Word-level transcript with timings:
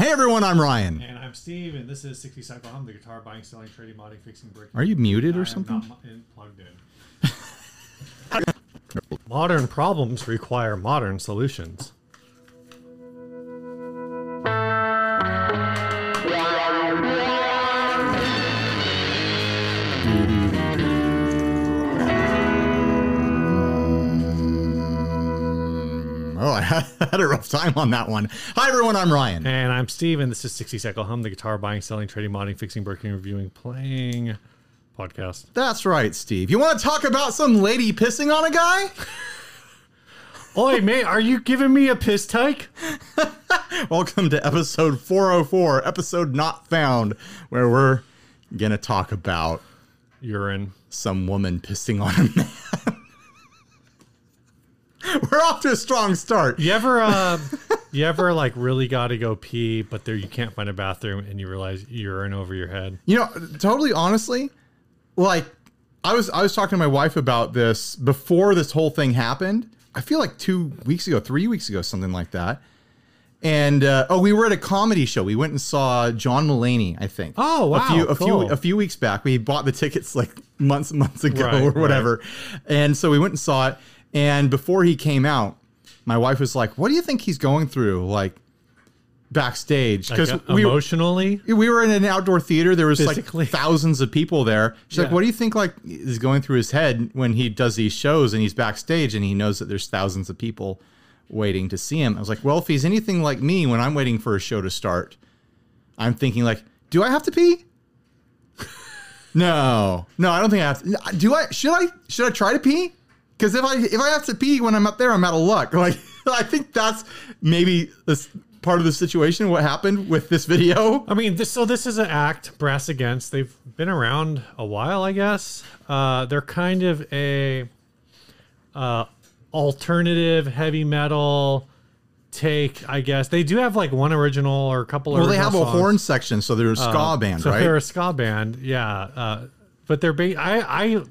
Hey 0.00 0.10
everyone, 0.12 0.42
I'm 0.42 0.58
Ryan. 0.58 1.02
And 1.02 1.18
I'm 1.18 1.34
Steve, 1.34 1.74
and 1.74 1.86
this 1.86 2.06
is 2.06 2.18
60 2.22 2.40
Cycle 2.40 2.70
Hum, 2.70 2.86
the 2.86 2.94
guitar 2.94 3.20
buying, 3.20 3.42
selling, 3.42 3.68
trading, 3.68 3.96
modding, 3.96 4.18
fixing, 4.24 4.48
breaking. 4.48 4.74
Are 4.74 4.82
you 4.82 4.96
muted 4.96 5.34
I 5.34 5.36
or 5.36 5.40
am 5.40 5.46
something? 5.46 5.78
not 5.78 6.02
mu- 6.02 6.10
in- 6.10 6.24
plugged 6.34 6.58
in. 8.40 8.44
modern 9.28 9.68
problems 9.68 10.26
require 10.26 10.74
modern 10.74 11.18
solutions. 11.18 11.92
Oh, 26.42 26.52
I 26.54 26.62
had 26.62 26.86
a 27.18 27.26
rough 27.26 27.48
time 27.48 27.72
on 27.76 27.90
that 27.90 28.08
one. 28.08 28.28
Hi 28.54 28.68
everyone, 28.68 28.94
I'm 28.94 29.12
Ryan. 29.12 29.46
And 29.46 29.72
I'm 29.72 29.88
Steve, 29.88 30.20
and 30.20 30.30
this 30.30 30.44
is 30.44 30.52
60 30.52 30.78
Cycle 30.78 31.04
Hum, 31.04 31.22
the 31.22 31.30
guitar 31.30 31.58
buying, 31.58 31.80
selling, 31.80 32.06
trading, 32.06 32.30
modding, 32.30 32.56
fixing, 32.56 32.84
breaking, 32.84 33.10
reviewing, 33.12 33.50
playing 33.50 34.36
podcast. 34.96 35.46
That's 35.54 35.84
right, 35.84 36.14
Steve. 36.14 36.50
You 36.50 36.58
want 36.60 36.78
to 36.78 36.84
talk 36.84 37.02
about 37.04 37.34
some 37.34 37.60
lady 37.60 37.92
pissing 37.92 38.32
on 38.34 38.44
a 38.44 38.50
guy? 38.50 38.90
Oi, 40.56 40.80
mate, 40.80 41.04
are 41.04 41.20
you 41.20 41.40
giving 41.40 41.72
me 41.72 41.88
a 41.88 41.96
piss 41.96 42.26
take? 42.26 42.68
Welcome 43.90 44.30
to 44.30 44.46
episode 44.46 45.00
404, 45.00 45.86
episode 45.86 46.34
not 46.34 46.68
found, 46.68 47.14
where 47.48 47.68
we're 47.68 48.02
gonna 48.56 48.78
talk 48.78 49.10
about 49.12 49.62
Urine. 50.20 50.72
some 50.90 51.26
woman 51.26 51.60
pissing 51.60 52.02
on 52.02 52.14
a 52.14 52.36
man. 52.36 52.48
we're 55.30 55.38
off 55.40 55.60
to 55.62 55.72
a 55.72 55.76
strong 55.76 56.14
start. 56.14 56.58
You 56.58 56.72
ever, 56.72 57.00
uh, 57.00 57.38
you 57.92 58.04
ever 58.04 58.32
like 58.32 58.52
really 58.56 58.88
got 58.88 59.08
to 59.08 59.18
go 59.18 59.36
pee, 59.36 59.82
but 59.82 60.04
there 60.04 60.14
you 60.14 60.28
can't 60.28 60.52
find 60.52 60.68
a 60.68 60.72
bathroom, 60.72 61.24
and 61.28 61.40
you 61.40 61.48
realize 61.48 61.86
you're 61.88 62.24
in 62.24 62.32
over 62.34 62.54
your 62.54 62.68
head? 62.68 62.98
You 63.06 63.18
know, 63.18 63.28
totally 63.58 63.92
honestly, 63.92 64.50
like 65.16 65.44
I 66.04 66.12
was 66.14 66.28
I 66.30 66.42
was 66.42 66.54
talking 66.54 66.70
to 66.72 66.76
my 66.78 66.86
wife 66.86 67.16
about 67.16 67.52
this 67.52 67.96
before 67.96 68.54
this 68.54 68.72
whole 68.72 68.90
thing 68.90 69.12
happened. 69.14 69.68
I 69.94 70.00
feel 70.00 70.18
like 70.18 70.38
two 70.38 70.72
weeks 70.86 71.06
ago, 71.06 71.18
three 71.18 71.46
weeks 71.48 71.68
ago, 71.68 71.82
something 71.82 72.12
like 72.12 72.30
that. 72.32 72.62
And 73.42 73.82
uh, 73.84 74.06
oh, 74.10 74.20
we 74.20 74.34
were 74.34 74.44
at 74.44 74.52
a 74.52 74.56
comedy 74.58 75.06
show. 75.06 75.22
We 75.22 75.34
went 75.34 75.50
and 75.52 75.60
saw 75.60 76.10
John 76.10 76.46
Mulaney. 76.46 76.96
I 77.00 77.06
think. 77.06 77.34
Oh, 77.38 77.68
wow, 77.68 77.86
A 77.86 77.90
few 77.90 78.02
a 78.06 78.14
cool. 78.14 78.40
few 78.42 78.52
a 78.52 78.56
few 78.56 78.76
weeks 78.76 78.96
back. 78.96 79.24
We 79.24 79.38
bought 79.38 79.64
the 79.64 79.72
tickets 79.72 80.14
like 80.14 80.30
months 80.58 80.90
and 80.90 80.98
months 81.00 81.24
ago 81.24 81.46
Right, 81.46 81.62
or 81.62 81.70
whatever. 81.72 82.20
And 82.66 82.94
so 82.94 83.10
we 83.10 83.18
went 83.18 83.32
and 83.32 83.38
saw 83.40 83.68
it. 83.68 83.78
And 84.12 84.50
before 84.50 84.84
he 84.84 84.96
came 84.96 85.24
out, 85.24 85.56
my 86.04 86.18
wife 86.18 86.40
was 86.40 86.54
like, 86.54 86.76
"What 86.76 86.88
do 86.88 86.94
you 86.94 87.02
think 87.02 87.22
he's 87.22 87.38
going 87.38 87.66
through?" 87.66 88.06
Like 88.06 88.36
backstage 89.30 90.10
Like, 90.10 90.28
uh, 90.28 90.38
we 90.48 90.62
emotionally, 90.62 91.40
we 91.46 91.68
were 91.68 91.84
in 91.84 91.90
an 91.90 92.04
outdoor 92.04 92.40
theater. 92.40 92.74
There 92.74 92.88
was 92.88 92.98
Physically. 92.98 93.44
like 93.44 93.52
thousands 93.52 94.00
of 94.00 94.10
people 94.10 94.44
there. 94.44 94.74
She's 94.88 94.98
like, 94.98 95.12
"What 95.12 95.20
do 95.20 95.26
you 95.26 95.32
think 95.32 95.54
like 95.54 95.74
is 95.84 96.18
going 96.18 96.42
through 96.42 96.56
his 96.56 96.72
head 96.72 97.10
when 97.12 97.34
he 97.34 97.48
does 97.48 97.76
these 97.76 97.92
shows 97.92 98.32
and 98.32 98.42
he's 98.42 98.54
backstage 98.54 99.14
and 99.14 99.24
he 99.24 99.34
knows 99.34 99.58
that 99.60 99.66
there's 99.66 99.86
thousands 99.86 100.28
of 100.28 100.36
people 100.36 100.80
waiting 101.28 101.68
to 101.68 101.78
see 101.78 101.98
him?" 101.98 102.16
I 102.16 102.20
was 102.20 102.28
like, 102.28 102.42
"Well, 102.42 102.58
if 102.58 102.66
he's 102.66 102.84
anything 102.84 103.22
like 103.22 103.40
me 103.40 103.66
when 103.66 103.80
I'm 103.80 103.94
waiting 103.94 104.18
for 104.18 104.34
a 104.34 104.40
show 104.40 104.60
to 104.60 104.70
start, 104.70 105.16
I'm 105.96 106.14
thinking 106.14 106.44
like, 106.44 106.64
do 106.90 107.02
I 107.02 107.10
have 107.10 107.22
to 107.24 107.30
pee?" 107.30 107.64
no, 109.34 110.06
no, 110.18 110.30
I 110.30 110.40
don't 110.40 110.50
think 110.50 110.62
I 110.62 110.66
have 110.66 110.82
to. 110.82 111.16
Do 111.16 111.34
I? 111.34 111.46
Should 111.50 111.72
I? 111.72 111.86
Should 112.08 112.26
I 112.26 112.30
try 112.30 112.52
to 112.52 112.58
pee? 112.58 112.94
Because 113.40 113.54
if 113.54 113.64
I 113.64 113.76
if 113.76 113.98
I 113.98 114.10
have 114.10 114.26
to 114.26 114.34
pee 114.34 114.60
when 114.60 114.74
I'm 114.74 114.86
up 114.86 114.98
there, 114.98 115.12
I'm 115.12 115.24
out 115.24 115.34
of 115.34 115.40
luck. 115.40 115.72
Like 115.80 115.98
I 116.30 116.42
think 116.42 116.74
that's 116.74 117.04
maybe 117.40 117.90
this 118.04 118.28
part 118.60 118.78
of 118.78 118.84
the 118.84 118.92
situation. 118.92 119.48
What 119.48 119.62
happened 119.62 120.10
with 120.10 120.28
this 120.28 120.44
video? 120.44 121.04
I 121.08 121.14
mean, 121.14 121.36
this, 121.36 121.50
so 121.50 121.64
this 121.64 121.86
is 121.86 121.96
an 121.96 122.08
act, 122.08 122.58
Brass 122.58 122.90
Against. 122.90 123.32
They've 123.32 123.52
been 123.76 123.88
around 123.88 124.42
a 124.58 124.64
while, 124.66 125.02
I 125.02 125.12
guess. 125.12 125.64
Uh, 125.88 126.26
they're 126.26 126.42
kind 126.42 126.82
of 126.82 127.10
a 127.10 127.66
uh, 128.74 129.06
alternative 129.54 130.46
heavy 130.46 130.84
metal 130.84 131.66
take, 132.30 132.86
I 132.86 133.00
guess. 133.00 133.28
They 133.28 133.42
do 133.42 133.56
have 133.56 133.74
like 133.74 133.90
one 133.90 134.12
original 134.12 134.52
or 134.52 134.80
a 134.80 134.86
couple. 134.86 135.14
Well, 135.14 135.26
they 135.26 135.36
have 135.36 135.54
original 135.54 135.62
a 135.62 135.78
horn 135.78 135.98
section, 135.98 136.42
so 136.42 136.54
they're 136.54 136.72
a 136.72 136.76
ska 136.76 137.16
band, 137.18 137.40
so 137.40 137.50
right? 137.50 137.60
They're 137.60 137.76
a 137.76 137.80
ska 137.80 138.12
band, 138.12 138.56
yeah. 138.56 139.08
Uh, 139.16 139.46
but 139.86 140.02
they're 140.02 140.12
ba- 140.12 140.38
I, 140.38 140.84
I, 140.84 141.02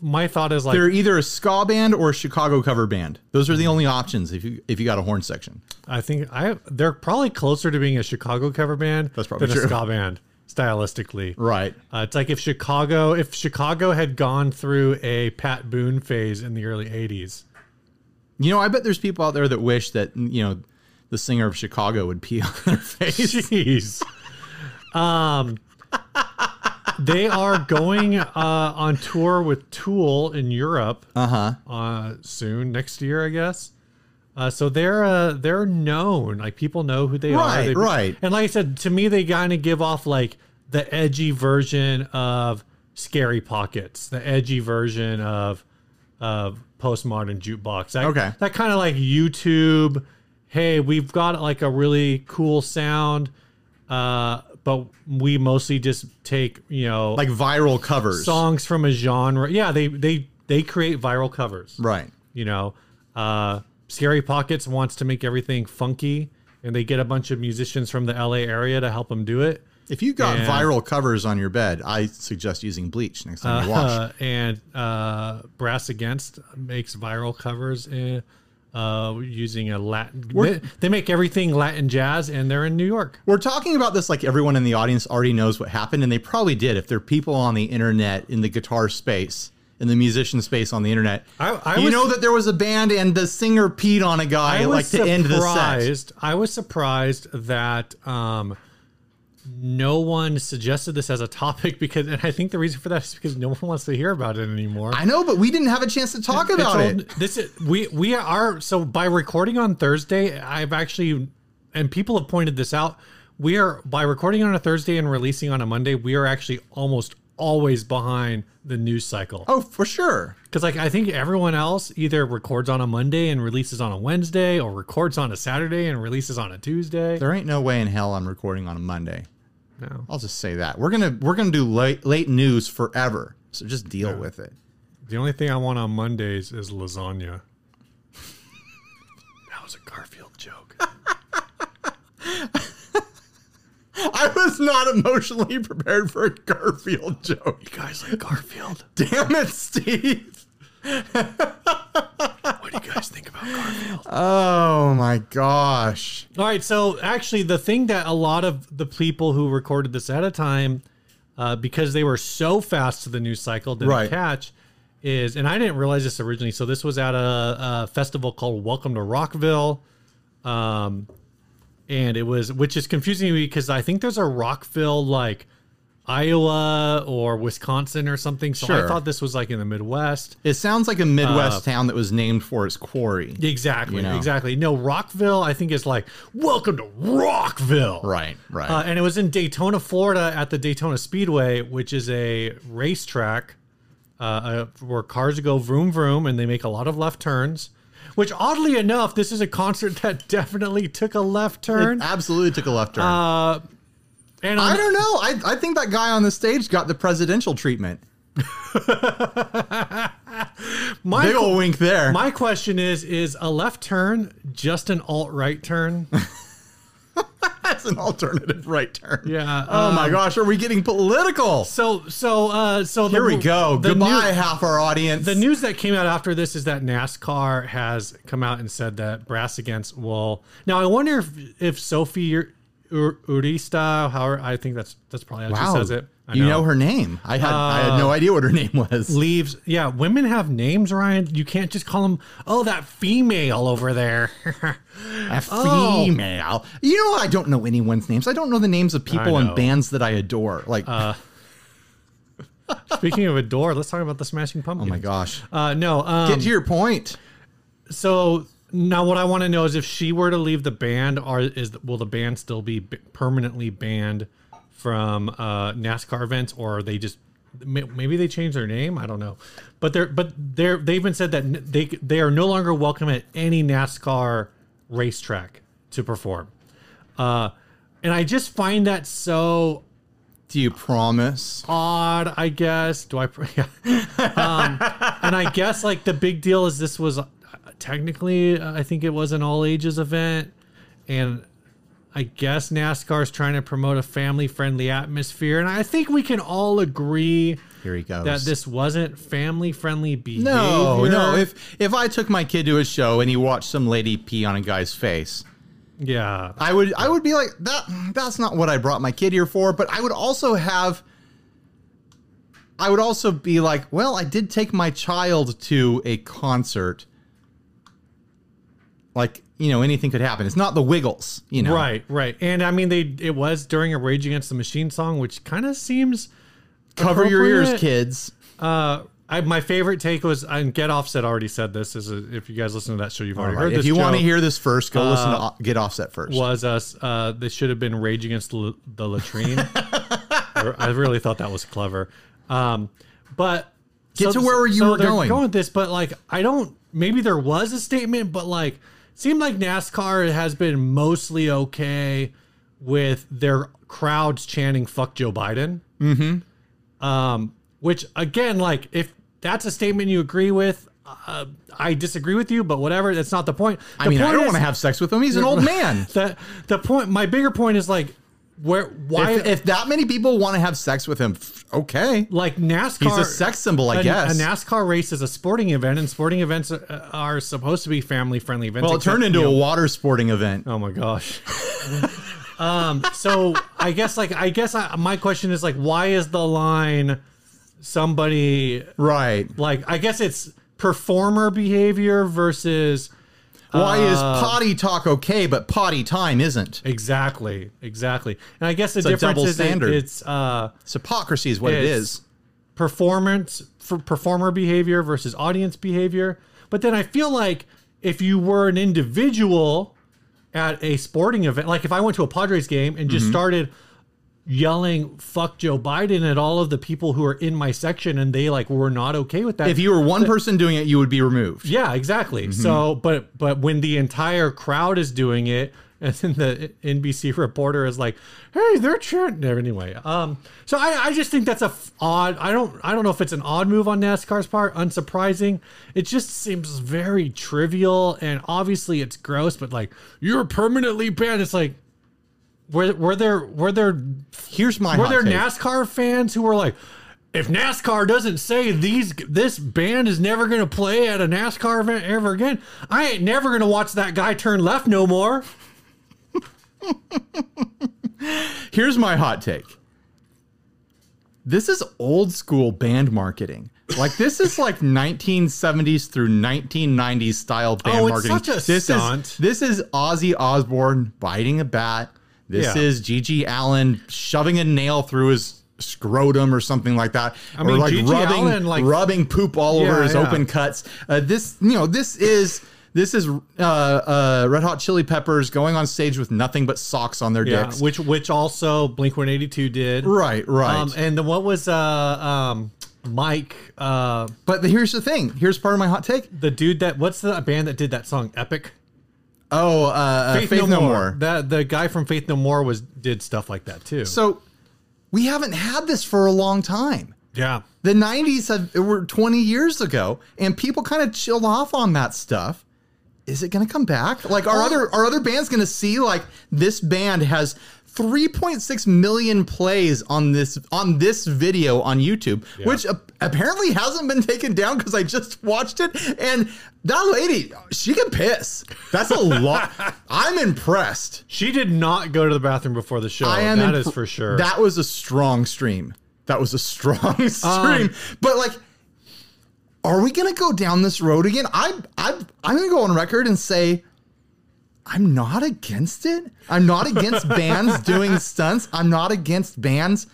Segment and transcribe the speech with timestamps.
[0.00, 3.18] my thought is like They're either a ska band or a Chicago cover band.
[3.32, 5.62] Those are the only options if you if you got a horn section.
[5.88, 9.56] I think I they're probably closer to being a Chicago cover band That's probably than
[9.56, 9.64] true.
[9.64, 11.34] a ska band stylistically.
[11.36, 11.74] Right.
[11.92, 16.54] Uh, it's like if Chicago, if Chicago had gone through a Pat Boone phase in
[16.54, 17.44] the early '80s.
[18.38, 20.58] You know, I bet there's people out there that wish that you know
[21.10, 23.18] the singer of Chicago would pee on their face.
[23.34, 24.02] Jeez.
[24.94, 25.58] Um,
[26.98, 31.54] they are going uh, on tour with Tool in Europe Uh-huh.
[31.66, 33.72] uh, soon, next year, I guess.
[34.36, 37.38] Uh, so they're uh, they're known, like people know who they are.
[37.46, 38.16] Right, They- right.
[38.20, 40.36] And like I said, to me, they kind of give off like
[40.70, 45.64] the edgy version of Scary Pockets, the edgy version of
[46.20, 47.92] of postmodern jukebox.
[47.92, 48.32] That, Okay.
[48.40, 50.04] that kind of like YouTube.
[50.48, 53.30] Hey, we've got like a really cool sound,
[53.88, 58.24] uh, but we mostly just take you know Like viral covers.
[58.24, 59.50] songs from a genre.
[59.50, 61.76] Yeah, they they they create viral covers.
[61.78, 62.10] Right.
[62.32, 62.74] You know,
[63.14, 66.30] uh, Scary Pockets wants to make everything funky,
[66.62, 69.40] and they get a bunch of musicians from the LA area to help them do
[69.42, 69.64] it.
[69.88, 73.64] If you got And- viral covers on your bed, I suggest using bleach next time
[73.66, 73.90] you wash.
[73.90, 78.22] Uh, and uh, Brass Against makes viral covers uh,
[78.74, 80.24] uh, using a Latin.
[80.34, 83.20] They, they make everything Latin jazz, and they're in New York.
[83.26, 86.18] We're talking about this like everyone in the audience already knows what happened, and they
[86.18, 89.96] probably did if there are people on the internet in the guitar space, in the
[89.96, 91.24] musician space on the internet.
[91.38, 94.18] I- I you was- know that there was a band and the singer peed on
[94.20, 95.36] a guy like to end the set.
[95.40, 96.12] surprised.
[96.20, 98.56] I was surprised that um,
[99.46, 103.04] no one suggested this as a topic because, and I think the reason for that
[103.04, 104.92] is because no one wants to hear about it anymore.
[104.94, 107.08] I know, but we didn't have a chance to talk about it.
[107.10, 110.38] This is we we are so by recording on Thursday.
[110.38, 111.28] I've actually,
[111.74, 112.98] and people have pointed this out.
[113.38, 115.94] We are by recording on a Thursday and releasing on a Monday.
[115.94, 120.36] We are actually almost always behind the news cycle Oh, for sure.
[120.44, 123.98] because like I think everyone else either records on a Monday and releases on a
[123.98, 127.18] Wednesday, or records on a Saturday and releases on a Tuesday.
[127.18, 129.24] There ain't no way in hell I'm recording on a Monday.
[130.08, 130.78] I'll just say that.
[130.78, 133.36] We're gonna we're gonna do late late news forever.
[133.52, 134.52] So just deal with it.
[135.08, 137.42] The only thing I want on Mondays is lasagna.
[138.12, 140.76] that was a Garfield joke.
[143.96, 147.60] I was not emotionally prepared for a Garfield joke.
[147.62, 148.84] You guys like Garfield?
[148.94, 150.46] Damn it, Steve.
[152.74, 154.06] What do you guys think about Garfield?
[154.10, 156.26] Oh my gosh.
[156.36, 160.10] All right, so actually, the thing that a lot of the people who recorded this
[160.10, 160.82] at a time,
[161.38, 164.10] uh, because they were so fast to the news cycle, didn't Right.
[164.10, 164.52] catch
[165.02, 166.50] is, and I didn't realize this originally.
[166.50, 169.80] So this was at a, a festival called Welcome to Rockville,
[170.44, 171.06] um,
[171.88, 175.46] and it was, which is confusing to me because I think there's a Rockville like
[176.06, 178.52] Iowa or Wisconsin or something.
[178.54, 180.36] So I thought this was like in the Midwest.
[180.44, 183.34] It sounds like a Midwest Uh, town that was named for its quarry.
[183.40, 184.16] Exactly, You know.
[184.16, 184.54] exactly.
[184.56, 188.00] No, Rockville, I think is like welcome to Rockville.
[188.04, 188.68] Right, right.
[188.70, 193.54] Uh, and it was in Daytona, Florida, at the Daytona Speedway, which is a racetrack
[194.20, 197.70] uh, uh, where cars go vroom vroom, and they make a lot of left turns.
[198.14, 202.00] Which, oddly enough, this is a concert that definitely took a left turn.
[202.00, 203.04] It absolutely took a left turn.
[203.04, 203.60] Uh,
[204.44, 205.00] and I don't know.
[205.00, 208.00] I, I think that guy on the stage got the presidential treatment.
[211.04, 212.12] my, Big ol' wink there.
[212.12, 216.08] my question is: Is a left turn just an alt right turn?
[217.62, 219.22] That's an alternative right turn.
[219.24, 219.64] Yeah.
[219.68, 221.64] Oh my um, gosh, are we getting political?
[221.64, 223.78] So, so, uh, so Here the, we go.
[223.78, 225.24] Goodbye, half our audience.
[225.24, 228.96] The news that came out after this is that NASCAR has come out and said
[228.98, 230.42] that Brass Against will.
[230.66, 232.44] Now, I wonder if if Sophie
[232.94, 236.06] Ur- Ur- Urista, how I think that's that's probably how wow, she says it.
[236.26, 237.20] I you know her name.
[237.24, 239.14] I had I had no idea what her name was.
[239.14, 239.56] leaves.
[239.66, 241.28] Yeah, women have names, Ryan.
[241.34, 242.18] You can't just call them.
[242.46, 244.30] Oh, that female over there.
[245.30, 246.04] A Oh.
[246.06, 246.64] female.
[246.80, 248.26] You know, I don't know anyone's names.
[248.26, 250.62] I don't know the names of people and bands that I adore.
[250.66, 250.86] Like,
[252.96, 254.88] Speaking of adore, let's talk about the Smashing Pumpkins.
[254.88, 255.42] oh my gosh.
[255.52, 256.00] Uh, no.
[256.02, 257.16] Um, Get to your point.
[257.90, 261.18] So now, what I want to know is if she were to leave the band,
[261.18, 264.26] are is will the band still be b- permanently banned
[264.70, 267.18] from uh, NASCAR events, or are they just
[267.64, 268.98] maybe they changed their name?
[268.98, 269.36] I don't know,
[269.80, 273.24] but they're but they're they've been said that they they are no longer welcome at
[273.34, 274.48] any NASCAR
[274.88, 275.60] racetrack
[275.92, 276.48] to perform,
[277.16, 277.50] uh,
[278.02, 279.84] and I just find that so
[280.48, 281.64] Do you promise?
[281.68, 283.04] odd, I guess.
[283.04, 283.28] Do I?
[283.56, 283.66] Yeah.
[284.18, 284.78] um,
[285.22, 287.18] and I guess like the big deal is this was
[287.78, 290.52] technically, uh, I think it was an all ages event,
[291.08, 291.44] and
[292.14, 296.22] I guess NASCAR is trying to promote a family friendly atmosphere, and I think we
[296.22, 298.24] can all agree Here he goes.
[298.24, 300.52] that this wasn't family friendly behavior.
[300.52, 301.34] no, no.
[301.36, 304.44] If if I took my kid to a show and he watched some lady pee
[304.44, 305.44] on a guy's face,
[305.98, 307.84] yeah, I would I would be like that.
[308.14, 309.72] That's not what I brought my kid here for.
[309.72, 311.02] But I would also have.
[312.78, 317.06] I would also be like, well, I did take my child to a concert.
[319.14, 320.46] Like you know, anything could happen.
[320.46, 321.74] It's not the Wiggles, you know.
[321.74, 325.18] right, right, and I mean they it was during a Rage Against the Machine song,
[325.18, 326.28] which kind of seems
[326.96, 328.32] Cover your ears, kids.
[328.58, 331.96] Uh, I, my favorite take was, and Get Offset already said this.
[331.96, 333.78] Is a, if you guys listen to that show, you've already heard this.
[333.78, 333.86] if this.
[333.86, 336.38] you want to hear this first, go listen to O- Get Offset first.
[336.38, 336.96] was us.
[337.00, 339.58] Uh, this should have been Rage Against the, the Latrine.
[340.56, 342.10] I really thought that was clever.
[342.48, 342.90] Um,
[343.36, 343.72] but
[344.16, 345.28] Get to where you were going.
[345.28, 346.76] Going with this, but like I don't.
[346.92, 348.78] Maybe there was a statement, but like
[349.14, 352.32] seemed like NASCAR has been mostly okay
[352.80, 357.04] with their crowds chanting "fuck Joe Biden." Mm-hmm.
[357.04, 360.88] Um, which again, like if that's a statement you agree with.
[361.26, 361.44] Uh,
[361.78, 363.14] I disagree with you, but whatever.
[363.14, 363.78] That's not the point.
[363.98, 365.20] I mean, I don't want to have sex with him.
[365.20, 366.06] He's an old man.
[366.14, 367.10] the the point.
[367.10, 368.08] My bigger point is like
[368.62, 371.36] where why if, if that many people want to have sex with him,
[371.72, 372.26] okay.
[372.30, 373.04] like NASCAR.
[373.04, 374.38] He's a sex symbol, I a, guess.
[374.38, 378.00] a NASCAR race is a sporting event, and sporting events are, are supposed to be
[378.00, 378.86] family friendly events.
[378.88, 380.64] Well, it turned into you a water sporting event.
[380.66, 381.40] Oh my gosh.
[382.58, 383.04] um.
[383.12, 387.20] So I guess like I guess I, my question is like why is the line
[387.80, 389.46] somebody Right.
[389.58, 393.10] like I guess it's performer behavior versus
[393.74, 396.80] Why is Uh, potty talk okay, but potty time isn't?
[396.84, 398.38] exactly exactly.
[398.60, 399.92] And I guess the a difference double is it- standard.
[399.94, 400.70] it's uh.
[400.82, 402.20] It's hypocrisy, is what it It's- is.
[402.74, 406.38] performance for performer behavior versus audience behavior.
[406.70, 407.66] But then I feel like
[408.02, 409.94] if you were an individual
[410.52, 413.16] at a sporting event, like if I went to a Padres game and Mm-hmm.
[413.18, 413.70] just started
[414.46, 418.32] yelling "fuck Joe Biden" at all of the people who are in my section and
[418.32, 419.68] they like were not okay with that.
[419.70, 421.66] If you were one person doing it, you would be removed.
[421.66, 422.42] yeah, exactly.
[422.44, 422.52] Mm-hmm.
[422.52, 425.72] So, but but when the entire crowd is doing it,
[426.04, 428.16] and then the NBC reporter is like,
[428.52, 430.36] "Hey, they're chanting." Anyway, um,
[430.66, 432.36] so I, I just think that's a f- odd.
[432.38, 434.74] I don't I don't know if it's an odd move on NASCAR's part.
[434.74, 435.60] Unsurprising.
[435.94, 439.56] It just seems very trivial, and obviously it's gross.
[439.56, 441.40] But like, you're permanently banned.
[441.40, 441.74] It's like.
[442.74, 443.96] Were, were there were there
[444.48, 445.32] Here's my were there take.
[445.32, 446.74] NASCAR fans who were like,
[447.32, 451.80] if NASCAR doesn't say these this band is never going to play at a NASCAR
[451.80, 455.44] event ever again, I ain't never going to watch that guy turn left no more.
[458.72, 459.64] Here's my hot take.
[461.46, 463.70] This is old school band marketing.
[463.98, 468.38] Like this is like 1970s through 1990s style oh, band Oh, it's marketing.
[468.38, 469.26] such a this stunt.
[469.26, 472.10] is this is Ozzy Osbourne biting a bat.
[472.48, 472.82] This Yeah.
[472.82, 477.34] is GG Allin shoving a nail through his scrotum or something like that.
[477.58, 480.20] or mean, like GG rubbing Allin, like- rubbing poop all over his yeah.
[480.26, 480.84] open cuts.
[481.08, 482.60] Uh, this you know this is
[482.92, 487.22] this is uh, uh, Red Hot Chili Peppers going on stage with nothing but socks
[487.22, 487.80] on their Yeah, dicks.
[487.80, 490.06] which which also Blink One Eighty Two did.
[490.06, 490.76] Right, right.
[490.76, 492.70] Um, and then what was uh um
[493.06, 495.30] Mike uh But here's the thing.
[495.34, 496.28] Here's part of my hot take.
[496.40, 498.72] the dude that what's the band that did that song Epic?
[499.50, 501.14] Oh, uh, uh, Faith, No, More.
[501.18, 504.04] That the guy from Faith No More was did stuff like that too.
[504.04, 504.40] So
[505.10, 507.14] we haven't had this for a long time.
[507.34, 507.62] yeah.
[507.82, 512.14] The 90s have, were 20 years ago, and people kind of chilled off on that
[512.14, 512.64] stuff.
[513.26, 514.28] Is it going to come back?
[514.28, 514.66] Like, are Oh.
[514.66, 517.54] other are other bands going to see like this band has
[517.94, 524.22] 3.6 million plays on this on this video on YouTube, which a- apparently hasn't been
[524.22, 526.48] taken down because I just watched it, and
[526.84, 528.64] that lady, she can piss.
[528.92, 529.70] That's a lot.
[530.08, 531.24] I'm impressed.
[531.28, 533.26] She did not go to the bathroom before the show.
[533.26, 534.36] I am That imp- is for sure.
[534.38, 535.94] That was a strong stream.
[536.26, 537.94] That was a strong um, stream.
[538.20, 538.52] but like,
[539.84, 541.46] are we gonna go down this road again?
[541.52, 543.84] I I I'm gonna go on record and say
[544.86, 546.24] I'm not against it.
[546.48, 548.68] I'm not against bands doing stunts.
[548.72, 550.06] I'm not against bands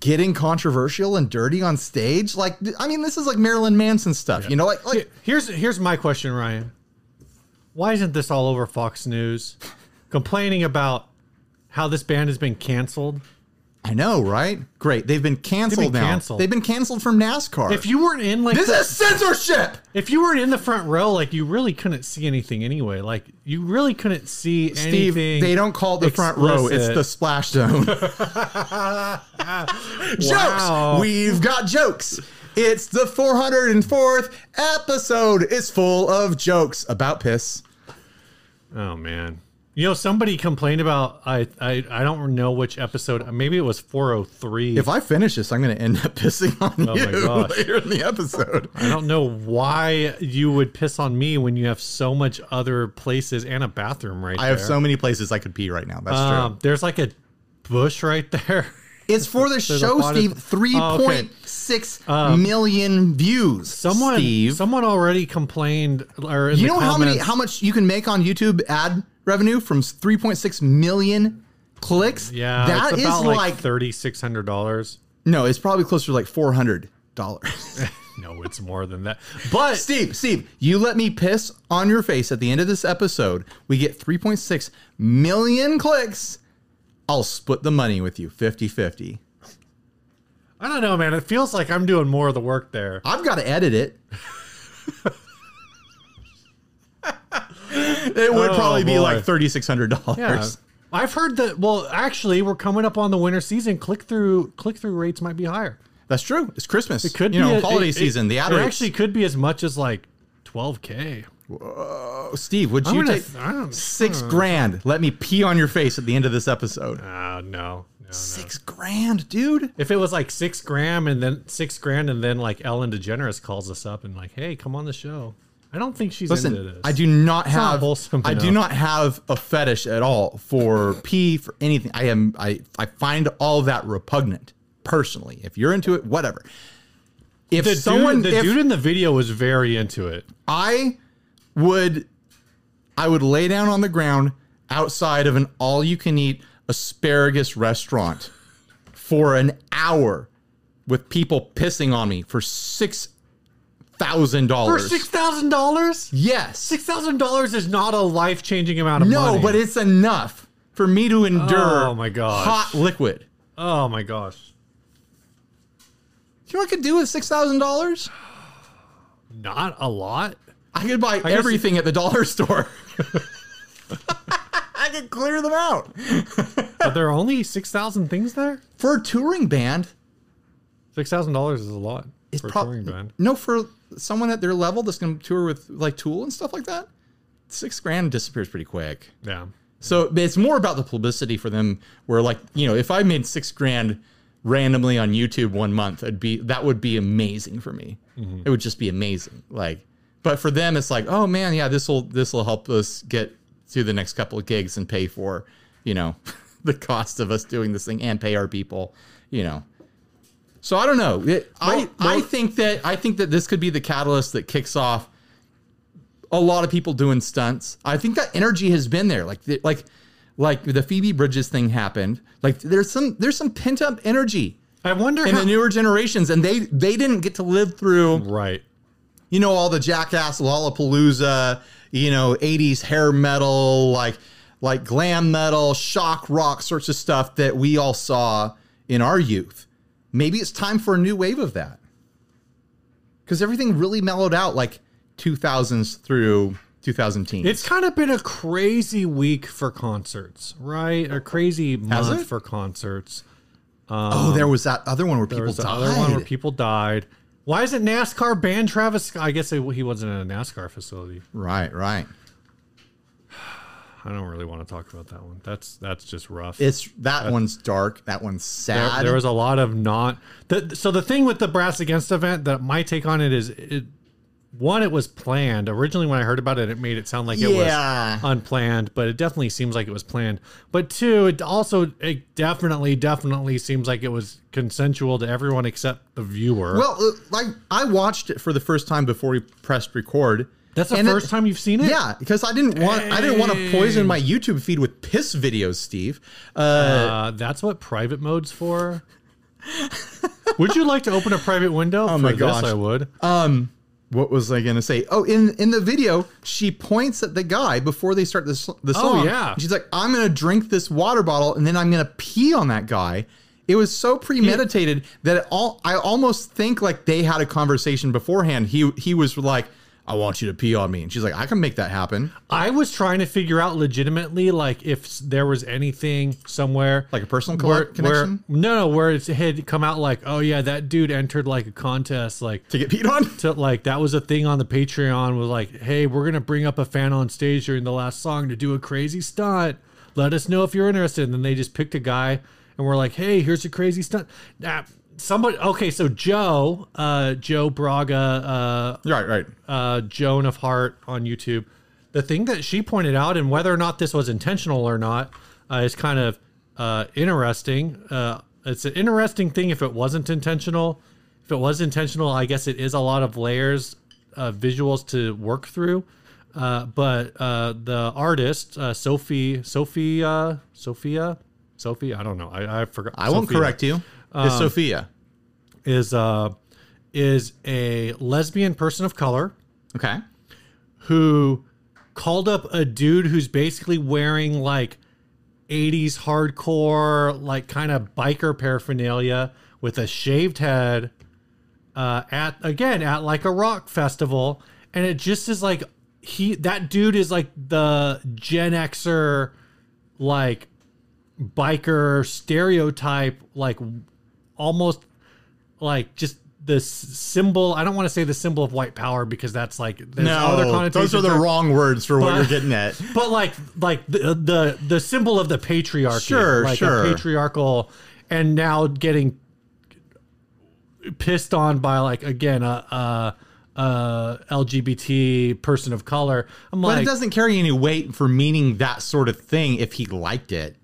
[0.00, 2.36] getting controversial and dirty on stage.
[2.36, 4.48] Like, I mean, this is like Marilyn Manson stuff.
[4.50, 6.72] You know, like like Here's here's my question, Ryan.
[7.74, 9.56] Why isn't this all over Fox News
[10.10, 11.08] complaining about
[11.70, 13.20] how this band has been canceled?
[13.86, 14.60] I know, right?
[14.78, 15.06] Great.
[15.06, 16.08] They've been canceled been now.
[16.08, 16.40] canceled.
[16.40, 17.70] They've been canceled from NASCAR.
[17.70, 19.76] If you weren't in like this the- is censorship.
[19.92, 23.02] if you weren't in the front row, like you really couldn't see anything anyway.
[23.02, 25.42] Like you really couldn't see Steve, anything.
[25.42, 26.66] they don't call it the front row.
[26.68, 27.84] It's the splash zone.
[30.18, 30.30] jokes.
[30.30, 30.98] Wow.
[31.00, 32.18] We've got jokes.
[32.56, 35.42] It's the 404th episode.
[35.50, 37.62] It's full of jokes about piss.
[38.74, 39.42] Oh man.
[39.76, 43.26] You know, somebody complained about I I, I don't know which episode.
[43.32, 44.78] Maybe it was 403.
[44.78, 47.50] If I finish this, I'm going to end up pissing on Oh my you gosh.
[47.50, 48.68] later in the episode.
[48.76, 52.86] I don't know why you would piss on me when you have so much other
[52.86, 56.00] places and a bathroom right I have so many places I could pee right now.
[56.00, 56.58] That's Um, true.
[56.62, 57.08] there's like a
[57.68, 58.66] bush right there.
[59.06, 60.32] It's for the show, Steve.
[60.32, 61.04] Three Oh, okay.
[61.04, 63.68] point six million views.
[63.72, 64.54] Someone Steve.
[64.54, 68.24] someone already complained or in you know how many how much you can make on
[68.24, 71.44] YouTube ad revenue from 3.6 million
[71.80, 72.32] clicks?
[72.32, 74.98] Yeah, that it's is like, like thirty six hundred dollars.
[75.24, 77.82] no, it's probably closer to like 400 dollars.
[78.16, 79.18] No, it's more than that.
[79.50, 82.84] But Steve, Steve, you let me piss on your face at the end of this
[82.84, 83.44] episode.
[83.66, 86.38] We get 3.6 million clicks.
[87.08, 89.18] I'll split the money with you 50-50.
[90.60, 91.12] I don't know, man.
[91.12, 93.02] It feels like I'm doing more of the work there.
[93.04, 93.98] I've got to edit it.
[98.06, 99.02] it would Oh, probably be boy.
[99.02, 100.16] like $3600.
[100.18, 100.44] Yeah.
[100.92, 101.58] I've heard that.
[101.58, 103.78] Well, actually, we're coming up on the winter season.
[103.78, 105.78] Click through click through rates might be higher.
[106.06, 106.52] That's true.
[106.54, 107.04] It's Christmas.
[107.04, 108.28] It could you be know, a- holiday it- season.
[108.28, 108.66] The it, ad it rates.
[108.66, 110.06] actually could be as much as like
[110.44, 111.24] 12k.
[111.60, 114.80] Oh, Steve, would I'm you gonna- take I don't- six grand?
[114.84, 117.00] Let me pee on your face at the end of this episode.
[117.00, 118.10] Uh, no, no, no.
[118.10, 119.72] Six grand, dude.
[119.76, 123.42] If it was like six grand and then six grand and then like Ellen DeGeneres
[123.42, 125.34] calls us up and like, hey, come on the show.
[125.74, 126.80] I don't think she's into this.
[126.84, 130.94] I do not not have wholesome I do not have a fetish at all for
[131.02, 131.90] pee for anything.
[131.94, 134.52] I am I I find all that repugnant
[134.84, 135.40] personally.
[135.42, 136.44] If you're into it, whatever.
[137.50, 140.24] If The, someone dude, the if dude in the video was very into it.
[140.46, 140.98] I
[141.56, 142.06] would
[142.96, 144.30] I would lay down on the ground
[144.70, 148.30] outside of an all you can eat asparagus restaurant
[148.92, 150.28] for an hour
[150.86, 153.08] with people pissing on me for six
[154.04, 154.88] thousand For dollars.
[154.88, 156.10] six thousand dollars?
[156.12, 156.58] Yes.
[156.58, 159.36] Six thousand dollars is not a life changing amount of no, money.
[159.38, 162.44] No, but it's enough for me to endure Oh my gosh.
[162.44, 163.26] hot liquid.
[163.56, 164.52] oh my gosh,
[166.48, 168.08] You know what I could do with six thousand dollars?
[169.32, 170.36] not a lot.
[170.74, 172.66] I could buy guess everything at the dollar store.
[174.76, 175.92] I could clear them out.
[176.84, 178.60] Are there only six thousand things there?
[178.76, 179.88] For a touring band,
[180.94, 182.84] Six thousand dollars is a lot it's probably
[183.18, 183.64] no for
[183.96, 186.88] someone at their level that's going to tour with like Tool and stuff like that.
[187.48, 189.10] Six grand disappears pretty quick.
[189.22, 189.46] Yeah.
[189.80, 191.80] So it's more about the publicity for them.
[192.06, 194.00] Where like you know, if I made six grand
[194.42, 197.98] randomly on YouTube one month, it'd be that would be amazing for me.
[198.44, 199.42] It would just be amazing.
[199.50, 199.80] Like,
[200.22, 203.34] but for them, it's like, oh man, yeah, this will this will help us get
[203.66, 205.44] through the next couple of gigs and pay for,
[205.82, 206.14] you know,
[206.64, 208.94] the cost of us doing this thing and pay our people,
[209.30, 209.62] you know.
[210.64, 211.22] So I don't know.
[211.28, 214.76] It, I I think that I think that this could be the catalyst that kicks
[214.76, 215.10] off
[216.32, 217.76] a lot of people doing stunts.
[217.84, 219.26] I think that energy has been there.
[219.26, 219.84] Like the, like
[220.38, 222.22] like the Phoebe Bridgers thing happened.
[222.40, 225.40] Like there's some there's some pent up energy I wonder in how.
[225.40, 228.62] the newer generations, and they they didn't get to live through right.
[229.28, 234.16] you know all the jackass Lollapalooza, you know 80s hair metal, like
[234.62, 238.54] like glam metal, shock rock sorts of stuff that we all saw
[238.88, 239.66] in our youth.
[240.14, 241.80] Maybe it's time for a new wave of that.
[243.26, 244.80] Cuz everything really mellowed out like
[245.18, 247.44] 2000s through 2010s.
[247.44, 251.10] It's kind of been a crazy week for concerts, right?
[251.10, 252.24] A crazy month it?
[252.26, 253.24] for concerts.
[253.88, 255.66] oh, there was that other one where There people was died.
[255.66, 257.06] other one where people died.
[257.44, 259.14] Why isn't NASCAR banned Travis?
[259.16, 261.22] I guess it, he wasn't in a NASCAR facility.
[261.32, 262.06] right, right.
[264.04, 265.40] I don't really want to talk about that one.
[265.44, 266.60] That's that's just rough.
[266.60, 268.04] It's that one's dark.
[268.04, 269.06] That one's sad.
[269.06, 270.18] there was a lot of not.
[270.48, 273.50] The, so the thing with the Brass Against event that my take on it is,
[273.50, 273.84] it,
[274.58, 275.68] one, it was planned.
[275.68, 277.66] Originally, when I heard about it, it made it sound like it was
[278.22, 280.38] unplanned, but it definitely seems like it was planned.
[280.70, 286.14] But two, it also it definitely definitely seems like it was consensual to everyone except
[286.14, 286.78] the viewer.
[286.78, 290.48] Well, uh, like I watched it for the first time before we pressed record.
[290.74, 291.90] That's the and it- first time you've seen it.
[291.90, 295.34] Yeah, because I didn't want I didn't want to poison my YouTube feed with piss
[295.34, 296.20] videos, Steve.
[296.56, 299.02] Uh, Uh, that's what private mode's for.
[300.58, 302.06] would you like to open a private window?
[302.08, 302.64] Oh my this, gosh.
[302.64, 303.08] I would.
[303.22, 303.70] um,
[304.10, 305.04] what was I gonna say?
[305.10, 308.52] Oh, in in the video, she points at the guy before they start the
[308.84, 309.54] the Oh, yeah.
[309.58, 312.86] she's like, "I'm gonna drink this water bottle and then I'm gonna pee on that
[312.86, 313.26] guy."
[313.66, 318.12] It was so premeditated that it all I almost think like they had a conversation
[318.12, 318.68] beforehand.
[318.68, 319.64] He he was like,
[320.06, 322.32] "I want you to pee on me," and she's like, "I can make that happen."
[322.50, 327.26] I was trying to figure out legitimately, like if there was anything somewhere, Like a
[327.26, 330.62] personal where, colle- where connection no, no, where it had come out like, oh yeah,
[330.62, 333.24] that dude entered like a contest, like to get peed on.
[333.38, 336.66] to like that was a thing on the Patreon was like, hey, we're gonna bring
[336.66, 339.78] up a fan on stage during the last song to do a crazy stunt.
[340.14, 341.24] Let us know if you're interested.
[341.24, 342.40] And then they just picked a guy
[342.76, 344.28] and we're like, hey, here's a crazy stunt.
[344.58, 344.84] Nah,
[345.16, 349.46] somebody okay, so Joe, uh, Joe Braga, uh, Right, right.
[349.68, 351.64] uh, Joan of Heart on YouTube.
[352.12, 355.32] The thing that she pointed out, and whether or not this was intentional or not,
[355.70, 356.38] uh, is kind of
[356.76, 357.96] uh, interesting.
[358.10, 361.00] Uh, it's an interesting thing if it wasn't intentional.
[361.44, 363.96] If it was intentional, I guess it is a lot of layers,
[364.36, 366.04] uh, visuals to work through.
[366.54, 371.36] Uh, but uh, the artist, uh, Sophie, Sophia, Sophia,
[371.76, 372.48] Sophie, I don't know.
[372.48, 373.14] I, I forgot.
[373.18, 374.00] I won't correct you.
[374.34, 375.08] Um, it's Sophia.
[375.84, 376.50] Is uh,
[377.12, 379.54] is a lesbian person of color
[379.94, 380.18] Okay.
[380.96, 381.64] who
[382.14, 384.98] called up a dude who's basically wearing like
[385.68, 391.10] 80s hardcore, like kind of biker paraphernalia with a shaved head
[391.94, 394.62] uh, at again at like a rock festival.
[394.92, 395.82] And it just is like
[396.20, 399.52] he that dude is like the Gen Xer
[400.18, 400.68] like
[401.40, 403.78] biker stereotype, like
[404.56, 405.04] almost
[405.80, 407.74] like just the symbol.
[407.74, 410.64] I don't want to say the symbol of white power because that's like there's other
[410.64, 411.12] connotations.
[411.12, 412.98] those are the wrong words for what you're getting at.
[413.14, 417.04] But like like the the the symbol of the patriarchy, Sure, like sure.
[417.04, 417.90] a patriarchal,
[418.30, 419.38] and now getting
[421.18, 422.66] pissed on by like again a.
[422.90, 423.36] a
[423.76, 426.46] uh LGBT person of color.
[426.72, 429.94] I'm But like it doesn't carry any weight for meaning that sort of thing if
[429.94, 430.76] he liked it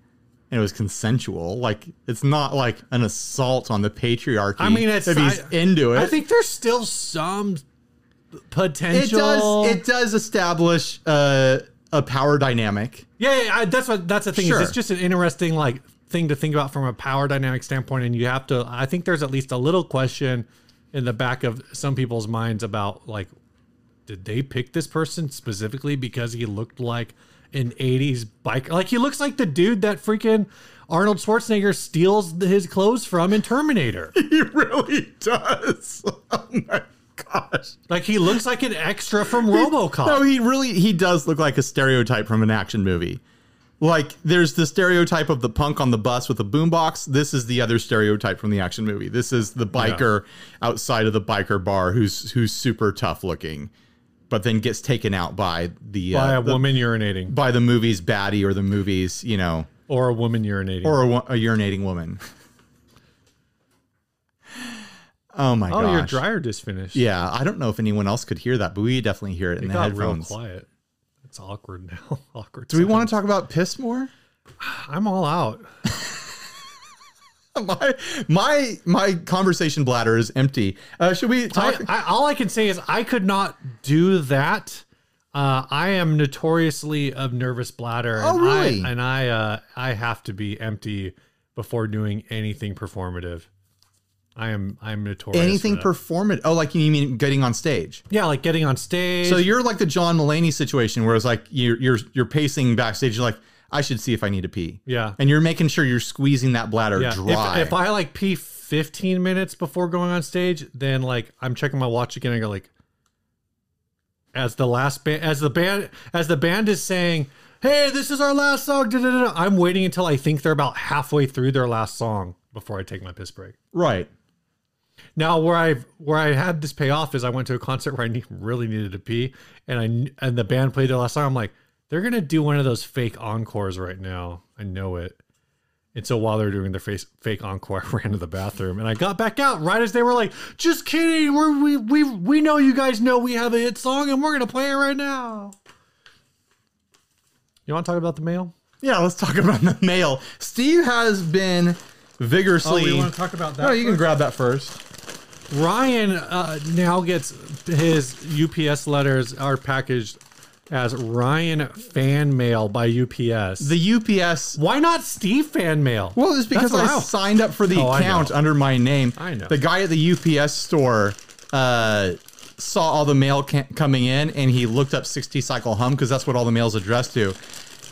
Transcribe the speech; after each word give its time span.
and 0.51 0.59
it 0.59 0.61
was 0.61 0.73
consensual. 0.73 1.57
Like 1.57 1.87
it's 2.07 2.23
not 2.23 2.53
like 2.53 2.77
an 2.91 3.03
assault 3.03 3.71
on 3.71 3.81
the 3.81 3.89
patriarchy. 3.89 4.57
I 4.59 4.69
mean, 4.69 4.89
it's 4.89 5.07
if 5.07 5.17
he's 5.17 5.41
I- 5.41 5.49
into 5.51 5.93
it. 5.93 5.99
I 5.99 6.07
think 6.07 6.27
there's 6.27 6.49
still 6.49 6.85
some 6.85 7.57
potential. 8.49 9.63
it 9.65 9.69
does. 9.69 9.75
It 9.75 9.85
does 9.85 10.13
establish 10.13 10.99
uh, 11.05 11.59
a 11.93 12.01
power 12.01 12.37
dynamic. 12.37 13.05
Yeah, 13.17 13.41
yeah 13.41 13.55
I, 13.55 13.65
that's 13.65 13.87
what 13.87 14.07
that's 14.07 14.25
the 14.25 14.33
thing. 14.33 14.47
Sure. 14.47 14.61
Is 14.61 14.67
it's 14.67 14.75
just 14.75 14.91
an 14.91 14.99
interesting 14.99 15.55
like 15.55 15.81
thing 16.09 16.27
to 16.27 16.35
think 16.35 16.53
about 16.53 16.73
from 16.73 16.83
a 16.83 16.93
power 16.93 17.27
dynamic 17.27 17.63
standpoint, 17.63 18.03
and 18.03 18.15
you 18.15 18.27
have 18.27 18.45
to. 18.47 18.65
I 18.67 18.85
think 18.85 19.05
there's 19.05 19.23
at 19.23 19.31
least 19.31 19.51
a 19.51 19.57
little 19.57 19.85
question 19.85 20.45
in 20.93 21.05
the 21.05 21.13
back 21.13 21.45
of 21.45 21.63
some 21.71 21.95
people's 21.95 22.27
minds 22.27 22.63
about 22.63 23.07
like, 23.07 23.29
did 24.05 24.25
they 24.25 24.41
pick 24.41 24.73
this 24.73 24.87
person 24.87 25.29
specifically 25.29 25.95
because 25.95 26.33
he 26.33 26.45
looked 26.45 26.81
like 26.81 27.13
an 27.53 27.71
'80s 27.71 28.25
biker? 28.45 28.69
Like 28.69 28.87
he 28.87 28.97
looks 28.97 29.19
like 29.19 29.37
the 29.37 29.45
dude 29.45 29.81
that 29.81 29.97
freaking 29.97 30.47
Arnold 30.89 31.17
Schwarzenegger 31.17 31.75
steals 31.75 32.33
his 32.41 32.67
clothes 32.67 33.05
from 33.05 33.31
in 33.33 33.41
Terminator. 33.41 34.11
He 34.29 34.41
really 34.41 35.13
does. 35.19 36.03
Oh 36.31 36.47
my 36.51 36.81
gosh. 37.15 37.73
like 37.89 38.03
he 38.03 38.17
looks 38.17 38.45
like 38.45 38.63
an 38.63 38.73
extra 38.73 39.25
from 39.25 39.47
RoboCop. 39.47 40.05
No, 40.07 40.21
he 40.21 40.39
really 40.39 40.73
he 40.73 40.93
does 40.93 41.27
look 41.27 41.39
like 41.39 41.57
a 41.57 41.63
stereotype 41.63 42.25
from 42.27 42.41
an 42.43 42.49
action 42.49 42.83
movie. 42.83 43.19
Like 43.81 44.11
there's 44.23 44.53
the 44.53 44.65
stereotype 44.65 45.29
of 45.29 45.41
the 45.41 45.49
punk 45.49 45.81
on 45.81 45.91
the 45.91 45.97
bus 45.97 46.29
with 46.29 46.39
a 46.39 46.43
boombox. 46.45 47.05
This 47.05 47.33
is 47.33 47.47
the 47.47 47.59
other 47.61 47.79
stereotype 47.79 48.39
from 48.39 48.49
the 48.51 48.59
action 48.59 48.85
movie. 48.85 49.09
This 49.09 49.33
is 49.33 49.53
the 49.53 49.65
biker 49.67 50.23
outside 50.61 51.05
of 51.05 51.13
the 51.13 51.21
biker 51.21 51.61
bar 51.61 51.91
who's 51.91 52.31
who's 52.31 52.51
super 52.53 52.91
tough 52.91 53.23
looking, 53.23 53.69
but 54.31 54.43
then 54.43 54.59
gets 54.61 54.81
taken 54.81 55.13
out 55.13 55.35
by 55.35 55.69
the 55.91 56.13
by 56.13 56.35
uh, 56.35 56.39
a 56.39 56.43
the- 56.43 56.51
woman 56.53 56.75
urinating, 56.75 57.35
by 57.35 57.51
the 57.51 57.61
movie's 57.61 58.01
baddie 58.01 58.43
or 58.43 58.55
the 58.55 58.63
movie's 58.63 59.23
you 59.23 59.37
know 59.37 59.67
or 59.87 60.07
a 60.07 60.13
woman 60.13 60.43
urinating. 60.43 60.85
or 60.85 61.03
a, 61.03 61.15
a 61.17 61.37
urinating 61.37 61.83
woman. 61.83 62.17
Oh 65.33 65.55
my 65.55 65.69
god! 65.69 65.85
Oh, 65.85 65.91
your 65.93 66.05
dryer 66.05 66.41
just 66.41 66.61
finished. 66.65 66.93
Yeah, 66.93 67.31
I 67.31 67.45
don't 67.45 67.57
know 67.57 67.69
if 67.69 67.79
anyone 67.79 68.05
else 68.05 68.25
could 68.25 68.39
hear 68.39 68.57
that, 68.57 68.75
but 68.75 68.81
we 68.81 68.99
definitely 68.99 69.37
hear 69.37 69.53
it 69.53 69.59
in 69.59 69.63
It 69.63 69.67
the 69.69 69.73
got 69.73 69.93
real 69.95 70.17
quiet. 70.17 70.67
It's 71.23 71.39
awkward 71.39 71.89
now. 71.89 72.19
awkward. 72.35 72.67
Do 72.67 72.77
we 72.77 72.83
want 72.83 73.07
to 73.07 73.15
talk 73.15 73.23
about 73.23 73.49
piss 73.49 73.79
more? 73.79 74.09
I'm 74.89 75.07
all 75.07 75.23
out. 75.23 75.65
my 77.63 77.93
my 78.27 78.79
my 78.85 79.13
conversation 79.13 79.83
bladder 79.83 80.17
is 80.17 80.31
empty. 80.35 80.77
Uh, 80.99 81.13
should 81.13 81.29
we 81.29 81.47
talk? 81.47 81.81
I, 81.89 82.03
all 82.07 82.25
I 82.25 82.33
can 82.33 82.49
say 82.49 82.67
is 82.67 82.79
I 82.87 83.03
could 83.03 83.25
not 83.25 83.57
do 83.81 84.19
that. 84.19 84.85
Uh, 85.33 85.65
I 85.69 85.89
am 85.89 86.17
notoriously 86.17 87.13
of 87.13 87.33
nervous 87.33 87.71
bladder. 87.71 88.21
Oh, 88.23 88.35
and 88.35 88.41
really? 88.41 88.83
I, 88.83 88.89
and 88.89 89.01
I 89.01 89.27
uh, 89.27 89.59
I 89.75 89.93
have 89.93 90.23
to 90.23 90.33
be 90.33 90.59
empty 90.59 91.13
before 91.55 91.87
doing 91.87 92.23
anything 92.29 92.73
performative. 92.73 93.43
I 94.35 94.49
am 94.49 94.77
I'm 94.81 95.03
notorious. 95.03 95.43
anything 95.43 95.77
performative? 95.77 96.41
Oh, 96.45 96.53
like 96.53 96.73
you 96.73 96.89
mean 96.89 97.17
getting 97.17 97.43
on 97.43 97.53
stage? 97.53 98.03
yeah, 98.09 98.25
like 98.25 98.41
getting 98.41 98.63
on 98.63 98.77
stage. 98.77 99.27
So 99.27 99.37
you're 99.37 99.61
like 99.61 99.77
the 99.77 99.85
John 99.85 100.17
Mulaney 100.17 100.53
situation, 100.53 101.05
where 101.05 101.15
it's 101.15 101.25
like 101.25 101.45
you're 101.49 101.77
you're 101.79 101.99
you're 102.13 102.25
pacing 102.25 102.77
backstage. 102.77 103.17
You're 103.17 103.25
like, 103.25 103.37
I 103.71 103.81
should 103.81 103.99
see 103.99 104.13
if 104.13 104.23
I 104.23 104.29
need 104.29 104.41
to 104.41 104.49
pee. 104.49 104.81
yeah, 104.85 105.13
and 105.17 105.29
you're 105.29 105.41
making 105.41 105.69
sure 105.69 105.85
you're 105.85 105.99
squeezing 105.99 106.53
that 106.53 106.69
bladder 106.69 107.01
yeah. 107.01 107.13
dry. 107.13 107.59
If, 107.59 107.67
if 107.67 107.73
I 107.73 107.89
like 107.89 108.13
pee 108.13 108.35
15 108.35 109.21
minutes 109.21 109.55
before 109.55 109.87
going 109.87 110.11
on 110.11 110.23
stage, 110.23 110.65
then 110.73 111.01
like 111.01 111.31
I'm 111.41 111.55
checking 111.55 111.79
my 111.79 111.87
watch 111.87 112.17
again. 112.17 112.31
and 112.31 112.37
I 112.37 112.41
go 112.41 112.49
like, 112.49 112.69
as 114.33 114.55
the 114.55 114.67
last 114.67 115.03
band, 115.03 115.23
as 115.23 115.39
the 115.39 115.49
band, 115.49 115.89
as 116.13 116.27
the 116.27 116.37
band 116.37 116.69
is 116.69 116.83
saying, 116.83 117.27
"Hey, 117.61 117.89
this 117.91 118.11
is 118.11 118.21
our 118.21 118.33
last 118.33 118.65
song," 118.65 118.89
da, 118.89 118.99
da, 118.99 119.11
da, 119.11 119.23
da," 119.25 119.33
I'm 119.35 119.57
waiting 119.57 119.85
until 119.85 120.05
I 120.05 120.17
think 120.17 120.41
they're 120.41 120.51
about 120.51 120.77
halfway 120.77 121.25
through 121.25 121.51
their 121.51 121.67
last 121.67 121.97
song 121.97 122.35
before 122.53 122.79
I 122.79 122.83
take 122.83 123.01
my 123.03 123.11
piss 123.11 123.31
break. 123.31 123.55
right. 123.73 124.09
Now, 125.15 125.39
where 125.39 125.55
I 125.55 125.75
where 125.97 126.17
I 126.17 126.33
had 126.33 126.61
this 126.61 126.73
pay 126.73 126.89
off 126.89 127.15
is 127.15 127.23
I 127.23 127.29
went 127.29 127.47
to 127.47 127.55
a 127.55 127.59
concert 127.59 127.97
where 127.97 128.05
I 128.05 128.09
ne- 128.09 128.23
really 128.29 128.67
needed 128.67 128.91
to 128.93 128.99
pee, 128.99 129.33
and 129.67 129.79
I 129.79 130.25
and 130.25 130.37
the 130.37 130.43
band 130.43 130.73
played 130.73 130.89
their 130.89 130.97
last 130.97 131.13
song. 131.13 131.25
I'm 131.25 131.33
like, 131.33 131.51
they're 131.91 132.01
gonna 132.01 132.21
do 132.21 132.41
one 132.41 132.57
of 132.57 132.63
those 132.63 132.83
fake 132.83 133.21
encores 133.21 133.77
right 133.77 133.99
now. 133.99 134.43
I 134.57 134.63
know 134.63 134.95
it. 134.95 135.19
And 135.93 136.07
so 136.07 136.15
while 136.17 136.37
they're 136.37 136.49
doing 136.49 136.71
their 136.71 136.79
face, 136.79 137.05
fake 137.19 137.43
encore, 137.43 137.83
I 137.93 137.97
ran 137.97 138.13
to 138.13 138.17
the 138.17 138.27
bathroom 138.27 138.79
and 138.79 138.87
I 138.87 138.93
got 138.93 139.17
back 139.17 139.39
out 139.39 139.61
right 139.61 139.81
as 139.81 139.91
they 139.91 140.01
were 140.01 140.13
like, 140.13 140.31
"Just 140.55 140.85
kidding, 140.85 141.35
we're, 141.35 141.61
we 141.61 141.77
we 141.77 142.03
we 142.03 142.41
know 142.41 142.57
you 142.57 142.73
guys 142.73 143.01
know 143.01 143.19
we 143.19 143.33
have 143.33 143.53
a 143.53 143.59
hit 143.59 143.77
song 143.77 144.09
and 144.09 144.23
we're 144.23 144.31
gonna 144.31 144.47
play 144.47 144.71
it 144.71 144.75
right 144.75 144.95
now." 144.95 145.51
You 147.65 147.73
want 147.73 147.85
to 147.85 147.91
talk 147.91 147.97
about 147.97 148.15
the 148.15 148.21
mail? 148.21 148.55
Yeah, 148.81 148.97
let's 148.99 149.15
talk 149.15 149.35
about 149.35 149.61
the 149.61 149.77
mail. 149.81 150.21
Steve 150.39 150.85
has 150.85 151.21
been 151.21 151.75
vigorously. 152.19 152.83
Oh, 152.83 152.85
we 152.85 152.93
want 152.93 153.13
to 153.13 153.19
talk 153.19 153.33
about 153.33 153.55
that? 153.57 153.69
oh, 153.69 153.71
you 153.73 153.85
can 153.85 153.97
grab 153.97 154.17
that 154.19 154.33
first. 154.33 154.81
Ryan 155.53 156.11
uh, 156.11 156.57
now 156.73 157.01
gets 157.01 157.31
his 157.67 158.15
UPS 158.41 158.87
letters 158.87 159.33
are 159.33 159.57
packaged 159.57 160.17
as 160.71 160.95
Ryan 160.95 161.67
fan 161.67 162.35
mail 162.35 162.69
by 162.69 162.85
UPS. 162.87 163.59
The 163.59 163.93
UPS. 164.21 164.57
Why 164.57 164.79
not 164.79 165.01
Steve 165.01 165.47
fan 165.47 165.83
mail? 165.83 166.13
Well, 166.15 166.33
it's 166.33 166.47
because 166.47 166.73
I 166.73 166.99
signed 166.99 167.41
up 167.41 167.51
for 167.53 167.67
the 167.67 167.81
Oh, 167.81 167.91
account 167.91 168.31
under 168.31 168.53
my 168.53 168.77
name. 168.77 169.13
I 169.17 169.33
know. 169.33 169.47
The 169.47 169.57
guy 169.57 169.83
at 169.83 169.89
the 169.89 170.11
UPS 170.13 170.53
store 170.53 171.13
uh, 171.51 172.13
saw 172.57 172.83
all 172.83 173.05
the 173.05 173.13
mail 173.15 173.43
ca- 173.43 173.65
coming 173.75 174.05
in, 174.05 174.29
and 174.31 174.49
he 174.49 174.65
looked 174.65 174.93
up 174.93 175.05
60 175.05 175.41
Cycle 175.41 175.75
Hum 175.75 175.91
because 175.93 176.09
that's 176.09 176.25
what 176.25 176.35
all 176.37 176.45
the 176.45 176.51
mail's 176.51 176.75
addressed 176.75 177.13
to. 177.15 177.33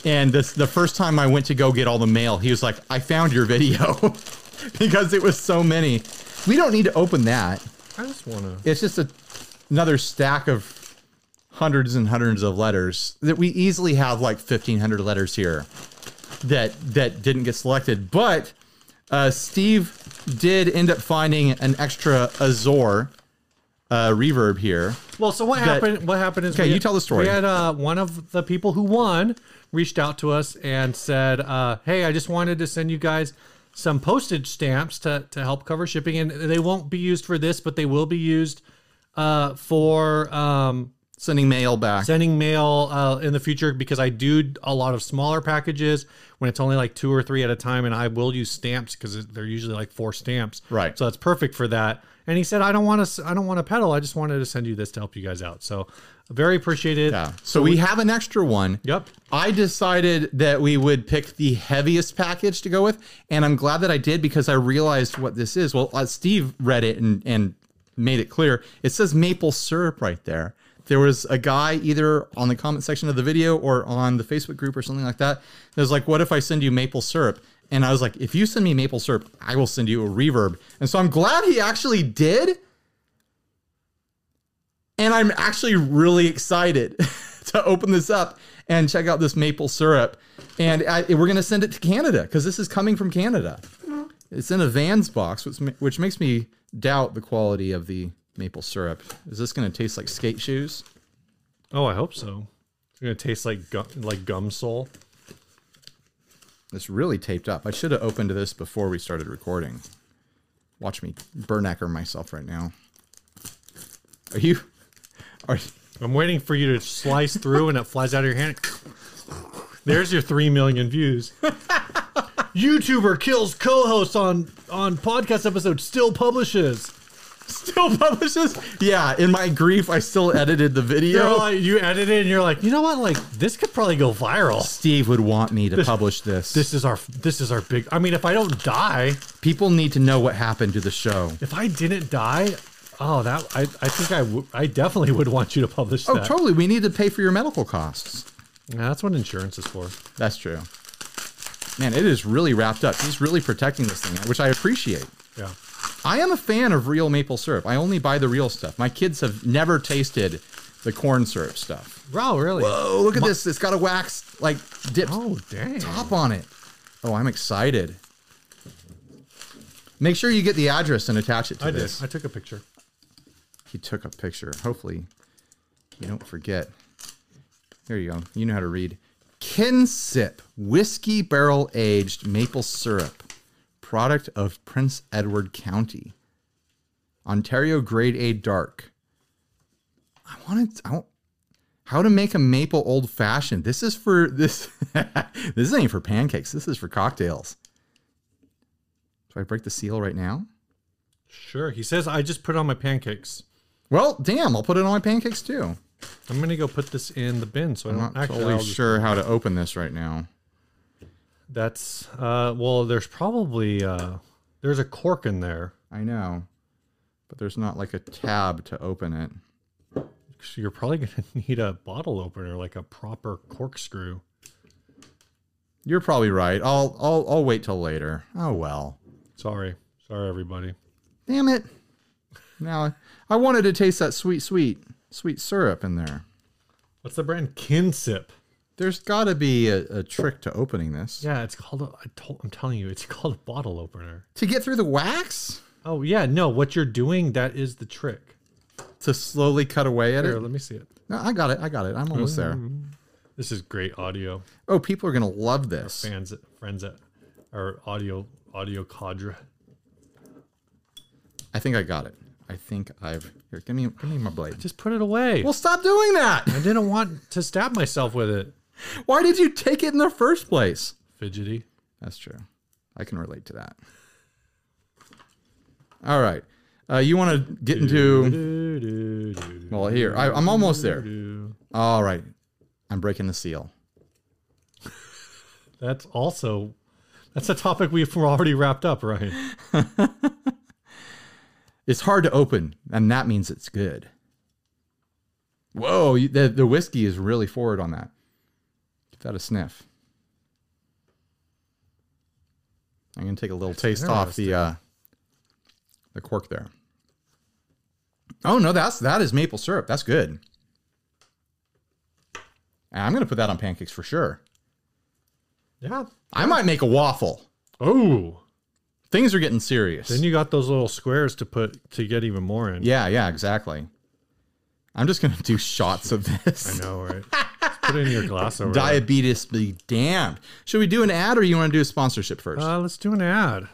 And 0.06 0.32
this, 0.32 0.54
the 0.54 0.68
first 0.68 0.96
time 0.96 1.20
I 1.20 1.28
went 1.28 1.46
to 1.48 1.56
go 1.56 1.74
get 1.74 1.86
all 1.88 2.00
the 2.00 2.08
mail, 2.08 2.38
he 2.38 2.50
was 2.52 2.64
like, 2.64 2.78
"I 2.90 3.00
found 3.00 3.34
your 3.34 3.44
video," 3.46 3.96
because 4.80 5.12
it 5.14 5.22
was 5.22 5.38
so 5.38 5.62
many. 5.62 6.02
We 6.48 6.56
don't 6.56 6.72
need 6.72 6.86
to 6.86 6.94
open 6.94 7.26
that. 7.26 7.62
I 7.98 8.06
just 8.06 8.26
want 8.26 8.44
to. 8.64 8.70
It's 8.70 8.80
just 8.80 8.98
a, 8.98 9.10
another 9.70 9.98
stack 9.98 10.48
of 10.48 10.64
hundreds 11.60 11.94
and 11.96 12.08
hundreds 12.08 12.42
of 12.42 12.58
letters 12.58 13.18
that 13.22 13.38
we 13.38 13.50
easily 13.50 13.96
have 13.96 14.22
like 14.22 14.38
1500 14.38 15.00
letters 15.02 15.36
here 15.36 15.66
that 16.44 16.72
that 16.82 17.22
didn't 17.22 17.44
get 17.44 17.54
selected 17.54 18.10
but 18.10 18.54
uh, 19.12 19.30
steve 19.30 20.02
did 20.40 20.70
end 20.70 20.90
up 20.90 21.00
finding 21.00 21.52
an 21.52 21.76
extra 21.78 22.30
azor 22.40 23.10
uh, 23.92 24.10
reverb 24.12 24.60
here 24.60 24.96
Well, 25.18 25.32
so 25.32 25.44
what 25.46 25.60
that- 25.60 25.66
happened? 25.66 26.08
What 26.08 26.18
happened 26.20 26.46
is 26.46 26.56
Okay, 26.56 26.64
we 26.64 26.68
you 26.70 26.74
had- 26.76 26.82
tell 26.84 26.94
the 26.94 27.02
story. 27.02 27.24
We 27.26 27.30
had 27.30 27.44
uh, 27.44 27.74
one 27.74 27.98
of 27.98 28.32
the 28.32 28.44
people 28.44 28.74
who 28.74 28.84
won 28.84 29.36
reached 29.72 29.98
out 29.98 30.20
to 30.20 30.30
us 30.32 30.56
and 30.58 30.96
said, 30.96 31.40
uh, 31.42 31.78
"Hey, 31.86 32.06
I 32.06 32.12
just 32.12 32.30
wanted 32.30 32.60
to 32.60 32.68
send 32.68 32.92
you 32.92 33.00
guys." 33.00 33.34
Some 33.74 34.00
postage 34.00 34.46
stamps 34.48 35.00
to, 35.00 35.26
to 35.32 35.40
help 35.42 35.66
cover 35.66 35.88
shipping, 35.88 36.18
and 36.20 36.30
they 36.30 36.60
won't 36.60 36.92
be 36.92 37.00
used 37.00 37.26
for 37.26 37.40
this, 37.40 37.60
but 37.62 37.76
they 37.76 37.86
will 37.88 38.06
be 38.06 38.18
used 38.18 38.62
uh, 39.18 39.56
for 39.56 40.32
um, 40.34 40.94
sending 41.22 41.50
mail 41.50 41.76
back 41.76 42.06
sending 42.06 42.38
mail 42.38 42.88
uh, 42.92 43.18
in 43.18 43.34
the 43.34 43.40
future 43.42 43.74
because 43.74 44.00
I 44.00 44.08
do 44.08 44.54
a 44.64 44.74
lot 44.74 44.94
of 44.94 45.04
smaller 45.04 45.42
packages 45.42 46.06
when 46.38 46.48
it's 46.48 46.62
only 46.62 46.78
like 46.78 46.96
two 46.96 47.14
or 47.14 47.22
three 47.22 47.44
at 47.44 47.50
a 47.50 47.56
time, 47.58 47.84
and 47.84 47.94
I 47.94 48.08
will 48.08 48.34
use 48.34 48.50
stamps 48.50 48.96
because 48.96 49.28
they're 49.28 49.44
usually 49.44 49.74
like 49.76 49.92
four 49.92 50.14
stamps. 50.14 50.62
Right. 50.70 50.98
So 50.98 51.04
that's 51.04 51.18
perfect 51.18 51.54
for 51.56 51.68
that. 51.68 52.02
And 52.26 52.38
he 52.38 52.44
said, 52.46 52.62
"I 52.62 52.72
don't 52.72 52.86
want 52.86 53.06
to. 53.06 53.26
I 53.26 53.34
don't 53.34 53.46
want 53.48 53.58
to 53.58 53.64
pedal. 53.64 53.92
I 53.92 54.00
just 54.00 54.16
wanted 54.16 54.40
to 54.40 54.46
send 54.46 54.66
you 54.66 54.76
this 54.76 54.92
to 54.94 55.02
help 55.02 55.16
you 55.18 55.24
guys 55.24 55.42
out." 55.42 55.62
So 55.64 55.88
very 56.30 56.56
appreciated. 56.56 57.12
yeah 57.12 57.32
so 57.42 57.60
we 57.60 57.78
have 57.78 57.98
an 57.98 58.08
extra 58.08 58.46
one 58.46 58.80
Yep. 58.84 59.08
I 59.32 59.50
decided 59.50 60.30
that 60.34 60.62
we 60.62 60.78
would 60.78 61.08
pick 61.08 61.36
the 61.38 61.56
heaviest 61.56 62.16
package 62.16 62.62
to 62.62 62.70
go 62.70 62.84
with, 62.84 63.00
and 63.32 63.44
I'm 63.44 63.56
glad 63.56 63.80
that 63.82 63.90
I 63.90 63.98
did 63.98 64.22
because 64.22 64.48
I 64.48 64.54
realized 64.54 65.18
what 65.18 65.36
this 65.36 65.58
is. 65.58 65.74
Well, 65.74 65.90
uh, 65.92 66.06
Steve 66.06 66.54
read 66.60 66.84
it 66.84 66.98
and, 67.00 67.24
and 67.26 67.56
made 67.98 68.20
it 68.20 68.30
clear. 68.30 68.64
It 68.84 68.92
says 68.92 69.16
maple 69.16 69.52
syrup 69.52 70.02
right 70.02 70.24
there. 70.26 70.54
There 70.90 71.00
was 71.00 71.26
a 71.26 71.38
guy 71.38 71.76
either 71.76 72.28
on 72.36 72.50
the 72.50 72.56
comment 72.56 72.84
section 72.84 73.10
of 73.10 73.16
the 73.16 73.22
video 73.22 73.56
or 73.56 73.86
on 73.86 74.18
the 74.18 74.24
Facebook 74.24 74.58
group 74.58 74.76
or 74.76 74.82
something 74.82 75.06
like 75.06 75.20
that. 75.20 75.40
That 75.76 75.82
was 75.82 75.92
like, 75.92 76.08
"What 76.08 76.20
if 76.20 76.32
I 76.32 76.40
send 76.40 76.64
you 76.64 76.72
maple 76.72 77.02
syrup?" 77.02 77.40
And 77.70 77.86
I 77.86 77.92
was 77.92 78.02
like, 78.02 78.18
"If 78.18 78.34
you 78.34 78.48
send 78.48 78.64
me 78.64 78.74
maple 78.74 79.00
syrup, 79.00 79.30
I 79.40 79.56
will 79.56 79.68
send 79.68 79.88
you 79.88 80.04
a 80.04 80.10
reverb." 80.10 80.58
And 80.80 80.90
so 80.90 80.98
I'm 80.98 81.10
glad 81.10 81.46
he 81.46 81.62
actually 81.62 82.02
did. 82.02 82.58
And 84.98 85.14
I'm 85.14 85.32
actually 85.38 85.76
really 85.76 86.26
excited 86.26 86.98
to 87.46 87.64
open 87.64 87.92
this 87.92 88.10
up 88.10 88.40
and 88.68 88.90
check 88.90 89.08
out 89.08 89.20
this 89.20 89.36
maple 89.36 89.68
syrup. 89.68 90.18
And 90.58 90.84
I, 90.88 91.04
we're 91.04 91.28
going 91.28 91.36
to 91.36 91.44
send 91.44 91.64
it 91.64 91.72
to 91.74 91.80
Canada 91.80 92.24
because 92.24 92.44
this 92.44 92.58
is 92.58 92.68
coming 92.68 92.96
from 92.96 93.12
Canada. 93.12 93.60
Mm-hmm. 93.84 94.04
It's 94.32 94.52
in 94.52 94.60
a 94.60 94.68
Vans 94.68 95.10
box, 95.10 95.46
which, 95.46 95.58
which 95.80 96.00
makes 96.00 96.20
me 96.20 96.48
doubt 96.78 97.14
the 97.14 97.22
quality 97.22 97.72
of 97.72 97.88
the 97.88 98.10
maple 98.40 98.64
syrup. 98.64 99.04
Is 99.30 99.38
this 99.38 99.54
going 99.54 99.72
to 99.72 99.78
taste 99.78 99.98
like 99.98 100.10
skate 100.10 100.42
shoes? 100.42 100.84
Oh, 101.72 101.86
I 101.86 101.94
hope 101.94 102.16
so. 102.16 102.48
It's 102.92 103.00
gonna 103.00 103.16
taste 103.16 103.46
like 103.46 103.70
gum, 103.70 103.86
like 103.96 104.26
gum 104.26 104.52
sole. 104.52 104.90
It's 106.74 106.90
really 106.90 107.18
taped 107.18 107.48
up. 107.48 107.66
I 107.66 107.72
should 107.72 107.92
have 107.92 108.04
opened 108.04 108.32
this 108.32 108.54
before 108.54 108.90
we 108.90 109.00
started 109.00 109.28
recording. 109.28 109.82
Watch 110.80 111.02
me 111.02 111.14
burnecker 111.38 111.90
myself 111.90 112.34
right 112.34 112.46
now. 112.46 112.72
Are 114.34 114.40
you? 114.40 114.60
Are 115.48 115.60
I'm 116.02 116.14
waiting 116.14 116.40
for 116.40 116.56
you 116.56 116.74
to 116.74 116.82
slice 116.82 117.38
through 117.38 117.70
and 117.70 117.78
it 117.78 117.86
flies 117.86 118.14
out 118.14 118.26
of 118.26 118.26
your 118.26 118.36
hand. 118.36 118.58
There's 119.86 120.12
your 120.12 120.22
three 120.22 120.50
million 120.50 120.90
views. 120.90 121.32
YouTuber 121.42 123.20
kills 123.20 123.54
co-host 123.56 124.16
on 124.16 124.52
on 124.70 124.98
podcast 124.98 125.46
episode 125.46 125.80
still 125.80 126.12
publishes. 126.12 126.92
Still 127.50 127.98
publishes? 127.98 128.58
Yeah. 128.80 129.16
In 129.18 129.32
my 129.32 129.50
grief, 129.50 129.90
I 129.90 130.00
still 130.00 130.36
edited 130.36 130.74
the 130.76 130.82
video. 130.82 131.38
Like, 131.38 131.60
you 131.60 131.80
edit 131.80 132.10
it 132.10 132.22
and 132.22 132.30
you're 132.30 132.42
like, 132.42 132.64
you 132.64 132.72
know 132.72 132.82
what? 132.82 132.98
Like 133.00 133.18
this 133.32 133.58
could 133.58 133.74
probably 133.74 133.96
go 133.96 134.12
viral. 134.12 134.62
Steve 134.62 135.08
would 135.08 135.20
want 135.20 135.52
me 135.52 135.70
to 135.70 135.84
publish 135.84 136.22
this. 136.22 136.54
This 136.54 136.74
is 136.74 136.86
our 136.86 136.98
this 137.22 137.42
is 137.42 137.52
our 137.52 137.62
big. 137.62 137.88
I 137.92 138.00
mean, 138.00 138.14
if 138.14 138.26
I 138.26 138.34
don't 138.34 138.64
die, 138.64 139.14
People 139.42 139.70
need 139.70 139.94
to 139.94 140.00
know 140.00 140.20
what 140.20 140.36
happened 140.36 140.74
to 140.74 140.80
the 140.82 140.92
show. 140.92 141.32
if 141.42 141.54
I 141.54 141.68
didn't 141.68 142.10
die, 142.10 142.56
oh 143.00 143.24
that 143.24 143.46
I 143.56 143.62
I 143.62 143.88
think 143.90 144.12
I 144.12 144.20
w- 144.20 144.46
I 144.54 144.66
definitely 144.68 145.12
would 145.12 145.28
want 145.30 145.56
you 145.56 145.62
to 145.62 145.68
publish 145.68 146.08
Oh, 146.10 146.16
that. 146.16 146.26
totally. 146.26 146.52
We 146.54 146.68
need 146.68 146.84
to 146.84 146.90
pay 146.90 147.10
for 147.10 147.22
your 147.22 147.32
medical 147.32 147.66
costs. 147.66 148.26
Yeah, 148.68 148.80
that's 148.90 149.02
what 149.02 149.14
insurance 149.14 149.58
is 149.58 149.66
for. 149.66 149.90
That's 150.18 150.38
true. 150.38 150.60
Man, 151.80 151.94
it 151.94 152.06
is 152.06 152.26
really 152.26 152.54
wrapped 152.54 152.84
up. 152.84 152.96
He's 152.96 153.22
really 153.22 153.40
protecting 153.42 153.88
this 153.88 154.02
thing, 154.02 154.28
which 154.28 154.40
I 154.42 154.50
appreciate. 154.50 155.06
Yeah. 155.38 155.50
I 156.06 156.20
am 156.20 156.32
a 156.32 156.38
fan 156.38 156.72
of 156.72 156.88
real 156.88 157.10
maple 157.10 157.38
syrup. 157.38 157.66
I 157.66 157.76
only 157.76 158.00
buy 158.00 158.18
the 158.18 158.28
real 158.28 158.50
stuff. 158.50 158.80
My 158.80 158.90
kids 158.90 159.20
have 159.22 159.46
never 159.46 159.80
tasted 159.80 160.42
the 160.84 160.94
corn 160.94 161.26
syrup 161.26 161.58
stuff. 161.58 162.08
Wow, 162.14 162.38
really? 162.38 162.64
Oh, 162.66 163.02
look 163.04 163.18
at 163.18 163.24
this. 163.24 163.46
It's 163.46 163.60
got 163.60 163.74
a 163.74 163.78
wax 163.78 164.40
like 164.42 164.58
dipped 164.94 165.12
Oh, 165.14 165.38
dang. 165.50 165.80
top 165.80 166.12
on 166.12 166.32
it. 166.32 166.46
Oh, 167.04 167.14
I'm 167.14 167.28
excited. 167.28 167.96
Make 170.00 170.16
sure 170.16 170.30
you 170.30 170.42
get 170.42 170.56
the 170.56 170.70
address 170.70 171.10
and 171.10 171.18
attach 171.18 171.52
it 171.52 171.60
to 171.60 171.66
I 171.66 171.72
did. 171.72 171.82
this. 171.82 172.02
I 172.02 172.08
took 172.08 172.24
a 172.24 172.30
picture. 172.30 172.62
He 173.70 173.78
took 173.78 174.06
a 174.06 174.10
picture. 174.10 174.52
Hopefully, 174.64 175.04
you 176.00 176.08
don't 176.08 176.26
forget. 176.26 176.70
There 177.88 177.98
you 177.98 178.12
go. 178.12 178.20
You 178.34 178.46
know 178.46 178.54
how 178.54 178.62
to 178.62 178.68
read. 178.68 178.98
Kinsip 179.42 180.42
whiskey 180.58 181.22
barrel 181.22 181.70
aged 181.74 182.26
maple 182.26 182.64
syrup, 182.64 183.24
product 183.90 184.30
of 184.36 184.64
Prince 184.66 185.02
Edward 185.12 185.52
County. 185.52 186.14
Ontario 187.26 187.82
Grade 187.82 188.16
A 188.18 188.34
Dark. 188.34 188.92
I 190.28 190.36
wanted. 190.48 190.80
I 190.86 190.92
want, 190.92 191.06
how 191.86 192.04
to 192.04 192.10
make 192.12 192.36
a 192.36 192.40
maple 192.40 192.84
old 192.86 193.10
fashioned. 193.10 193.64
This 193.64 193.82
is 193.82 193.96
for 193.96 194.30
this. 194.32 194.70
this 195.56 195.74
ain't 195.74 195.90
for 195.90 196.00
pancakes. 196.00 196.52
This 196.52 196.68
is 196.68 196.78
for 196.78 196.88
cocktails. 196.88 197.58
Do 199.34 199.40
I 199.40 199.44
break 199.44 199.64
the 199.64 199.72
seal 199.72 200.00
right 200.00 200.16
now? 200.16 200.46
Sure. 201.28 201.72
He 201.72 201.82
says 201.82 202.08
I 202.08 202.22
just 202.22 202.44
put 202.44 202.56
it 202.56 202.60
on 202.60 202.68
my 202.68 202.76
pancakes. 202.76 203.42
Well, 203.90 204.20
damn, 204.22 204.56
I'll 204.56 204.62
put 204.62 204.78
it 204.78 204.86
on 204.86 204.92
my 204.92 205.00
pancakes 205.00 205.42
too. 205.42 205.76
I'm 206.30 206.40
gonna 206.40 206.56
go 206.56 206.68
put 206.68 206.92
this 206.92 207.10
in 207.10 207.40
the 207.40 207.48
bin 207.48 207.76
so 207.76 207.90
I 207.90 207.94
I'm 207.94 208.00
don't 208.00 208.14
not 208.14 208.24
actually. 208.24 208.44
totally 208.44 208.64
sure 208.66 209.00
how 209.00 209.16
to 209.16 209.26
open 209.26 209.56
this 209.56 209.76
right 209.76 209.92
now. 209.92 210.28
That's 211.50 212.08
uh 212.18 212.54
well 212.58 212.86
there's 212.86 213.08
probably 213.08 213.84
uh 213.84 214.18
there's 214.62 214.80
a 214.80 214.86
cork 214.86 215.26
in 215.26 215.40
there. 215.40 215.74
I 215.92 216.00
know, 216.00 216.44
but 217.28 217.40
there's 217.40 217.58
not 217.58 217.78
like 217.78 217.94
a 217.94 218.00
tab 218.00 218.64
to 218.66 218.82
open 218.82 219.14
it. 219.14 219.32
So 220.42 220.62
you're 220.62 220.72
probably 220.72 221.00
gonna 221.00 221.24
need 221.48 221.60
a 221.60 221.74
bottle 221.74 222.20
opener, 222.20 222.56
like 222.56 222.76
a 222.76 222.84
proper 222.84 223.38
corkscrew. 223.50 224.22
You're 225.86 226.02
probably 226.02 226.30
right. 226.30 226.62
I'll 226.64 226.96
I'll 227.00 227.26
I'll 227.28 227.46
wait 227.46 227.64
till 227.64 227.80
later. 227.80 228.24
Oh 228.36 228.54
well. 228.54 228.98
Sorry. 229.36 229.76
Sorry 230.08 230.30
everybody. 230.30 230.74
Damn 231.28 231.48
it. 231.48 231.64
Now 232.60 232.96
I 233.30 233.36
wanted 233.38 233.64
to 233.64 233.74
taste 233.74 234.00
that 234.00 234.14
sweet, 234.14 234.42
sweet, 234.42 234.84
sweet 235.10 235.40
syrup 235.40 235.84
in 235.84 235.96
there. 235.96 236.26
What's 237.02 237.16
the 237.16 237.24
brand? 237.24 237.56
Kinsip. 237.56 238.30
There's 238.80 239.00
got 239.00 239.26
to 239.26 239.36
be 239.36 239.68
a, 239.68 239.80
a 239.90 240.04
trick 240.04 240.40
to 240.44 240.54
opening 240.54 240.94
this. 240.94 241.22
Yeah, 241.22 241.44
it's 241.44 241.54
called 241.54 241.82
a, 241.82 241.86
I 241.88 242.06
told, 242.16 242.40
I'm 242.46 242.50
telling 242.50 242.80
you, 242.80 242.88
it's 242.88 243.06
called 243.06 243.36
a 243.36 243.38
bottle 243.40 243.78
opener. 243.78 244.26
To 244.36 244.46
get 244.46 244.64
through 244.64 244.78
the 244.78 244.86
wax? 244.86 245.62
Oh 245.86 246.02
yeah, 246.02 246.26
no, 246.26 246.48
what 246.48 246.78
you're 246.78 246.86
doing, 246.86 247.34
that 247.34 247.58
is 247.58 247.76
the 247.76 247.86
trick. 247.86 248.22
To 249.02 249.14
slowly 249.14 249.66
cut 249.66 249.86
away 249.86 250.16
at 250.16 250.24
Here, 250.24 250.38
it? 250.38 250.42
let 250.42 250.52
me 250.52 250.60
see 250.60 250.76
it. 250.76 250.88
No, 251.10 251.18
I 251.18 251.34
got 251.34 251.52
it. 251.52 251.60
I 251.62 251.68
got 251.68 251.88
it. 251.88 251.96
I'm 251.98 252.10
almost 252.10 252.38
there. 252.38 252.54
Mm. 252.54 252.86
This 253.36 253.52
is 253.52 253.62
great 253.62 253.98
audio. 254.00 254.44
Oh, 254.70 254.80
people 254.80 255.10
are 255.10 255.12
going 255.12 255.30
to 255.30 255.40
love 255.40 255.70
this. 255.70 256.06
Fans 256.06 256.34
friends 256.58 256.82
at 256.86 256.96
our 257.52 257.82
audio 257.86 258.28
audio 258.54 258.86
cadre. 258.86 259.36
I 261.54 261.60
think 261.60 261.76
I 261.76 261.84
got 261.84 262.06
it. 262.06 262.16
I 262.48 262.56
think 262.56 262.92
I've. 263.02 263.30
Here, 263.52 263.60
give 263.60 263.76
me, 263.76 263.84
give 263.88 264.10
me 264.10 264.18
my 264.18 264.30
blade. 264.30 264.58
Just 264.58 264.78
put 264.78 264.94
it 264.94 265.02
away. 265.02 265.44
Well, 265.44 265.54
stop 265.54 265.84
doing 265.84 266.14
that. 266.14 266.48
I 266.48 266.60
didn't 266.60 266.88
want 266.88 267.30
to 267.32 267.44
stab 267.44 267.76
myself 267.76 268.14
with 268.14 268.30
it. 268.30 268.54
Why 269.06 269.22
did 269.24 269.38
you 269.38 269.50
take 269.50 269.84
it 269.84 269.94
in 269.94 270.00
the 270.00 270.10
first 270.10 270.48
place? 270.48 270.96
Fidgety. 271.16 271.64
That's 272.02 272.18
true. 272.18 272.38
I 272.96 273.04
can 273.04 273.18
relate 273.18 273.46
to 273.46 273.54
that. 273.54 273.76
All 276.06 276.22
right. 276.22 276.44
Uh, 276.90 276.98
you 276.98 277.18
want 277.18 277.48
to 277.48 277.58
get 277.64 277.78
into. 277.78 279.36
Well, 279.70 279.88
here. 279.88 280.16
I, 280.16 280.32
I'm 280.32 280.50
almost 280.50 280.82
there. 280.82 281.06
All 281.74 282.04
right. 282.04 282.24
I'm 282.90 283.00
breaking 283.00 283.28
the 283.28 283.34
seal. 283.34 283.70
That's 285.80 286.06
also 286.08 286.74
that's 287.36 287.48
a 287.48 287.54
topic 287.54 287.92
we've 287.92 288.18
already 288.18 288.56
wrapped 288.56 288.86
up, 288.86 289.04
right? 289.04 289.32
It's 291.90 292.02
hard 292.02 292.24
to 292.26 292.30
open, 292.30 292.76
and 292.92 293.10
that 293.10 293.26
means 293.26 293.50
it's 293.50 293.68
good. 293.68 294.10
Whoa, 295.74 296.20
the, 296.20 296.48
the 296.48 296.68
whiskey 296.68 297.04
is 297.04 297.18
really 297.18 297.48
forward 297.48 297.80
on 297.80 297.90
that. 297.90 298.12
Give 299.20 299.32
that 299.32 299.36
a 299.36 299.40
sniff. 299.40 299.84
I'm 303.18 303.24
going 303.24 303.36
to 303.36 303.42
take 303.42 303.52
a 303.52 303.56
little 303.56 303.76
taste 303.76 304.06
off 304.06 304.36
the 304.36 304.54
uh, 304.54 304.74
the 306.14 306.22
cork 306.22 306.48
there. 306.48 306.68
Oh 308.46 308.60
no, 308.60 308.72
that's 308.72 309.00
that 309.00 309.22
is 309.22 309.34
maple 309.34 309.58
syrup. 309.58 309.88
That's 309.88 310.04
good. 310.04 310.40
And 312.92 313.04
I'm 313.04 313.12
going 313.12 313.24
to 313.24 313.28
put 313.28 313.36
that 313.36 313.50
on 313.50 313.58
pancakes 313.58 313.92
for 313.92 314.04
sure. 314.04 314.42
Yeah. 315.82 316.06
I 316.32 316.46
might 316.46 316.66
make 316.66 316.82
a 316.82 316.86
waffle. 316.86 317.42
Oh. 317.80 318.42
Things 319.12 319.34
are 319.34 319.40
getting 319.40 319.60
serious. 319.60 320.08
Then 320.08 320.24
you 320.24 320.32
got 320.32 320.52
those 320.52 320.70
little 320.70 320.88
squares 320.88 321.36
to 321.36 321.46
put 321.46 321.92
to 321.92 322.08
get 322.08 322.24
even 322.24 322.44
more 322.44 322.72
in. 322.72 322.84
yeah, 322.84 323.08
yeah, 323.08 323.28
exactly. 323.28 323.88
I'm 324.96 325.08
just 325.08 325.22
going 325.22 325.34
to 325.34 325.44
do 325.44 325.58
shots 325.58 326.12
of 326.12 326.26
this. 326.46 326.80
I 326.80 326.84
know, 326.84 327.04
right? 327.04 327.24
Put 327.92 327.96
it 328.02 328.08
in 328.08 328.12
your 328.14 328.28
glass 328.28 328.60
over. 328.62 328.72
Diabetes 328.74 329.46
be 329.46 329.76
damned. 329.88 330.40
Should 330.66 330.80
we 330.80 330.88
do 330.88 331.04
an 331.04 331.12
ad 331.12 331.38
or 331.38 331.44
you 331.44 331.56
want 331.58 331.72
to 331.72 331.78
do 331.78 331.82
a 331.82 331.86
sponsorship 331.86 332.42
first? 332.42 332.62
Uh, 332.66 332.80
let's 332.80 332.98
do 332.98 333.14
an 333.14 333.22
ad. 333.22 333.68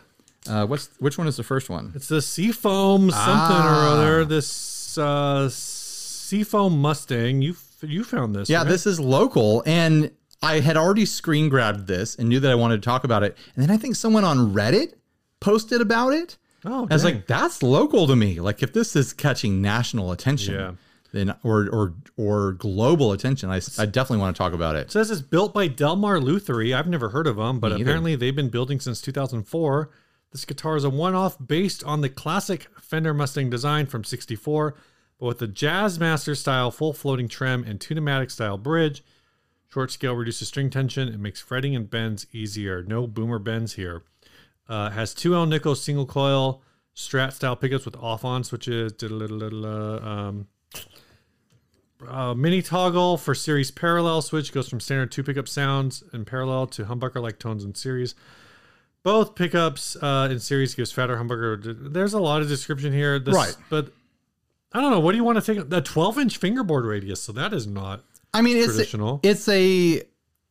Uh, 0.48 0.66
what's 0.66 0.90
which 1.00 1.18
one 1.18 1.28
is 1.28 1.38
the 1.38 1.44
first 1.44 1.70
one? 1.70 1.92
It's 1.96 2.08
the 2.08 2.22
Seafoam 2.22 3.10
something 3.10 3.18
Ah. 3.18 3.84
or 3.84 3.90
other. 3.98 4.26
This 4.26 4.98
uh, 4.98 5.50
Seafoam 5.50 6.80
Mustang. 6.82 7.42
You 7.42 7.56
you 7.82 8.04
found 8.04 8.36
this? 8.36 8.50
Yeah, 8.50 8.60
right? 8.60 8.68
this 8.68 8.86
is 8.86 9.00
local, 9.00 9.64
and 9.66 10.12
I 10.42 10.60
had 10.60 10.78
already 10.78 11.06
screen 11.06 11.50
grabbed 11.50 11.88
this 11.88 12.16
and 12.16 12.30
knew 12.30 12.40
that 12.40 12.52
I 12.52 12.56
wanted 12.56 12.82
to 12.82 12.86
talk 12.86 13.04
about 13.04 13.24
it. 13.24 13.38
And 13.56 13.64
then 13.64 13.72
I 13.72 13.78
think 13.78 13.96
someone 13.96 14.24
on 14.24 14.54
Reddit 14.54 14.94
posted 15.40 15.82
about 15.82 16.14
it. 16.14 16.38
Oh, 16.64 16.88
I 16.90 16.94
was 16.96 17.04
dang. 17.04 17.16
like, 17.16 17.28
that's 17.28 17.62
local 17.62 18.08
to 18.08 18.16
me. 18.16 18.40
Like, 18.40 18.64
if 18.64 18.74
this 18.74 18.96
is 18.96 19.14
catching 19.14 19.62
national 19.62 20.12
attention, 20.12 20.56
Yeah. 20.56 20.72
Or 21.44 21.70
or 21.70 21.94
or 22.18 22.52
global 22.54 23.12
attention, 23.12 23.50
I, 23.50 23.62
I 23.78 23.86
definitely 23.86 24.18
want 24.18 24.36
to 24.36 24.38
talk 24.38 24.54
about 24.54 24.76
it. 24.76 24.88
It 24.88 24.92
says 24.92 25.10
it's 25.12 25.22
built 25.22 25.54
by 25.54 25.68
Delmar 25.68 26.20
Luthery. 26.20 26.74
I've 26.74 26.88
never 26.88 27.10
heard 27.10 27.28
of 27.28 27.38
them, 27.38 27.60
but 27.60 27.70
Me 27.70 27.76
either. 27.76 27.84
apparently 27.84 28.16
they've 28.16 28.36
been 28.36 28.50
building 28.50 28.80
since 28.80 29.02
2004. 29.02 29.90
This 30.32 30.44
guitar 30.44 30.76
is 30.76 30.84
a 30.84 30.90
one-off 30.90 31.38
based 31.46 31.84
on 31.86 32.02
the 32.02 32.10
classic 32.10 32.68
Fender 32.80 33.14
Mustang 33.14 33.50
design 33.50 33.86
from 33.86 34.04
64, 34.04 34.76
but 35.18 35.26
with 35.26 35.40
the 35.40 35.48
Jazzmaster 35.48 36.36
style 36.36 36.72
full 36.72 36.92
floating 36.92 37.30
trim 37.30 37.64
and 37.64 37.80
Tunematic 37.80 38.30
style 38.30 38.58
bridge. 38.58 39.02
Short 39.70 39.92
scale 39.92 40.14
reduces 40.14 40.50
string 40.50 40.70
tension. 40.70 41.08
It 41.08 41.20
makes 41.20 41.40
fretting 41.40 41.76
and 41.76 41.90
bends 41.90 42.28
easier. 42.34 42.84
No 42.84 43.08
boomer 43.08 43.40
bends 43.40 43.74
here. 43.74 44.04
Uh, 44.68 44.90
has 44.90 45.14
two 45.14 45.32
Alnico 45.32 45.76
single 45.78 46.06
coil 46.06 46.62
Strat 46.96 47.34
style 47.34 47.58
pickups 47.58 47.84
with 47.84 47.98
off 47.98 48.24
on 48.24 48.46
switches. 48.46 48.94
Um, 49.04 50.48
uh, 52.08 52.34
mini 52.34 52.62
toggle 52.62 53.18
for 53.18 53.34
series 53.34 53.72
parallel 53.72 54.22
switch 54.22 54.52
goes 54.52 54.68
from 54.68 54.80
standard 54.80 55.12
two 55.12 55.24
pickup 55.24 55.48
sounds 55.48 56.04
in 56.14 56.26
parallel 56.26 56.68
to 56.68 56.86
humbucker 56.86 57.22
like 57.22 57.40
tones 57.40 57.64
in 57.64 57.76
series. 57.76 58.16
Both 59.04 59.36
pickups 59.36 59.96
uh, 60.02 60.30
in 60.32 60.40
series 60.40 60.74
gives 60.74 60.92
fatter 60.92 61.16
humbucker. 61.18 61.94
There's 61.94 62.14
a 62.14 62.20
lot 62.20 62.42
of 62.42 62.48
description 62.48 62.92
here. 62.92 63.20
This, 63.20 63.36
Right. 63.36 63.56
But 63.70 63.94
I 64.74 64.82
don't 64.82 64.92
know. 64.92 65.00
What 65.00 65.12
do 65.12 65.18
you 65.18 65.24
want 65.24 65.44
to 65.44 65.56
take? 65.56 65.70
The 65.70 65.82
12 65.82 66.20
inch 66.20 66.38
fingerboard 66.38 66.86
radius. 66.86 67.22
So 67.22 67.32
that 67.34 67.54
is 67.54 67.68
not. 67.68 68.04
I 68.34 68.42
mean, 68.42 68.58
it's 68.58 68.74
Traditional. 68.74 69.22
it's 69.24 69.48
a 69.48 70.02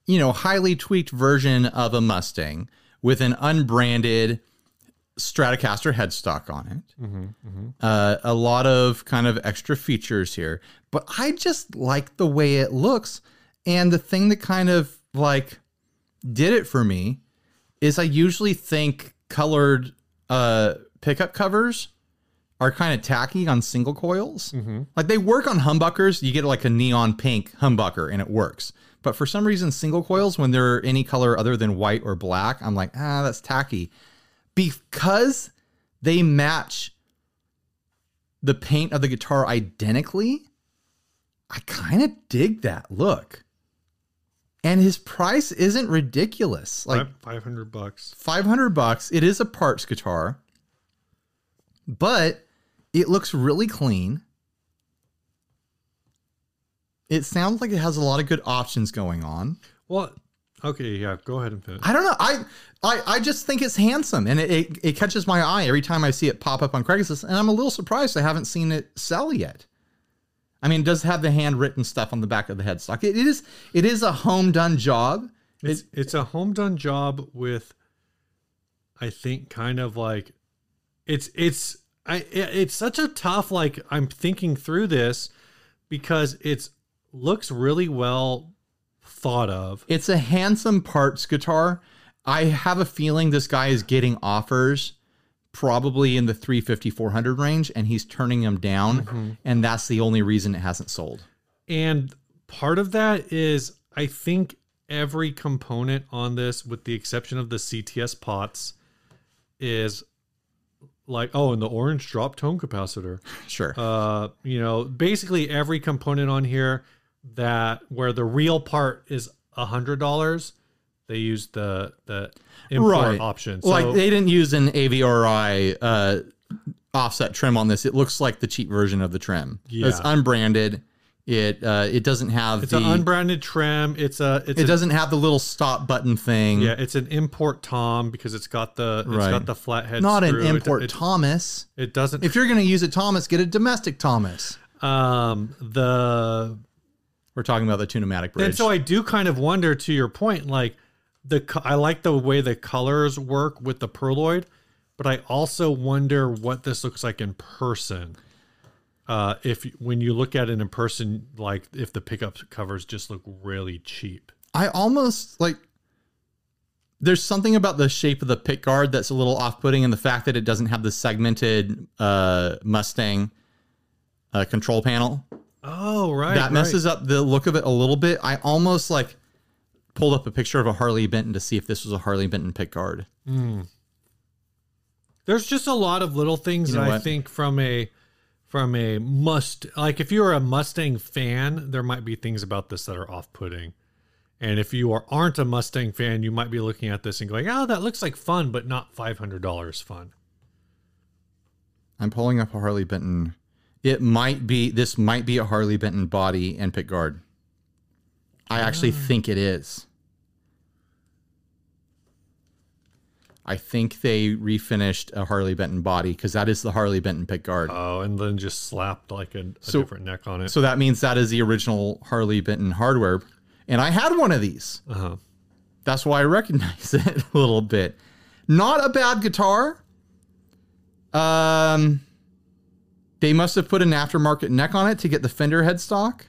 you 0.07 0.18
know 0.18 0.33
highly 0.33 0.76
tweaked 0.76 1.11
version 1.11 1.66
of 1.66 1.92
a 1.92 2.00
Mustang 2.00 2.68
with 3.02 3.20
an 3.20 3.37
unbranded 3.38 4.40
Stratocaster 5.18 5.94
headstock 5.94 6.50
on 6.53 6.68
it. 6.68 7.05
Uh, 7.81 8.16
a 8.24 8.35
lot 8.35 8.66
of 8.66 9.05
kind 9.05 9.27
of 9.27 9.38
extra 9.44 9.77
features 9.77 10.35
here, 10.35 10.61
but 10.90 11.05
I 11.18 11.33
just 11.33 11.77
like 11.77 12.16
the 12.16 12.27
way 12.27 12.57
it 12.57 12.72
looks. 12.72 13.20
And 13.66 13.92
the 13.92 13.98
thing 13.98 14.29
that 14.31 14.40
kind 14.40 14.68
of 14.68 14.94
like 15.14 15.59
did 16.33 16.53
it 16.53 16.66
for 16.66 16.83
me 16.85 17.20
is 17.81 17.98
I 17.98 18.03
usually 18.03 18.55
think 18.55 19.14
colored 19.29 19.92
uh, 20.29 20.74
pickup 21.00 21.33
covers 21.33 21.88
are 22.61 22.70
kind 22.72 22.98
of 22.98 23.05
tacky 23.05 23.46
on 23.46 23.62
single 23.62 23.94
coils. 23.94 24.53
Like 24.96 25.07
they 25.07 25.18
work 25.18 25.46
on 25.46 25.61
humbuckers. 25.61 26.22
You 26.22 26.33
get 26.33 26.44
like 26.44 26.64
a 26.64 26.70
neon 26.70 27.16
pink 27.16 27.53
humbucker 27.59 28.12
and 28.12 28.20
it 28.20 28.31
works. 28.31 28.72
But 29.03 29.14
for 29.16 29.27
some 29.27 29.46
reason, 29.46 29.70
single 29.70 30.03
coils, 30.03 30.38
when 30.38 30.50
they're 30.50 30.85
any 30.85 31.05
color 31.05 31.38
other 31.38 31.57
than 31.57 31.77
white 31.77 32.00
or 32.05 32.14
black, 32.14 32.62
I'm 32.62 32.74
like, 32.74 32.90
ah, 32.96 33.22
that's 33.22 33.40
tacky. 33.40 33.90
Because 34.55 35.51
they 36.01 36.23
match 36.23 36.95
the 38.43 38.55
paint 38.55 38.93
of 38.93 39.01
the 39.01 39.09
guitar 39.09 39.47
identically, 39.47 40.43
I 41.51 41.61
kind 41.67 42.03
of 42.03 42.11
dig 42.29 42.62
that 42.62 42.90
look. 42.90 43.45
And 44.62 44.81
his 44.81 44.97
price 44.97 45.53
isn't 45.53 45.88
ridiculous. 45.88 46.87
Like 46.87 47.07
500 47.21 47.71
bucks. 47.71 48.14
500 48.17 48.71
bucks. 48.71 49.12
It 49.12 49.23
is 49.23 49.40
a 49.40 49.45
parts 49.45 49.85
guitar, 49.85 50.40
but 51.87 52.47
it 52.95 53.09
looks 53.09 53.35
really 53.35 53.67
clean. 53.67 54.23
It 57.11 57.25
sounds 57.25 57.61
like 57.61 57.73
it 57.73 57.79
has 57.79 57.99
a 57.99 58.03
lot 58.03 58.21
of 58.21 58.27
good 58.27 58.40
options 58.47 58.90
going 58.90 59.23
on. 59.23 59.59
Well, 59.87 60.14
okay. 60.64 60.96
Yeah. 60.96 61.16
Go 61.24 61.40
ahead 61.40 61.53
and 61.53 61.64
finish. 61.64 61.81
I 61.85 61.92
don't 61.92 62.05
know. 62.05 62.16
I 62.18 62.44
I, 62.83 63.03
I 63.07 63.20
just 63.20 63.46
think 63.46 63.62
it's 63.62 63.77
handsome 63.77 64.27
and 64.27 64.38
it, 64.40 64.50
it, 64.50 64.79
it 64.83 64.96
catches 64.96 65.27
my 65.27 65.40
eye 65.40 65.64
every 65.66 65.81
time 65.81 66.05
I 66.05 66.11
see 66.11 66.29
it 66.29 66.40
pop 66.40 66.62
up 66.62 66.74
on 66.74 66.85
Craigslist. 66.85 67.24
And 67.24 67.35
I'm 67.37 67.48
a 67.48 67.53
little 67.53 67.70
surprised 67.70 68.16
I 68.16 68.22
haven't 68.22 68.44
seen 68.46 68.72
it 68.72 68.90
sell 68.96 69.33
yet. 69.33 69.66
I 70.62 70.68
mean, 70.68 70.81
it 70.81 70.85
does 70.85 71.03
have 71.03 71.20
the 71.22 71.31
handwritten 71.31 71.85
stuff 71.85 72.12
on 72.12 72.20
the 72.22 72.27
back 72.27 72.48
of 72.48 72.57
the 72.57 72.64
headstock. 72.64 73.05
It, 73.05 73.16
it 73.16 73.27
is 73.27 73.42
it 73.72 73.85
is 73.85 74.03
a 74.03 74.12
home 74.12 74.50
done 74.53 74.79
job. 74.79 75.29
It's 75.62 75.85
it's 75.92 76.14
a 76.14 76.24
home 76.24 76.53
done 76.53 76.77
job 76.77 77.29
with, 77.33 77.72
I 79.00 79.09
think, 79.11 79.48
kind 79.50 79.79
of 79.81 79.96
like, 79.96 80.33
it's 81.07 81.29
it's 81.35 81.77
I 82.07 82.16
it- 82.31 82.55
it's 82.57 82.74
such 82.74 82.98
a 82.98 83.09
tough 83.09 83.50
like 83.50 83.79
I'm 83.90 84.07
thinking 84.07 84.57
through 84.57 84.87
this 84.88 85.29
because 85.88 86.37
it's 86.40 86.70
looks 87.12 87.50
really 87.50 87.88
well 87.88 88.54
thought 89.05 89.51
of. 89.51 89.85
It's 89.88 90.09
a 90.09 90.19
handsome 90.19 90.83
parts 90.83 91.27
guitar. 91.27 91.81
I 92.25 92.45
have 92.45 92.79
a 92.79 92.85
feeling 92.85 93.31
this 93.31 93.47
guy 93.47 93.69
is 93.69 93.83
getting 93.83 94.19
offers 94.23 94.95
probably 95.53 96.17
in 96.17 96.27
the 96.27 96.35
350 96.35 96.90
400 96.90 97.38
range 97.38 97.71
and 97.77 97.87
he's 97.87 98.05
turning 98.05 98.40
them 98.40 98.59
down 98.59 99.38
and 99.45 99.62
that's 99.62 99.87
the 99.87 100.01
only 100.01 100.21
reason 100.21 100.55
it 100.55 100.59
hasn't 100.59 100.90
sold. 100.90 101.23
And 101.69 102.12
part 102.47 102.79
of 102.79 102.93
that 102.93 103.33
is 103.33 103.73
I 103.97 104.07
think 104.07 104.57
every 104.88 105.33
component 105.33 106.07
on 106.11 106.35
this, 106.35 106.67
with 106.67 106.85
the 106.85 106.95
exception 106.95 107.38
of 107.38 107.51
the 107.51 107.57
CTS 107.57 108.21
pots, 108.21 108.75
is 109.61 110.03
like 111.07 111.31
oh, 111.35 111.53
and 111.53 111.62
the 111.62 111.67
orange 111.69 112.09
drop 112.11 112.37
tone 112.37 112.59
capacitor. 112.59 113.21
Sure. 113.49 113.75
Uh, 113.77 114.29
you 114.43 114.61
know, 114.61 114.85
basically 114.85 115.49
every 115.51 115.79
component 115.79 116.31
on 116.31 116.45
here 116.45 116.85
that 117.35 117.81
where 117.89 118.13
the 118.13 118.25
real 118.25 118.61
part 118.61 119.05
is 119.09 119.31
a 119.57 119.65
hundred 119.67 119.99
dollars, 119.99 120.53
they 121.09 121.17
use 121.17 121.49
the 121.49 121.93
the 122.07 122.31
import 122.71 123.21
option. 123.21 123.63
So, 123.63 123.69
like 123.69 123.87
they 123.95 124.11
didn't 124.11 124.29
use 124.29 124.53
an 124.53 124.69
AVRI 124.71 125.77
uh, 125.81 126.19
offset 126.93 127.35
trim 127.35 127.57
on 127.57 127.69
this. 127.69 127.85
It 127.87 127.95
looks 127.95 128.21
like 128.21 128.41
the 128.41 128.47
cheap 128.47 128.69
version 128.69 129.01
of 129.03 129.13
the 129.13 129.19
trim. 129.19 129.61
Yeah. 129.69 129.89
It's 129.89 130.01
unbranded. 130.05 130.83
It 131.27 131.65
uh, 131.65 131.87
it 131.91 132.05
doesn't 132.05 132.29
have 132.29 132.63
it's 132.65 132.73
the 132.73 132.77
an 132.79 132.85
unbranded 132.85 133.41
trim. 133.41 133.95
It's 133.99 134.21
a 134.21 134.45
it's 134.47 134.61
it 134.61 134.65
a, 134.65 134.67
doesn't 134.67 134.91
have 134.91 135.09
the 135.09 135.17
little 135.17 135.39
stop 135.39 135.87
button 135.87 136.19
thing. 136.19 136.61
yeah, 136.61 136.75
it's 136.77 136.95
an 136.95 137.07
import 137.07 137.63
tom 137.63 138.11
because 138.11 138.35
it's 138.35 138.47
got 138.47 138.77
the 138.77 139.05
it's 139.07 139.17
Right. 139.17 139.31
got 139.31 139.47
the 139.47 139.55
flathead. 139.55 140.03
Not 140.03 140.23
an 140.23 140.29
screw. 140.31 140.43
It- 140.43 140.51
import 140.51 140.83
It, 140.83 140.91
Thomas. 140.91 141.65
it 141.79 141.95
doesn't. 141.95 142.23
If 142.25 142.35
you're 142.35 142.45
going 142.47 142.59
to 142.59 142.65
use 142.65 142.83
a 142.83 142.89
Thomas, 142.89 143.27
get 143.27 143.41
a 143.41 143.47
domestic 143.47 143.99
Thomas. 143.99 144.59
um 144.83 145.55
the 145.63 146.59
We're 147.35 147.42
talking 147.42 147.66
about 147.66 147.79
the 147.79 147.87
Tunematic 147.87 148.33
bridge. 148.33 148.47
And 148.47 148.55
so 148.55 148.68
I 148.68 148.79
do 148.79 149.03
kind 149.03 149.29
of 149.29 149.38
wonder, 149.38 149.75
to 149.75 149.92
your 149.92 150.09
point, 150.09 150.47
like 150.47 150.77
the 151.25 151.44
I 151.64 151.75
like 151.75 152.03
the 152.03 152.16
way 152.16 152.40
the 152.40 152.55
colors 152.55 153.18
work 153.18 153.61
with 153.61 153.81
the 153.81 153.88
pearloid, 153.88 154.44
but 154.97 155.07
I 155.07 155.20
also 155.29 155.70
wonder 155.70 156.31
what 156.31 156.62
this 156.62 156.85
looks 156.85 157.03
like 157.03 157.20
in 157.20 157.35
person. 157.35 158.16
Uh, 159.07 159.35
if 159.42 159.64
when 159.81 160.01
you 160.01 160.14
look 160.14 160.35
at 160.35 160.49
it 160.49 160.61
in 160.61 160.68
person, 160.68 161.27
like 161.37 161.64
if 161.75 161.92
the 161.92 162.01
pickup 162.01 162.38
covers 162.51 162.85
just 162.85 163.11
look 163.11 163.23
really 163.25 163.79
cheap. 163.79 164.33
I 164.55 164.68
almost 164.68 165.40
like 165.40 165.57
there's 167.01 167.23
something 167.23 167.57
about 167.57 167.77
the 167.77 167.88
shape 167.88 168.23
of 168.23 168.29
the 168.29 168.37
pick 168.37 168.62
guard 168.62 168.92
that's 168.92 169.11
a 169.11 169.14
little 169.14 169.37
off-putting 169.37 169.85
and 169.85 169.92
the 169.92 169.99
fact 169.99 170.25
that 170.25 170.37
it 170.37 170.44
doesn't 170.44 170.66
have 170.66 170.83
the 170.83 170.92
segmented 170.92 171.87
uh, 171.99 172.57
Mustang 172.62 173.31
uh, 174.33 174.44
control 174.44 174.81
panel. 174.81 175.25
Oh 175.64 176.12
right, 176.12 176.35
that 176.35 176.53
messes 176.53 176.85
up 176.85 177.07
the 177.07 177.22
look 177.22 177.46
of 177.46 177.57
it 177.57 177.64
a 177.64 177.70
little 177.70 177.96
bit. 177.96 178.18
I 178.22 178.37
almost 178.37 178.90
like 178.90 179.16
pulled 179.94 180.12
up 180.12 180.27
a 180.27 180.31
picture 180.31 180.61
of 180.61 180.66
a 180.66 180.74
Harley 180.74 181.07
Benton 181.07 181.33
to 181.33 181.40
see 181.40 181.57
if 181.57 181.66
this 181.66 181.85
was 181.85 181.92
a 181.92 181.98
Harley 181.98 182.27
Benton 182.27 182.53
pick 182.53 182.70
guard. 182.70 183.07
Hmm. 183.27 183.62
There's 185.24 185.46
just 185.46 185.66
a 185.66 185.72
lot 185.72 186.03
of 186.03 186.16
little 186.16 186.37
things 186.37 186.70
You 186.70 186.77
know 186.77 186.85
that 186.85 186.90
I 186.90 186.98
think 186.98 187.29
from 187.29 187.59
a 187.59 187.90
from 188.46 188.74
a 188.74 188.98
must 188.98 189.66
like 189.77 190.00
if 190.00 190.12
you're 190.12 190.33
a 190.33 190.40
Mustang 190.40 190.98
fan, 190.98 191.70
there 191.70 191.83
might 191.83 192.05
be 192.05 192.14
things 192.14 192.42
about 192.42 192.68
this 192.68 192.85
that 192.87 192.96
are 192.96 193.11
off-putting. 193.11 193.72
And 194.40 194.59
if 194.59 194.74
you 194.74 194.92
are, 194.92 195.07
aren't 195.09 195.38
a 195.38 195.44
Mustang 195.44 195.92
fan, 195.92 196.22
you 196.22 196.31
might 196.31 196.50
be 196.50 196.61
looking 196.61 196.90
at 196.90 197.03
this 197.03 197.20
and 197.20 197.31
going, 197.31 197.48
"Oh, 197.48 197.64
that 197.66 197.83
looks 197.83 198.03
like 198.03 198.16
fun, 198.16 198.50
but 198.50 198.66
not 198.66 198.94
five 198.94 199.16
hundred 199.18 199.40
dollars 199.40 199.81
fun." 199.81 200.12
I'm 201.98 202.11
pulling 202.11 202.40
up 202.40 202.53
a 202.55 202.61
Harley 202.61 202.85
Benton. 202.85 203.35
It 203.85 204.01
might 204.03 204.47
be 204.47 204.70
this 204.70 204.99
might 204.99 205.25
be 205.27 205.38
a 205.38 205.44
Harley 205.44 205.77
Benton 205.77 206.07
body 206.07 206.59
and 206.59 206.75
pick 206.75 206.87
guard. 206.88 207.20
I 208.51 208.59
actually 208.61 208.90
think 208.90 209.29
it 209.29 209.38
is. 209.38 209.87
I 213.47 213.57
think 213.57 214.01
they 214.01 214.31
refinished 214.31 215.12
a 215.12 215.27
Harley 215.27 215.53
Benton 215.55 215.83
body 215.83 216.12
because 216.12 216.33
that 216.33 216.49
is 216.49 216.62
the 216.62 216.73
Harley 216.73 216.99
Benton 217.01 217.27
pick 217.27 217.42
guard. 217.42 217.68
Oh, 217.70 218.01
and 218.01 218.18
then 218.18 218.38
just 218.38 218.64
slapped 218.64 219.11
like 219.11 219.35
a, 219.35 219.40
a 219.40 219.44
So- 219.61 219.83
different 219.83 220.05
neck 220.07 220.27
on 220.27 220.40
it. 220.40 220.49
so 220.49 220.62
that 220.62 220.79
means 220.79 221.01
that 221.03 221.18
is 221.18 221.29
the 221.31 221.42
original 221.42 222.01
Harley 222.07 222.40
Benton 222.40 222.70
hardware. 222.70 223.20
And 223.68 223.81
I 223.81 223.90
had 223.90 224.16
one 224.16 224.33
of 224.33 224.40
these. 224.40 224.81
uh-huh. 224.88 225.16
That's 225.85 226.07
why 226.07 226.20
I 226.20 226.25
recognize 226.25 226.94
it 226.94 227.07
a 227.35 227.38
little 227.38 227.61
bit. 227.61 227.99
Not 228.49 228.83
a 228.85 228.88
bad 228.88 229.20
guitar. 229.20 229.79
Um, 231.12 232.01
they 233.20 233.33
must 233.33 233.55
have 233.55 233.68
put 233.68 233.83
an 233.83 233.90
aftermarket 233.90 234.50
neck 234.50 234.74
on 234.74 234.90
it 234.90 234.98
to 235.00 235.09
get 235.09 235.22
the 235.22 235.29
fender 235.29 235.62
headstock. 235.62 236.22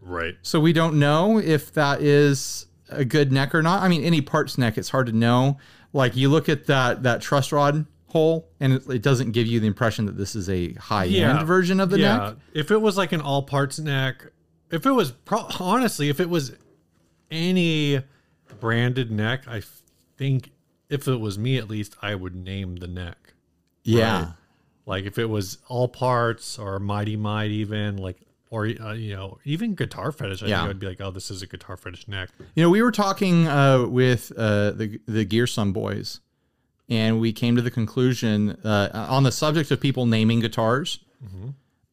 Right. 0.00 0.36
So 0.42 0.60
we 0.60 0.72
don't 0.72 0.98
know 0.98 1.38
if 1.38 1.72
that 1.74 2.00
is 2.00 2.66
a 2.88 3.04
good 3.04 3.32
neck 3.32 3.54
or 3.54 3.62
not. 3.62 3.82
I 3.82 3.88
mean, 3.88 4.02
any 4.02 4.20
parts 4.20 4.56
neck, 4.56 4.78
it's 4.78 4.88
hard 4.88 5.06
to 5.06 5.12
know. 5.12 5.58
Like 5.92 6.16
you 6.16 6.28
look 6.28 6.48
at 6.48 6.66
that 6.66 7.02
that 7.02 7.20
truss 7.20 7.52
rod 7.52 7.86
hole, 8.06 8.48
and 8.60 8.74
it, 8.74 8.88
it 8.88 9.02
doesn't 9.02 9.32
give 9.32 9.46
you 9.46 9.60
the 9.60 9.66
impression 9.66 10.06
that 10.06 10.16
this 10.16 10.34
is 10.34 10.48
a 10.48 10.72
high 10.74 11.04
Yeah. 11.04 11.38
end 11.38 11.46
version 11.46 11.80
of 11.80 11.90
the 11.90 11.98
yeah. 11.98 12.16
neck. 12.16 12.34
If 12.54 12.70
it 12.70 12.78
was 12.78 12.96
like 12.96 13.12
an 13.12 13.20
all 13.20 13.42
parts 13.42 13.78
neck, 13.78 14.26
if 14.70 14.86
it 14.86 14.92
was 14.92 15.10
pro- 15.12 15.46
honestly, 15.60 16.08
if 16.08 16.20
it 16.20 16.30
was 16.30 16.52
any 17.30 18.02
branded 18.60 19.10
neck, 19.10 19.46
I 19.46 19.62
think 20.16 20.50
if 20.88 21.06
it 21.06 21.16
was 21.16 21.38
me 21.38 21.58
at 21.58 21.68
least, 21.68 21.96
I 22.00 22.14
would 22.14 22.34
name 22.34 22.76
the 22.76 22.88
neck. 22.88 23.34
Yeah. 23.84 24.18
Right. 24.24 24.32
Like 24.88 25.04
if 25.04 25.18
it 25.18 25.26
was 25.26 25.58
all 25.68 25.86
parts 25.86 26.58
or 26.58 26.78
Mighty 26.78 27.14
Mite, 27.16 27.50
even 27.50 27.98
like, 27.98 28.16
or 28.50 28.64
uh, 28.66 28.94
you 28.94 29.14
know, 29.14 29.38
even 29.44 29.74
Guitar 29.74 30.10
Fetish, 30.12 30.42
I 30.42 30.46
Yeah. 30.46 30.60
think 30.62 30.70
I'd 30.70 30.80
be 30.80 30.86
like, 30.86 31.00
oh, 31.02 31.10
this 31.10 31.30
is 31.30 31.42
a 31.42 31.46
Guitar 31.46 31.76
Fetish 31.76 32.08
neck. 32.08 32.30
You 32.54 32.62
know, 32.62 32.70
we 32.70 32.80
were 32.82 32.90
talking 32.90 33.46
uh, 33.46 33.86
with 33.86 34.32
uh, 34.36 34.70
the 34.70 34.98
the 35.06 35.26
Gearsome 35.26 35.72
boys, 35.74 36.20
and 36.88 37.20
we 37.20 37.32
came 37.34 37.54
to 37.56 37.62
the 37.62 37.70
conclusion 37.70 38.52
uh, 38.64 39.06
on 39.10 39.24
the 39.24 39.30
subject 39.32 39.70
of 39.70 39.78
people 39.80 40.06
naming 40.06 40.40
guitars. 40.40 41.00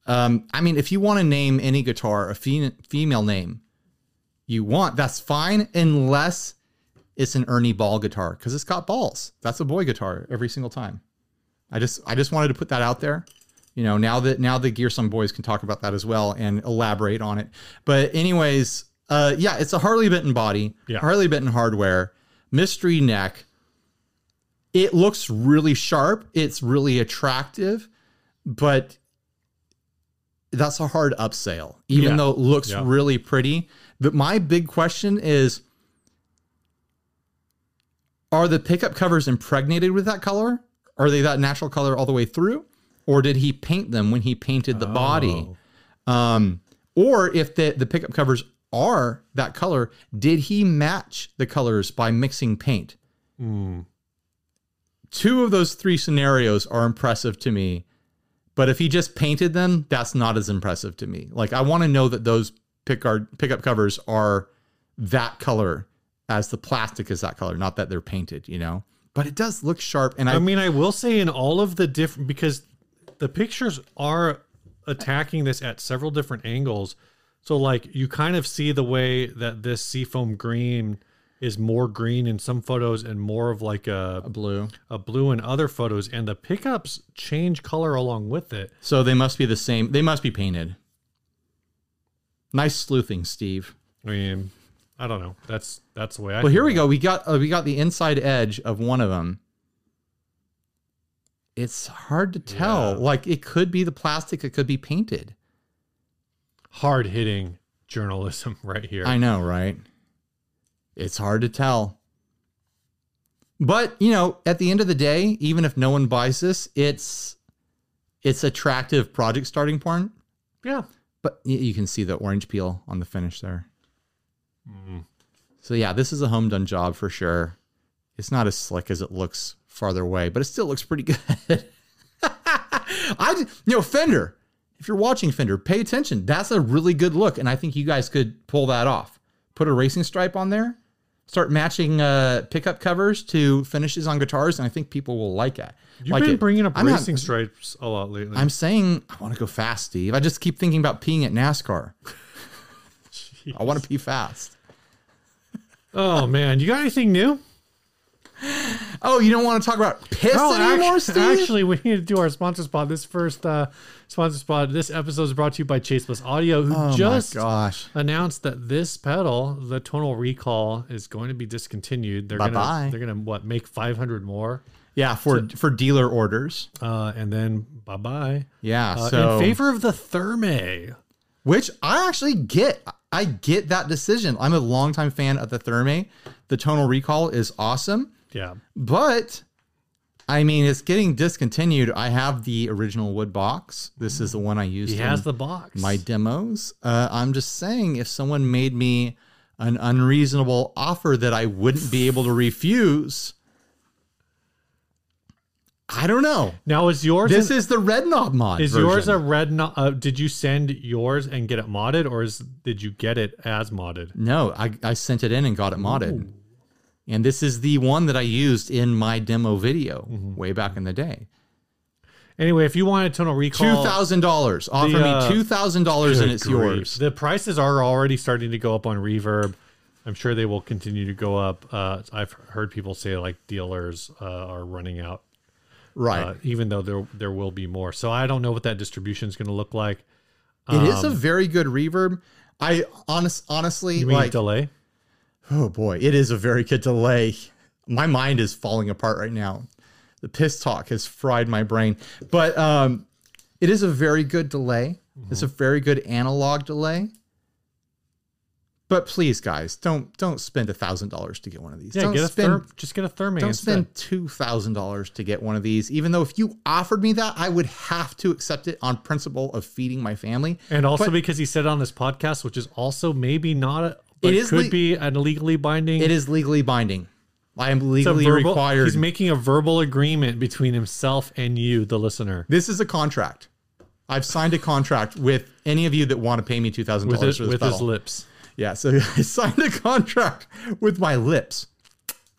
Um, 0.08 0.48
I 0.54 0.62
mean, 0.62 0.78
if 0.78 0.92
you 0.92 1.00
want 1.00 1.20
to 1.20 1.24
name 1.26 1.60
any 1.62 1.82
guitar 1.82 2.30
a 2.30 2.36
fe- 2.36 2.72
female 2.88 3.24
name 3.24 3.62
you 4.46 4.64
want, 4.64 4.96
that's 4.96 5.20
fine, 5.20 5.68
unless 5.74 6.54
it's 7.16 7.34
an 7.36 7.44
Ernie 7.48 7.74
Ball 7.74 7.98
guitar 8.00 8.36
because 8.38 8.54
it's 8.54 8.64
got 8.64 8.86
balls. 8.86 9.32
That's 9.42 9.60
a 9.60 9.66
boy 9.66 9.84
guitar 9.84 10.28
every 10.30 10.48
single 10.48 10.70
time. 10.70 11.02
I 11.72 11.80
just 11.80 12.00
I 12.06 12.16
just 12.16 12.32
wanted 12.32 12.50
to 12.50 12.54
put 12.54 12.70
that 12.70 12.82
out 12.82 13.00
there. 13.00 13.26
You 13.74 13.84
know, 13.84 13.98
now 13.98 14.20
that 14.22 14.40
now 14.40 14.58
the 14.58 14.72
Gearsome 14.72 15.10
boys 15.10 15.32
can 15.32 15.44
talk 15.44 15.64
about 15.64 15.82
that 15.82 15.94
as 15.94 16.06
well 16.06 16.32
and 16.34 16.64
elaborate 16.64 17.22
on 17.22 17.38
it. 17.40 17.50
But 17.84 18.14
anyways, 18.16 18.86
uh, 19.10 19.36
yeah, 19.38 19.58
it's 19.58 19.74
a 19.74 19.80
Harley 19.80 20.08
Benton 20.10 20.34
body, 20.34 20.76
Yeah. 20.88 21.00
Harley 21.00 21.28
Benton 21.28 21.52
hardware, 21.52 22.14
mystery 22.52 23.02
neck. 23.02 23.46
It 24.74 24.94
looks 24.94 25.30
really 25.30 25.74
sharp. 25.74 26.26
It's 26.34 26.62
really 26.64 27.00
attractive, 27.00 27.88
but 28.46 28.98
that's 30.52 30.80
a 30.80 30.88
hard 30.88 31.14
upsell, 31.20 31.76
even 31.90 32.12
Yeah. 32.12 32.16
though 32.18 32.32
it 32.32 32.38
looks 32.38 32.70
Yeah. 32.70 32.82
really 32.86 33.18
pretty. 33.18 33.68
But 34.00 34.14
my 34.14 34.40
big 34.40 34.68
question 34.68 35.18
is 35.18 35.62
are 38.32 38.48
the 38.48 38.60
pickup 38.60 38.96
covers 38.96 39.28
impregnated 39.28 39.92
with 39.92 40.06
that 40.06 40.22
color? 40.22 40.62
Are 40.98 41.10
they 41.10 41.22
that 41.22 41.40
natural 41.40 41.70
color 41.70 41.98
all 41.98 42.06
the 42.06 42.14
way 42.14 42.26
through? 42.26 42.66
Or 43.06 43.22
did 43.22 43.38
he 43.38 43.54
paint 43.54 43.92
them 43.92 44.12
when 44.12 44.22
he 44.22 44.34
painted 44.34 44.80
the 44.80 44.88
body? 44.88 45.48
Oh. 46.08 46.12
Um, 46.12 46.62
or 46.96 47.34
if 47.36 47.56
the, 47.56 47.74
the 47.78 47.86
pickup 47.86 48.14
covers 48.14 48.44
are 48.72 49.24
that 49.34 49.54
color, 49.54 49.92
did 50.18 50.40
he 50.40 50.64
match 50.64 51.30
the 51.38 51.46
colors 51.46 51.92
by 51.92 52.12
mixing 52.12 52.58
paint? 52.58 52.96
Hmm. 53.38 53.82
Two 55.12 55.44
of 55.44 55.52
those 55.52 55.76
three 55.76 55.98
scenarios 55.98 56.66
are 56.68 56.86
impressive 56.86 57.38
to 57.40 57.52
me. 57.52 57.86
But 58.56 58.70
if 58.70 58.80
he 58.80 58.88
just 58.88 59.16
painted 59.16 59.54
them, 59.54 59.86
that's 59.90 60.16
not 60.16 60.38
as 60.38 60.50
impressive 60.50 60.96
to 60.98 61.08
me. 61.08 61.30
Like 61.32 61.54
I 61.54 61.62
want 61.62 61.84
to 61.84 61.90
know 61.90 62.08
that 62.08 62.24
those 62.24 62.54
pick 62.86 63.02
guard, 63.02 63.38
pickup 63.38 63.62
covers 63.62 64.00
are 64.08 64.48
that 64.98 65.40
color 65.40 65.88
as 66.30 66.48
the 66.50 66.58
plastic 66.58 67.12
is 67.12 67.22
that 67.22 67.38
color, 67.38 67.56
not 67.58 67.76
that 67.76 67.90
they're 67.90 68.02
painted, 68.02 68.48
you 68.48 68.58
know. 68.58 68.84
But 69.16 69.26
it 69.26 69.34
does 69.34 69.64
look 69.64 69.80
sharp, 69.80 70.14
and 70.20 70.30
I, 70.30 70.36
I 70.36 70.40
mean, 70.40 70.60
I 70.60 70.70
will 70.70 70.92
say 70.92 71.20
in 71.20 71.30
all 71.30 71.60
of 71.60 71.78
the 71.78 71.88
different 71.88 72.28
because 72.28 72.62
the 73.18 73.30
pictures 73.30 73.80
are 73.98 74.42
attacking 74.86 75.46
this 75.46 75.62
at 75.62 75.80
several 75.80 76.12
different 76.12 76.46
angles. 76.46 76.96
So 77.42 77.58
like 77.58 77.94
you 77.96 78.08
kind 78.08 78.36
of 78.36 78.46
see 78.46 78.72
the 78.72 78.84
way 78.84 79.28
that 79.28 79.64
this 79.64 79.84
seafoam 79.84 80.36
green 80.36 81.00
is 81.40 81.58
more 81.58 81.88
green 81.88 82.28
in 82.28 82.40
some 82.40 82.62
photos 82.62 83.04
and 83.04 83.20
more 83.20 83.52
of 83.52 83.62
like 83.62 83.88
a, 83.88 84.24
blue. 84.28 84.70
a 84.90 84.98
blue 84.98 85.32
in 85.32 85.42
other 85.42 85.68
photos 85.68 86.08
and 86.08 86.28
the 86.28 86.36
pickups 86.36 87.02
change 87.14 87.62
color 87.62 87.94
along 87.94 88.30
with 88.30 88.52
it. 88.54 88.72
So 88.82 89.04
they 89.04 89.14
must 89.14 89.38
be 89.38 89.46
the 89.46 89.56
same. 89.56 89.92
They 89.92 90.02
must 90.02 90.24
be 90.24 90.32
painted. 90.32 90.76
Nice 92.54 92.76
sleuthing, 92.76 93.26
Steve. 93.26 93.76
I 94.06 94.10
mean, 94.10 94.52
I 94.98 95.08
don't 95.08 95.20
know. 95.20 95.36
That's 95.48 95.82
that's 95.94 96.18
the 96.18 96.22
way 96.22 96.36
I 96.36 96.42
Well, 96.42 96.52
here 96.52 96.64
we 96.64 96.74
go. 96.74 96.88
We 96.88 96.98
got 96.98 97.28
uh, 97.28 97.38
we 97.40 97.50
got 97.50 97.66
the 97.66 97.78
inside 97.78 98.20
edge 98.20 98.60
of 98.62 98.80
one 98.80 99.02
of 99.02 99.10
them. 99.10 99.40
It's 101.56 101.88
hard 101.88 102.34
to 102.34 102.40
tell. 102.40 102.92
Yeah. 102.92 102.98
Like 102.98 103.28
it 103.28 103.42
could 103.42 103.72
be 103.72 103.84
the 103.84 103.92
plastic, 103.92 104.44
it 104.44 104.52
could 104.52 104.68
be 104.68 104.78
painted. 104.78 105.36
Hard 106.70 107.08
hitting 107.08 107.58
journalism 107.88 108.58
right 108.64 108.86
here. 108.86 109.06
I 109.06 109.18
know, 109.18 109.42
right? 109.42 109.78
It's 110.96 111.18
hard 111.18 111.42
to 111.42 111.50
tell. 111.50 112.00
But, 113.60 113.96
you 114.00 114.12
know, 114.12 114.40
at 114.46 114.60
the 114.60 114.70
end 114.70 114.82
of 114.82 114.88
the 114.88 114.96
day, 114.96 115.38
even 115.40 115.64
if 115.64 115.78
no 115.78 115.90
one 115.90 116.08
buys 116.08 116.42
this, 116.42 116.68
it's 116.76 117.38
it's 118.22 118.44
attractive 118.44 119.14
project 119.14 119.48
starting 119.48 119.80
point. 119.80 120.12
yeah. 120.64 120.84
But 121.22 121.42
you 121.44 121.74
can 121.74 121.88
see 121.88 122.04
the 122.04 122.16
orange 122.16 122.48
peel 122.48 122.84
on 122.88 123.00
the 123.00 123.06
finish 123.06 123.42
there. 123.42 123.68
Mm. 124.70 125.06
So 125.62 125.74
yeah, 125.74 125.94
this 125.94 126.12
is 126.14 126.22
a 126.22 126.28
home 126.28 126.50
done 126.50 126.66
job 126.66 126.96
for 126.96 127.10
sure. 127.10 127.58
It's 128.18 128.32
not 128.32 128.48
as 128.48 128.56
slick 128.56 128.90
as 128.92 129.02
it 129.02 129.12
looks 129.12 129.56
farther 129.68 130.02
away, 130.04 130.30
but 130.30 130.42
it 130.42 130.46
still 130.46 130.66
looks 130.68 130.84
pretty 130.84 131.04
good. 131.50 131.66
I 132.22 133.46
you 133.66 133.76
know, 133.76 133.82
Fender. 133.82 134.38
If 134.80 134.88
you're 134.88 134.98
watching 134.98 135.32
Fender, 135.32 135.58
pay 135.58 135.80
attention. 135.80 136.26
That's 136.26 136.52
a 136.52 136.60
really 136.60 136.94
good 136.94 137.16
look, 137.16 137.38
and 137.38 137.48
I 137.50 137.56
think 137.56 137.76
you 137.76 137.86
guys 137.86 138.10
could 138.10 138.46
pull 138.48 138.68
that 138.68 138.88
off. 138.88 139.20
Put 139.56 139.68
a 139.68 139.74
racing 139.74 140.04
stripe 140.04 140.36
on 140.36 140.50
there. 140.50 140.78
Start 141.28 141.50
matching 141.50 142.02
uh, 142.02 142.46
pickup 142.52 142.80
covers 142.80 143.24
to 143.26 143.64
finishes 143.66 144.06
on 144.06 144.20
guitars, 144.20 144.60
and 144.60 144.66
I 144.66 144.70
think 144.70 144.90
people 144.90 145.18
will 145.18 145.34
like 145.34 145.58
it. 145.60 145.72
You've 146.00 146.10
like 146.10 146.24
been 146.24 146.34
it. 146.34 146.40
bringing 146.40 146.66
up 146.66 146.74
I'm 146.76 146.86
not- 146.86 147.00
racing 147.00 147.18
stripes 147.18 147.76
a 147.82 147.88
lot 147.88 148.12
lately. 148.12 148.38
I'm 148.38 148.50
saying 148.50 149.02
I 149.10 149.16
want 149.20 149.34
to 149.34 149.40
go 149.40 149.48
fast, 149.48 149.86
Steve. 149.86 150.14
I 150.14 150.20
just 150.20 150.42
keep 150.42 150.60
thinking 150.60 150.80
about 150.80 151.02
peeing 151.02 151.26
at 151.26 151.32
NASCAR. 151.32 151.94
I 153.58 153.64
want 153.64 153.82
to 153.82 153.88
pee 153.88 153.98
fast. 153.98 154.55
Oh 155.96 156.28
man, 156.28 156.60
you 156.60 156.68
got 156.68 156.82
anything 156.82 157.12
new? 157.12 157.40
Oh, 159.02 159.20
you 159.20 159.32
don't 159.32 159.46
want 159.46 159.64
to 159.64 159.66
talk 159.70 159.78
about 159.78 160.10
piss 160.10 160.36
anymore, 160.36 160.96
act- 160.96 161.04
Steve? 161.04 161.40
actually, 161.40 161.64
we 161.64 161.76
need 161.86 161.96
to 161.96 162.02
do 162.02 162.18
our 162.18 162.30
sponsor 162.30 162.64
spot. 162.64 162.90
This 162.90 163.06
first 163.06 163.46
uh, 163.46 163.68
sponsor 164.10 164.38
spot. 164.38 164.74
This 164.74 164.90
episode 164.92 165.24
is 165.24 165.34
brought 165.34 165.54
to 165.54 165.60
you 165.60 165.66
by 165.66 165.80
Chase 165.80 166.06
Bliss 166.06 166.22
Audio, 166.22 166.62
who 166.64 166.74
oh 166.76 166.94
just 166.98 167.36
announced 167.94 168.44
that 168.44 168.68
this 168.68 168.98
pedal, 168.98 169.54
the 169.54 169.80
Tonal 169.80 170.16
Recall, 170.18 170.86
is 170.90 171.08
going 171.08 171.30
to 171.30 171.34
be 171.34 171.46
discontinued. 171.46 172.28
They're 172.28 172.38
Bye-bye. 172.38 172.52
gonna 172.54 172.92
they're 172.92 173.00
gonna 173.00 173.16
what 173.16 173.46
make 173.46 173.68
500 173.68 174.24
more, 174.26 174.64
Yeah, 174.96 175.16
for 175.16 175.48
for 175.56 175.70
dealer 175.70 176.08
orders. 176.10 176.70
uh, 176.82 177.14
and 177.16 177.32
then 177.32 177.66
bye 177.86 177.96
bye. 177.98 178.48
Yeah, 178.60 178.96
Uh, 178.98 179.10
so 179.10 179.34
in 179.38 179.40
favor 179.40 179.70
of 179.70 179.80
the 179.82 179.92
Thermae. 179.92 180.96
Which 181.46 181.70
I 181.82 182.08
actually 182.10 182.34
get. 182.36 182.86
I 183.12 183.24
get 183.24 183.70
that 183.70 183.88
decision. 183.88 184.36
I'm 184.42 184.52
a 184.54 184.60
longtime 184.60 185.12
fan 185.12 185.38
of 185.38 185.50
the 185.50 185.58
Thermae. 185.60 186.08
The 186.50 186.58
tonal 186.58 186.88
recall 186.88 187.30
is 187.30 187.54
awesome, 187.58 188.12
Yeah, 188.34 188.56
but 188.76 189.44
I 190.28 190.44
mean, 190.44 190.66
it's 190.66 190.82
getting 190.82 191.14
discontinued. 191.16 191.92
I 191.96 192.10
have 192.10 192.44
the 192.44 192.68
original 192.70 193.14
wood 193.14 193.32
box. 193.32 193.92
This 193.98 194.20
is 194.20 194.32
the 194.34 194.40
one 194.40 194.58
I 194.58 194.64
used. 194.66 194.92
he 194.94 195.00
has 195.00 195.24
the 195.24 195.32
box. 195.34 195.80
my 195.80 195.96
demos. 195.98 196.74
Uh, 196.84 197.08
I'm 197.12 197.32
just 197.32 197.56
saying, 197.56 197.96
if 197.98 198.08
someone 198.08 198.50
made 198.52 198.74
me 198.74 199.16
an 199.60 199.78
unreasonable 199.78 200.74
offer 200.76 201.16
that 201.16 201.32
I 201.32 201.46
wouldn't 201.46 201.90
be 201.92 202.08
able 202.08 202.24
to 202.26 202.34
refuse, 202.34 203.35
I 205.88 206.08
don't 206.08 206.24
know. 206.24 206.54
now 206.66 206.88
is 206.88 207.06
yours. 207.06 207.30
This 207.30 207.52
an- 207.52 207.58
is 207.58 207.68
the 207.68 207.78
red 207.78 208.08
knob 208.08 208.34
mod. 208.34 208.60
is 208.60 208.74
yours 208.76 209.08
a 209.08 209.18
red? 209.18 209.52
knob? 209.52 209.74
uh, 209.76 209.92
did 209.92 210.18
you 210.20 210.28
send 210.28 210.72
yours 210.72 211.28
and 211.28 211.48
get 211.48 211.60
it 211.60 211.68
modded, 211.68 212.10
or 212.10 212.24
is 212.24 212.40
did 212.40 212.82
you 212.82 212.92
get 212.92 213.18
it 213.20 213.36
as 213.46 213.70
modded? 213.70 214.16
No, 214.16 214.52
I, 214.58 214.72
I 214.82 214.94
sent 214.96 215.24
it 215.24 215.32
in 215.32 215.46
and 215.46 215.56
got 215.56 215.74
it 215.74 215.80
modded. 215.80 216.32
And 217.08 217.24
this 217.24 217.44
is 217.44 217.62
the 217.62 217.78
one 217.78 218.08
that 218.08 218.18
I 218.18 218.22
used 218.22 218.72
in 218.72 218.96
my 218.96 219.20
demo 219.20 219.58
video 219.58 220.08
Mm-hmm. 220.12 220.36
way 220.36 220.54
back 220.54 220.76
in 220.76 220.86
the 220.86 220.94
day. 220.94 221.28
Anyway, 222.40 222.66
if 222.66 222.76
you 222.76 222.86
want 222.86 223.06
a 223.06 223.10
tonal 223.12 223.36
recall, 223.36 223.84
two 223.84 223.88
thousand 223.90 224.20
dollars. 224.22 224.68
Offer 224.72 224.98
uh, 224.98 225.22
me 225.30 225.34
two 225.36 225.44
thousand 225.44 225.84
dollars 225.84 226.20
and 226.20 226.32
it's 226.32 226.44
grief. 226.44 226.56
yours. 226.58 226.96
The 226.96 227.12
prices 227.12 227.60
are 227.60 227.84
already 227.84 228.18
starting 228.18 228.50
to 228.52 228.58
go 228.58 228.74
up 228.76 228.88
on 228.88 228.98
Reverb. 228.98 229.54
I'm 230.08 230.16
sure 230.16 230.36
they 230.36 230.46
will 230.46 230.62
continue 230.62 231.06
to 231.06 231.14
go 231.14 231.38
up. 231.38 231.72
Uh, 231.72 232.02
I've 232.12 232.34
heard 232.34 232.72
people 232.72 232.94
say 232.96 233.16
like 233.18 233.38
dealers 233.48 234.12
uh, 234.20 234.26
are 234.26 234.66
running 234.66 235.00
out, 235.00 235.22
Right. 235.96 236.22
uh, 236.24 236.34
even 236.44 236.70
though 236.70 236.82
there 236.82 237.08
there 237.14 237.32
will 237.32 237.52
be 237.52 237.68
more. 237.68 237.92
So 237.94 238.12
I 238.12 238.28
don't 238.28 238.42
know 238.42 238.52
what 238.52 238.64
that 238.64 238.78
distribution 238.78 239.30
is 239.30 239.36
going 239.38 239.48
to 239.48 239.54
look 239.54 239.74
like. 239.74 240.04
it 240.70 240.84
is 240.84 241.04
a 241.04 241.08
um, 241.08 241.16
very 241.16 241.48
good 241.48 241.68
reverb. 241.68 242.22
I 242.60 242.84
honest 243.08 243.44
honestly 243.50 243.98
You 243.98 244.08
mean 244.08 244.18
like 244.18 244.32
delay? 244.32 244.70
oh 245.52 245.70
boy, 245.70 245.98
it 246.02 246.14
is 246.16 246.32
a 246.32 246.38
very 246.38 246.64
good 246.64 246.82
delay. 246.82 247.36
My 247.88 248.08
mind 248.08 248.40
is 248.40 248.54
falling 248.54 248.90
apart 248.90 249.18
right 249.20 249.32
now. 249.32 249.64
The 250.22 250.30
piss 250.30 250.60
talk 250.60 250.90
has 250.90 251.06
fried 251.06 251.48
my 251.48 251.64
brain. 251.64 251.98
But 252.32 252.58
um 252.58 253.06
it 253.62 253.70
is 253.70 253.84
a 253.84 253.88
very 253.90 254.24
good 254.24 254.50
delay. 254.50 255.00
It's 255.32 255.40
Mm-hmm. 255.42 255.46
a 255.46 255.58
very 255.58 255.80
good 255.80 256.00
analog 256.00 256.66
delay. 256.66 257.08
But 258.88 259.08
please, 259.08 259.42
guys, 259.42 259.76
don't 259.76 260.16
don't 260.18 260.40
spend 260.40 260.70
a 260.70 260.74
thousand 260.74 261.10
dollars 261.10 261.40
to 261.40 261.50
get 261.50 261.60
one 261.62 261.74
of 261.74 261.80
these. 261.82 261.96
Yeah, 261.96 262.04
don't 262.04 262.14
get 262.14 262.24
a 262.24 262.28
spend 262.28 262.54
therm, 262.54 262.76
just 262.76 262.94
get 262.94 263.04
a 263.04 263.10
Thermae 263.10 263.40
Don't 263.40 263.50
instead. 263.50 263.72
spend 263.72 263.96
two 263.96 264.28
thousand 264.28 264.74
dollars 264.74 265.10
to 265.12 265.24
get 265.24 265.42
one 265.42 265.56
of 265.56 265.64
these. 265.64 265.90
Even 265.92 266.12
though 266.12 266.22
if 266.22 266.38
you 266.38 266.58
offered 266.68 267.02
me 267.02 267.12
that, 267.14 267.34
I 267.36 267.50
would 267.50 267.66
have 267.66 268.16
to 268.18 268.30
accept 268.30 268.68
it 268.68 268.78
on 268.84 268.98
principle 268.98 269.52
of 269.54 269.66
feeding 269.66 270.02
my 270.04 270.14
family. 270.14 270.60
and 270.70 270.86
also 270.86 271.06
but- 271.06 271.14
because 271.14 271.38
he 271.40 271.46
said 271.46 271.66
it 271.66 271.68
on 271.68 271.80
this 271.80 271.92
podcast, 271.92 272.44
which 272.44 272.58
is 272.58 272.68
also 272.76 273.12
maybe 273.12 273.56
not 273.56 273.84
a, 273.86 273.98
It 274.22 274.36
is 274.36 274.50
could 274.52 274.66
le- 274.66 274.70
be 274.70 274.94
an 274.94 275.20
legally 275.22 275.56
binding. 275.56 276.02
It 276.04 276.12
is 276.12 276.30
legally 276.30 276.62
binding. 276.62 277.08
I 277.58 277.72
am 277.72 277.92
legally 277.92 278.26
verbal- 278.26 278.52
required. 278.52 278.84
He's 278.86 278.98
making 278.98 279.30
a 279.30 279.36
verbal 279.36 279.80
agreement 279.80 280.40
between 280.40 280.74
himself 280.76 281.32
and 281.38 281.58
you, 281.58 281.86
the 281.86 281.98
listener, 281.98 282.46
this 282.50 282.70
is 282.70 282.80
a 282.80 282.86
contract. 282.86 283.48
I've 284.08 284.26
signed 284.26 284.54
a 284.54 284.60
contract 284.60 285.16
with 285.16 285.50
any 285.66 285.88
of 285.88 285.96
you 285.96 286.06
that 286.06 286.20
want 286.20 286.38
to 286.38 286.44
pay 286.44 286.60
me 286.60 286.70
two 286.70 286.84
thousand 286.84 287.10
with 287.10 287.22
dollars 287.22 287.40
his, 287.40 287.48
this 287.48 287.60
with 287.60 287.62
his 287.64 287.82
lips. 287.82 288.28
Yeah, 288.56 288.74
so 288.74 288.90
I 289.18 289.22
signed 289.22 289.60
a 289.60 289.70
contract 289.70 290.48
with 290.80 291.00
my 291.00 291.16
lips. 291.16 291.68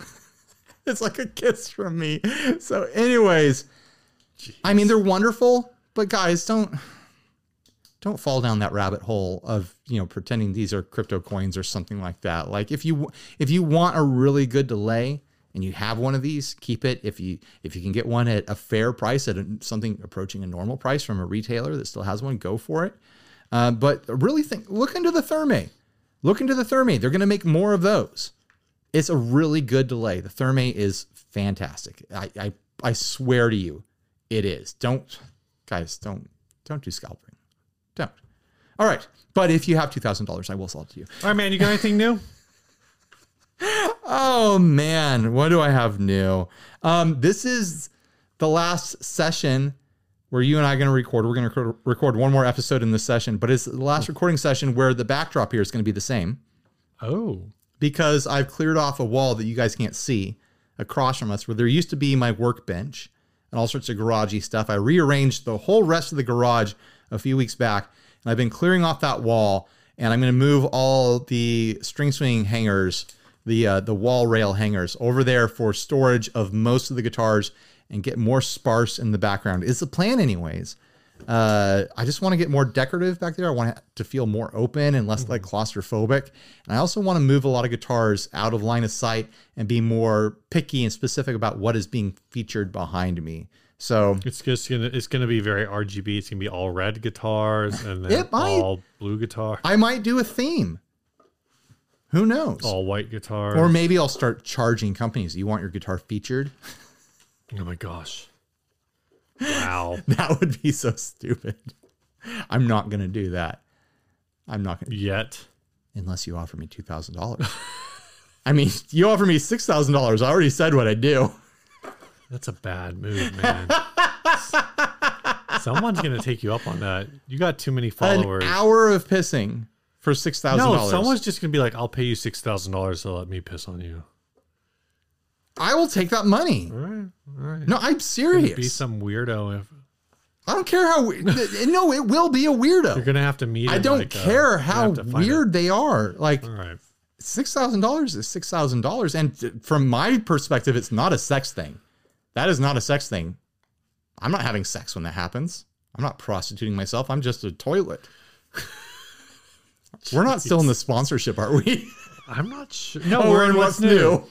it's 0.86 1.00
like 1.00 1.18
a 1.18 1.26
kiss 1.26 1.68
from 1.68 1.98
me. 1.98 2.20
So, 2.58 2.84
anyways, 2.94 3.64
I 4.64 4.74
mean 4.74 4.86
they're 4.86 4.98
wonderful, 4.98 5.72
but 5.94 6.08
guys, 6.08 6.44
don't 6.44 6.74
don't 8.00 8.20
fall 8.20 8.40
down 8.40 8.60
that 8.60 8.72
rabbit 8.72 9.02
hole 9.02 9.40
of 9.42 9.74
you 9.88 9.98
know 9.98 10.06
pretending 10.06 10.52
these 10.52 10.72
are 10.72 10.82
crypto 10.82 11.18
coins 11.18 11.56
or 11.56 11.62
something 11.62 12.00
like 12.00 12.20
that. 12.20 12.50
Like 12.50 12.70
if 12.70 12.84
you 12.84 13.10
if 13.38 13.50
you 13.50 13.62
want 13.62 13.96
a 13.96 14.02
really 14.02 14.46
good 14.46 14.66
delay 14.66 15.22
and 15.54 15.64
you 15.64 15.72
have 15.72 15.98
one 15.98 16.14
of 16.14 16.22
these, 16.22 16.54
keep 16.60 16.84
it. 16.84 17.00
If 17.02 17.18
you 17.18 17.38
if 17.62 17.74
you 17.74 17.82
can 17.82 17.92
get 17.92 18.06
one 18.06 18.28
at 18.28 18.48
a 18.48 18.54
fair 18.54 18.92
price 18.92 19.26
at 19.26 19.38
a, 19.38 19.46
something 19.60 19.98
approaching 20.04 20.44
a 20.44 20.46
normal 20.46 20.76
price 20.76 21.02
from 21.02 21.18
a 21.18 21.24
retailer 21.24 21.74
that 21.76 21.86
still 21.86 22.02
has 22.02 22.22
one, 22.22 22.36
go 22.36 22.56
for 22.56 22.84
it. 22.84 22.94
Uh, 23.50 23.70
but 23.70 24.04
really 24.06 24.42
think 24.42 24.68
look 24.68 24.94
into 24.94 25.10
the 25.10 25.22
Thermae. 25.22 25.70
Look 26.22 26.40
into 26.40 26.54
the 26.54 26.64
Thermae. 26.64 27.00
They're 27.00 27.10
going 27.10 27.20
to 27.20 27.26
make 27.26 27.44
more 27.44 27.72
of 27.72 27.82
those. 27.82 28.32
It's 28.92 29.08
a 29.08 29.16
really 29.16 29.60
good 29.60 29.86
delay. 29.88 30.20
The 30.20 30.28
Thermae 30.28 30.72
is 30.72 31.06
fantastic. 31.12 32.04
I, 32.14 32.30
I 32.38 32.52
I 32.82 32.92
swear 32.92 33.50
to 33.50 33.56
you, 33.56 33.84
it 34.30 34.44
is. 34.44 34.72
Don't 34.74 35.18
guys, 35.66 35.98
don't 35.98 36.28
don't 36.64 36.82
do 36.82 36.90
scalping. 36.90 37.36
Don't. 37.94 38.10
All 38.78 38.86
right. 38.86 39.06
But 39.34 39.50
if 39.50 39.68
you 39.68 39.76
have 39.76 39.90
two 39.90 40.00
thousand 40.00 40.26
dollars, 40.26 40.48
I 40.50 40.54
will 40.54 40.68
sell 40.68 40.82
it 40.82 40.90
to 40.90 41.00
you. 41.00 41.06
All 41.22 41.28
right, 41.28 41.36
man. 41.36 41.52
You 41.52 41.58
got 41.58 41.68
anything 41.68 41.96
new? 41.96 42.20
Oh 44.08 44.58
man, 44.60 45.32
what 45.32 45.48
do 45.48 45.60
I 45.60 45.70
have 45.70 45.98
new? 45.98 46.46
Um, 46.82 47.20
this 47.20 47.44
is 47.44 47.90
the 48.38 48.46
last 48.46 49.02
session 49.02 49.74
where 50.30 50.42
you 50.42 50.56
and 50.58 50.66
I 50.66 50.74
are 50.74 50.76
going 50.76 50.86
to 50.86 50.92
record. 50.92 51.26
We're 51.26 51.34
going 51.34 51.50
to 51.50 51.76
record 51.84 52.16
one 52.16 52.32
more 52.32 52.44
episode 52.44 52.82
in 52.82 52.90
this 52.90 53.04
session, 53.04 53.36
but 53.36 53.50
it's 53.50 53.64
the 53.66 53.82
last 53.82 54.08
recording 54.08 54.36
session 54.36 54.74
where 54.74 54.92
the 54.92 55.04
backdrop 55.04 55.52
here 55.52 55.62
is 55.62 55.70
going 55.70 55.80
to 55.80 55.84
be 55.84 55.92
the 55.92 56.00
same 56.00 56.40
Oh, 57.02 57.42
because 57.78 58.26
I've 58.26 58.48
cleared 58.48 58.76
off 58.76 59.00
a 59.00 59.04
wall 59.04 59.34
that 59.34 59.44
you 59.44 59.54
guys 59.54 59.76
can't 59.76 59.94
see 59.94 60.38
across 60.78 61.18
from 61.18 61.30
us 61.30 61.46
where 61.46 61.54
there 61.54 61.66
used 61.66 61.90
to 61.90 61.96
be 61.96 62.16
my 62.16 62.32
workbench 62.32 63.10
and 63.50 63.58
all 63.58 63.68
sorts 63.68 63.88
of 63.88 63.96
garagey 63.96 64.42
stuff. 64.42 64.68
I 64.70 64.74
rearranged 64.74 65.44
the 65.44 65.58
whole 65.58 65.82
rest 65.82 66.12
of 66.12 66.16
the 66.16 66.22
garage 66.22 66.74
a 67.10 67.18
few 67.18 67.36
weeks 67.36 67.54
back 67.54 67.90
and 68.24 68.30
I've 68.30 68.36
been 68.36 68.50
clearing 68.50 68.84
off 68.84 69.00
that 69.00 69.22
wall 69.22 69.68
and 69.98 70.12
I'm 70.12 70.20
going 70.20 70.32
to 70.32 70.38
move 70.38 70.64
all 70.66 71.20
the 71.20 71.78
string 71.82 72.12
swing 72.12 72.46
hangers, 72.46 73.06
the 73.46 73.66
uh, 73.66 73.80
the 73.80 73.94
wall 73.94 74.26
rail 74.26 74.54
hangers 74.54 74.96
over 75.00 75.22
there 75.22 75.48
for 75.48 75.72
storage 75.72 76.28
of 76.34 76.52
most 76.52 76.90
of 76.90 76.96
the 76.96 77.02
guitars 77.02 77.52
and 77.90 78.02
get 78.02 78.18
more 78.18 78.40
sparse 78.40 78.98
in 78.98 79.12
the 79.12 79.18
background. 79.18 79.64
is 79.64 79.80
the 79.80 79.86
plan 79.86 80.20
anyways. 80.20 80.76
Uh, 81.26 81.84
I 81.96 82.04
just 82.04 82.20
want 82.22 82.34
to 82.34 82.36
get 82.36 82.50
more 82.50 82.64
decorative 82.64 83.18
back 83.18 83.36
there. 83.36 83.48
I 83.48 83.50
want 83.50 83.78
to 83.94 84.04
feel 84.04 84.26
more 84.26 84.50
open 84.54 84.94
and 84.94 85.06
less 85.06 85.28
like 85.28 85.42
claustrophobic. 85.42 86.30
And 86.66 86.76
I 86.76 86.76
also 86.76 87.00
want 87.00 87.16
to 87.16 87.20
move 87.20 87.44
a 87.44 87.48
lot 87.48 87.64
of 87.64 87.70
guitars 87.70 88.28
out 88.32 88.54
of 88.54 88.62
line 88.62 88.84
of 88.84 88.90
sight 88.90 89.28
and 89.56 89.66
be 89.66 89.80
more 89.80 90.36
picky 90.50 90.84
and 90.84 90.92
specific 90.92 91.34
about 91.34 91.58
what 91.58 91.74
is 91.74 91.86
being 91.86 92.16
featured 92.30 92.70
behind 92.70 93.22
me. 93.22 93.48
So 93.78 94.18
it's 94.24 94.40
just 94.40 94.70
gonna 94.70 94.90
it's 94.92 95.06
gonna 95.06 95.26
be 95.26 95.40
very 95.40 95.66
RGB. 95.66 96.18
It's 96.18 96.30
gonna 96.30 96.40
be 96.40 96.48
all 96.48 96.70
red 96.70 97.02
guitars 97.02 97.84
and 97.84 98.04
then 98.04 98.28
might. 98.32 98.60
all 98.60 98.80
blue 98.98 99.18
guitar, 99.18 99.60
I 99.64 99.76
might 99.76 100.02
do 100.02 100.18
a 100.18 100.24
theme. 100.24 100.80
Who 102.10 102.24
knows? 102.24 102.60
all 102.64 102.86
white 102.86 103.10
guitars. 103.10 103.58
Or 103.58 103.68
maybe 103.68 103.98
I'll 103.98 104.08
start 104.08 104.44
charging 104.44 104.94
companies. 104.94 105.36
You 105.36 105.46
want 105.46 105.60
your 105.60 105.70
guitar 105.70 105.98
featured? 105.98 106.50
oh 107.58 107.64
my 107.64 107.74
gosh, 107.74 108.28
Wow. 109.40 109.98
That 110.08 110.38
would 110.40 110.60
be 110.62 110.72
so 110.72 110.92
stupid. 110.96 111.56
I'm 112.50 112.66
not 112.66 112.88
going 112.88 113.00
to 113.00 113.08
do 113.08 113.30
that. 113.30 113.62
I'm 114.48 114.62
not 114.62 114.80
going 114.80 114.90
to, 114.90 114.96
Yet. 114.96 115.46
unless 115.94 116.26
you 116.26 116.36
offer 116.36 116.56
me 116.56 116.66
$2,000. 116.66 117.50
I 118.46 118.52
mean, 118.52 118.70
you 118.90 119.08
offer 119.08 119.26
me 119.26 119.36
$6,000. 119.36 120.22
I 120.22 120.30
already 120.30 120.50
said 120.50 120.74
what 120.74 120.86
I 120.88 120.94
do. 120.94 121.32
That's 122.30 122.48
a 122.48 122.52
bad 122.52 122.98
move, 122.98 123.36
man. 123.40 123.68
Someone's 125.60 126.00
gonna 126.00 126.18
take 126.20 126.42
you 126.42 126.52
up 126.52 126.66
on 126.66 126.80
that. 126.80 127.08
You 127.26 127.38
got 127.38 127.58
too 127.58 127.72
many 127.72 127.90
followers. 127.90 128.44
An 128.44 128.50
hour 128.50 128.90
of 128.90 129.06
pissing 129.08 129.66
for 130.00 130.12
$6,000. 130.12 130.56
no, 130.56 130.88
someone's 130.88 131.20
just 131.20 131.40
gonna 131.40 131.50
be 131.52 131.58
like, 131.58 131.74
"I'll 131.74 131.88
pay 131.88 132.02
you 132.04 132.14
six 132.14 132.40
thousand 132.40 132.72
dollars 132.72 133.02
to 133.02 133.12
let 133.12 133.28
me 133.28 133.40
piss 133.40 133.68
on 133.68 133.80
you." 133.80 134.04
I 135.58 135.74
will 135.74 135.88
take 135.88 136.10
that 136.10 136.26
money. 136.26 136.70
All 136.72 136.78
right, 136.78 137.08
all 137.38 137.44
right. 137.58 137.68
No, 137.68 137.78
I'm 137.80 138.00
serious. 138.00 138.54
Be 138.54 138.62
some 138.64 139.00
weirdo. 139.00 139.60
If 139.60 139.66
I 140.46 140.52
don't 140.54 140.66
care 140.66 140.86
how. 140.86 141.02
we- 141.06 141.22
No, 141.66 141.92
it 141.92 142.06
will 142.06 142.28
be 142.28 142.46
a 142.46 142.50
weirdo. 142.52 142.94
you're 142.96 143.04
gonna 143.04 143.22
have 143.22 143.38
to 143.38 143.46
meet. 143.46 143.70
I 143.70 143.78
don't 143.78 143.98
like, 143.98 144.14
uh, 144.16 144.22
care 144.22 144.34
you're 144.34 144.58
how 144.58 144.74
gonna 144.90 144.96
have 144.96 145.06
to 145.06 145.12
find 145.12 145.26
weird 145.26 145.52
they 145.52 145.68
are. 145.70 146.14
Like 146.18 146.42
it. 146.42 146.48
All 146.48 146.54
right. 146.54 146.78
six 147.18 147.52
thousand 147.54 147.80
dollars 147.80 148.14
is 148.14 148.28
six 148.28 148.48
thousand 148.50 148.82
dollars, 148.82 149.14
and 149.14 149.38
t- 149.38 149.50
from 149.62 149.88
my 149.88 150.18
perspective, 150.18 150.76
it's 150.76 150.92
not 150.92 151.12
a 151.12 151.18
sex 151.18 151.52
thing. 151.52 151.80
That 152.34 152.48
is 152.48 152.60
not 152.60 152.76
a 152.76 152.80
sex 152.80 153.08
thing. 153.08 153.36
I'm 154.20 154.30
not 154.30 154.42
having 154.42 154.64
sex 154.64 154.94
when 154.94 155.04
that 155.04 155.14
happens. 155.14 155.64
I'm 155.94 156.02
not 156.02 156.18
prostituting 156.18 156.74
myself. 156.76 157.10
I'm 157.10 157.22
just 157.22 157.42
a 157.44 157.50
toilet. 157.50 158.06
We're 160.12 160.24
not 160.24 160.42
still 160.42 160.60
in 160.60 160.66
the 160.66 160.74
sponsorship, 160.74 161.38
are 161.38 161.52
we? 161.54 161.88
I'm 162.28 162.48
not 162.50 162.72
sure. 162.72 163.02
No, 163.04 163.22
Oh, 163.22 163.30
we're 163.30 163.48
in 163.50 163.56
what's 163.56 163.80
new. 163.80 164.24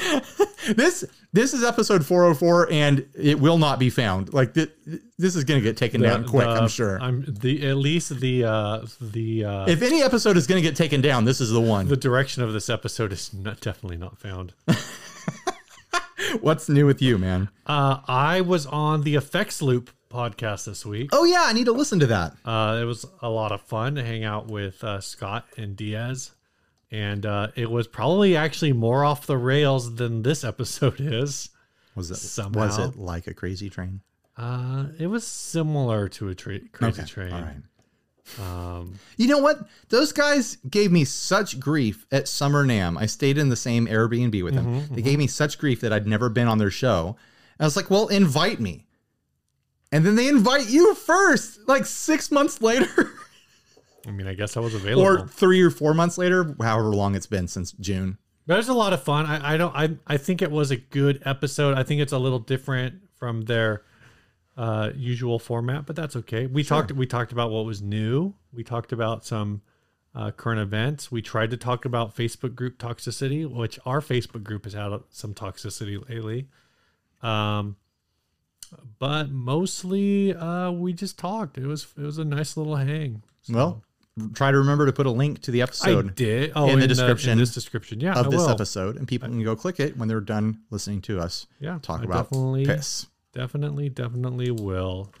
this 0.76 1.04
this 1.32 1.54
is 1.54 1.62
episode 1.62 2.04
404, 2.04 2.72
and 2.72 3.06
it 3.14 3.38
will 3.38 3.58
not 3.58 3.78
be 3.78 3.90
found. 3.90 4.32
Like 4.32 4.54
th- 4.54 4.70
this 5.18 5.36
is 5.36 5.44
going 5.44 5.60
to 5.60 5.64
get 5.64 5.76
taken 5.76 6.00
down 6.00 6.26
quick. 6.26 6.46
The- 6.46 6.50
I'm 6.52 6.68
sure. 6.68 7.00
I'm 7.00 7.24
the 7.26 7.68
at 7.68 7.76
least 7.76 8.18
the 8.20 8.44
uh 8.44 8.86
the 9.00 9.44
uh 9.44 9.66
if 9.68 9.82
any 9.82 10.02
episode 10.02 10.36
is 10.36 10.46
going 10.46 10.62
to 10.62 10.66
get 10.68 10.76
taken 10.76 11.00
down, 11.00 11.24
this 11.24 11.40
is 11.40 11.50
the 11.50 11.60
one. 11.60 11.88
the 11.88 11.96
direction 11.96 12.42
of 12.42 12.52
this 12.52 12.68
episode 12.68 13.12
is 13.12 13.32
not, 13.32 13.60
definitely 13.60 13.98
not 13.98 14.18
found. 14.18 14.52
What's 16.40 16.68
new 16.68 16.86
with 16.86 17.02
you, 17.02 17.18
man? 17.18 17.48
Uh, 17.66 17.98
I 18.06 18.40
was 18.40 18.66
on 18.66 19.02
the 19.02 19.16
Effects 19.16 19.60
Loop 19.62 19.90
podcast 20.10 20.66
this 20.66 20.84
week. 20.86 21.10
Oh 21.12 21.24
yeah, 21.24 21.42
I 21.46 21.52
need 21.52 21.64
to 21.64 21.72
listen 21.72 21.98
to 22.00 22.06
that. 22.08 22.34
Uh, 22.44 22.78
it 22.80 22.84
was 22.84 23.04
a 23.22 23.28
lot 23.28 23.52
of 23.52 23.60
fun 23.62 23.94
to 23.96 24.04
hang 24.04 24.24
out 24.24 24.46
with 24.46 24.82
uh, 24.84 25.00
Scott 25.00 25.46
and 25.56 25.76
Diaz, 25.76 26.32
and 26.90 27.24
uh, 27.26 27.48
it 27.56 27.70
was 27.70 27.86
probably 27.86 28.36
actually 28.36 28.72
more 28.72 29.04
off 29.04 29.26
the 29.26 29.36
rails 29.36 29.94
than 29.96 30.22
this 30.22 30.44
episode 30.44 30.96
is. 31.00 31.50
Was 31.94 32.10
it 32.10 32.16
Somehow. 32.16 32.60
was 32.60 32.78
it 32.78 32.96
like 32.96 33.26
a 33.26 33.34
crazy 33.34 33.68
train? 33.70 34.00
Uh, 34.36 34.86
it 34.98 35.08
was 35.08 35.26
similar 35.26 36.08
to 36.08 36.28
a 36.28 36.34
tra- 36.34 36.60
crazy 36.72 37.02
train. 37.04 37.32
All 37.32 37.42
right. 37.42 37.56
Um, 38.38 38.94
You 39.16 39.26
know 39.26 39.38
what? 39.38 39.58
Those 39.88 40.12
guys 40.12 40.56
gave 40.68 40.92
me 40.92 41.04
such 41.04 41.58
grief 41.58 42.06
at 42.12 42.28
Summer 42.28 42.64
NAMM. 42.64 42.96
I 42.98 43.06
stayed 43.06 43.38
in 43.38 43.48
the 43.48 43.56
same 43.56 43.86
Airbnb 43.86 44.42
with 44.44 44.54
them. 44.54 44.66
Mm-hmm, 44.82 44.94
they 44.94 45.02
gave 45.02 45.18
me 45.18 45.26
such 45.26 45.58
grief 45.58 45.80
that 45.80 45.92
I'd 45.92 46.06
never 46.06 46.28
been 46.28 46.46
on 46.46 46.58
their 46.58 46.70
show. 46.70 47.16
And 47.58 47.64
I 47.64 47.64
was 47.64 47.76
like, 47.76 47.90
well, 47.90 48.06
invite 48.06 48.60
me. 48.60 48.86
And 49.92 50.06
then 50.06 50.14
they 50.14 50.28
invite 50.28 50.70
you 50.70 50.94
first, 50.94 51.58
like 51.66 51.84
six 51.84 52.30
months 52.30 52.62
later, 52.62 52.86
I 54.06 54.10
mean, 54.10 54.26
I 54.26 54.34
guess 54.34 54.56
I 54.56 54.60
was 54.60 54.74
available. 54.74 55.02
or 55.06 55.26
three 55.28 55.60
or 55.62 55.70
four 55.70 55.92
months 55.94 56.16
later, 56.18 56.54
however 56.60 56.90
long 56.94 57.14
it's 57.14 57.26
been 57.26 57.48
since 57.48 57.72
June. 57.72 58.18
That 58.46 58.56
was 58.56 58.68
a 58.68 58.74
lot 58.74 58.92
of 58.92 59.02
fun. 59.02 59.26
I, 59.26 59.54
I 59.54 59.56
don't. 59.56 59.74
I 59.76 59.96
I 60.06 60.16
think 60.16 60.42
it 60.42 60.50
was 60.50 60.70
a 60.70 60.76
good 60.76 61.22
episode. 61.24 61.76
I 61.78 61.82
think 61.82 62.00
it's 62.00 62.12
a 62.12 62.18
little 62.18 62.38
different 62.38 62.94
from 63.16 63.42
their 63.42 63.84
uh, 64.56 64.90
usual 64.96 65.38
format, 65.38 65.86
but 65.86 65.94
that's 65.96 66.16
okay. 66.16 66.46
We 66.46 66.64
talked. 66.64 66.90
We 66.92 67.06
talked 67.06 67.30
about 67.32 67.50
what 67.50 67.64
was 67.64 67.80
new. 67.82 68.34
We 68.52 68.64
talked 68.64 68.92
about 68.92 69.24
some 69.24 69.60
uh, 70.14 70.30
current 70.32 70.60
events. 70.60 71.12
We 71.12 71.22
tried 71.22 71.50
to 71.50 71.56
talk 71.56 71.84
about 71.84 72.16
Facebook 72.16 72.54
group 72.56 72.78
toxicity, 72.78 73.48
which 73.48 73.78
our 73.84 74.00
Facebook 74.00 74.42
group 74.42 74.64
has 74.64 74.72
had 74.72 74.90
some 75.10 75.34
toxicity 75.34 76.02
lately. 76.08 76.48
Um, 77.22 77.76
but 78.98 79.30
mostly 79.30 80.34
uh, 80.34 80.70
we 80.72 80.92
just 80.92 81.18
talked. 81.18 81.58
It 81.58 81.66
was 81.66 81.86
it 81.96 82.02
was 82.02 82.18
a 82.18 82.24
nice 82.24 82.56
little 82.56 82.76
hang. 82.76 83.22
So- 83.42 83.54
Well, 83.54 83.82
try 84.34 84.50
to 84.50 84.58
remember 84.58 84.86
to 84.86 84.92
put 84.92 85.06
a 85.06 85.10
link 85.10 85.40
to 85.42 85.50
the 85.50 85.60
I 85.62 85.64
episode 85.64 86.14
did. 86.14 86.52
Oh, 86.54 86.68
in 86.68 86.78
the 86.80 86.86
description 86.88 87.30
in 87.32 87.38
this 87.38 87.52
description, 87.54 88.00
yeah, 88.00 88.12
of 88.18 88.26
I 88.26 88.30
this 88.30 88.46
episode, 88.48 88.96
and 88.96 89.06
people 89.08 89.28
can 89.28 89.42
go 89.42 89.56
click 89.56 89.80
it 89.80 89.96
when 89.96 90.08
they're 90.08 90.20
done 90.20 90.60
listening 90.70 91.00
to 91.02 91.18
us 91.20 91.46
Yeah, 91.60 91.78
talk 91.82 92.00
I 92.00 92.04
about 92.04 92.30
definitely- 92.30 92.66
piss. 92.66 93.06
Definitely, 93.32 93.88
definitely 93.88 94.50
will. 94.50 95.12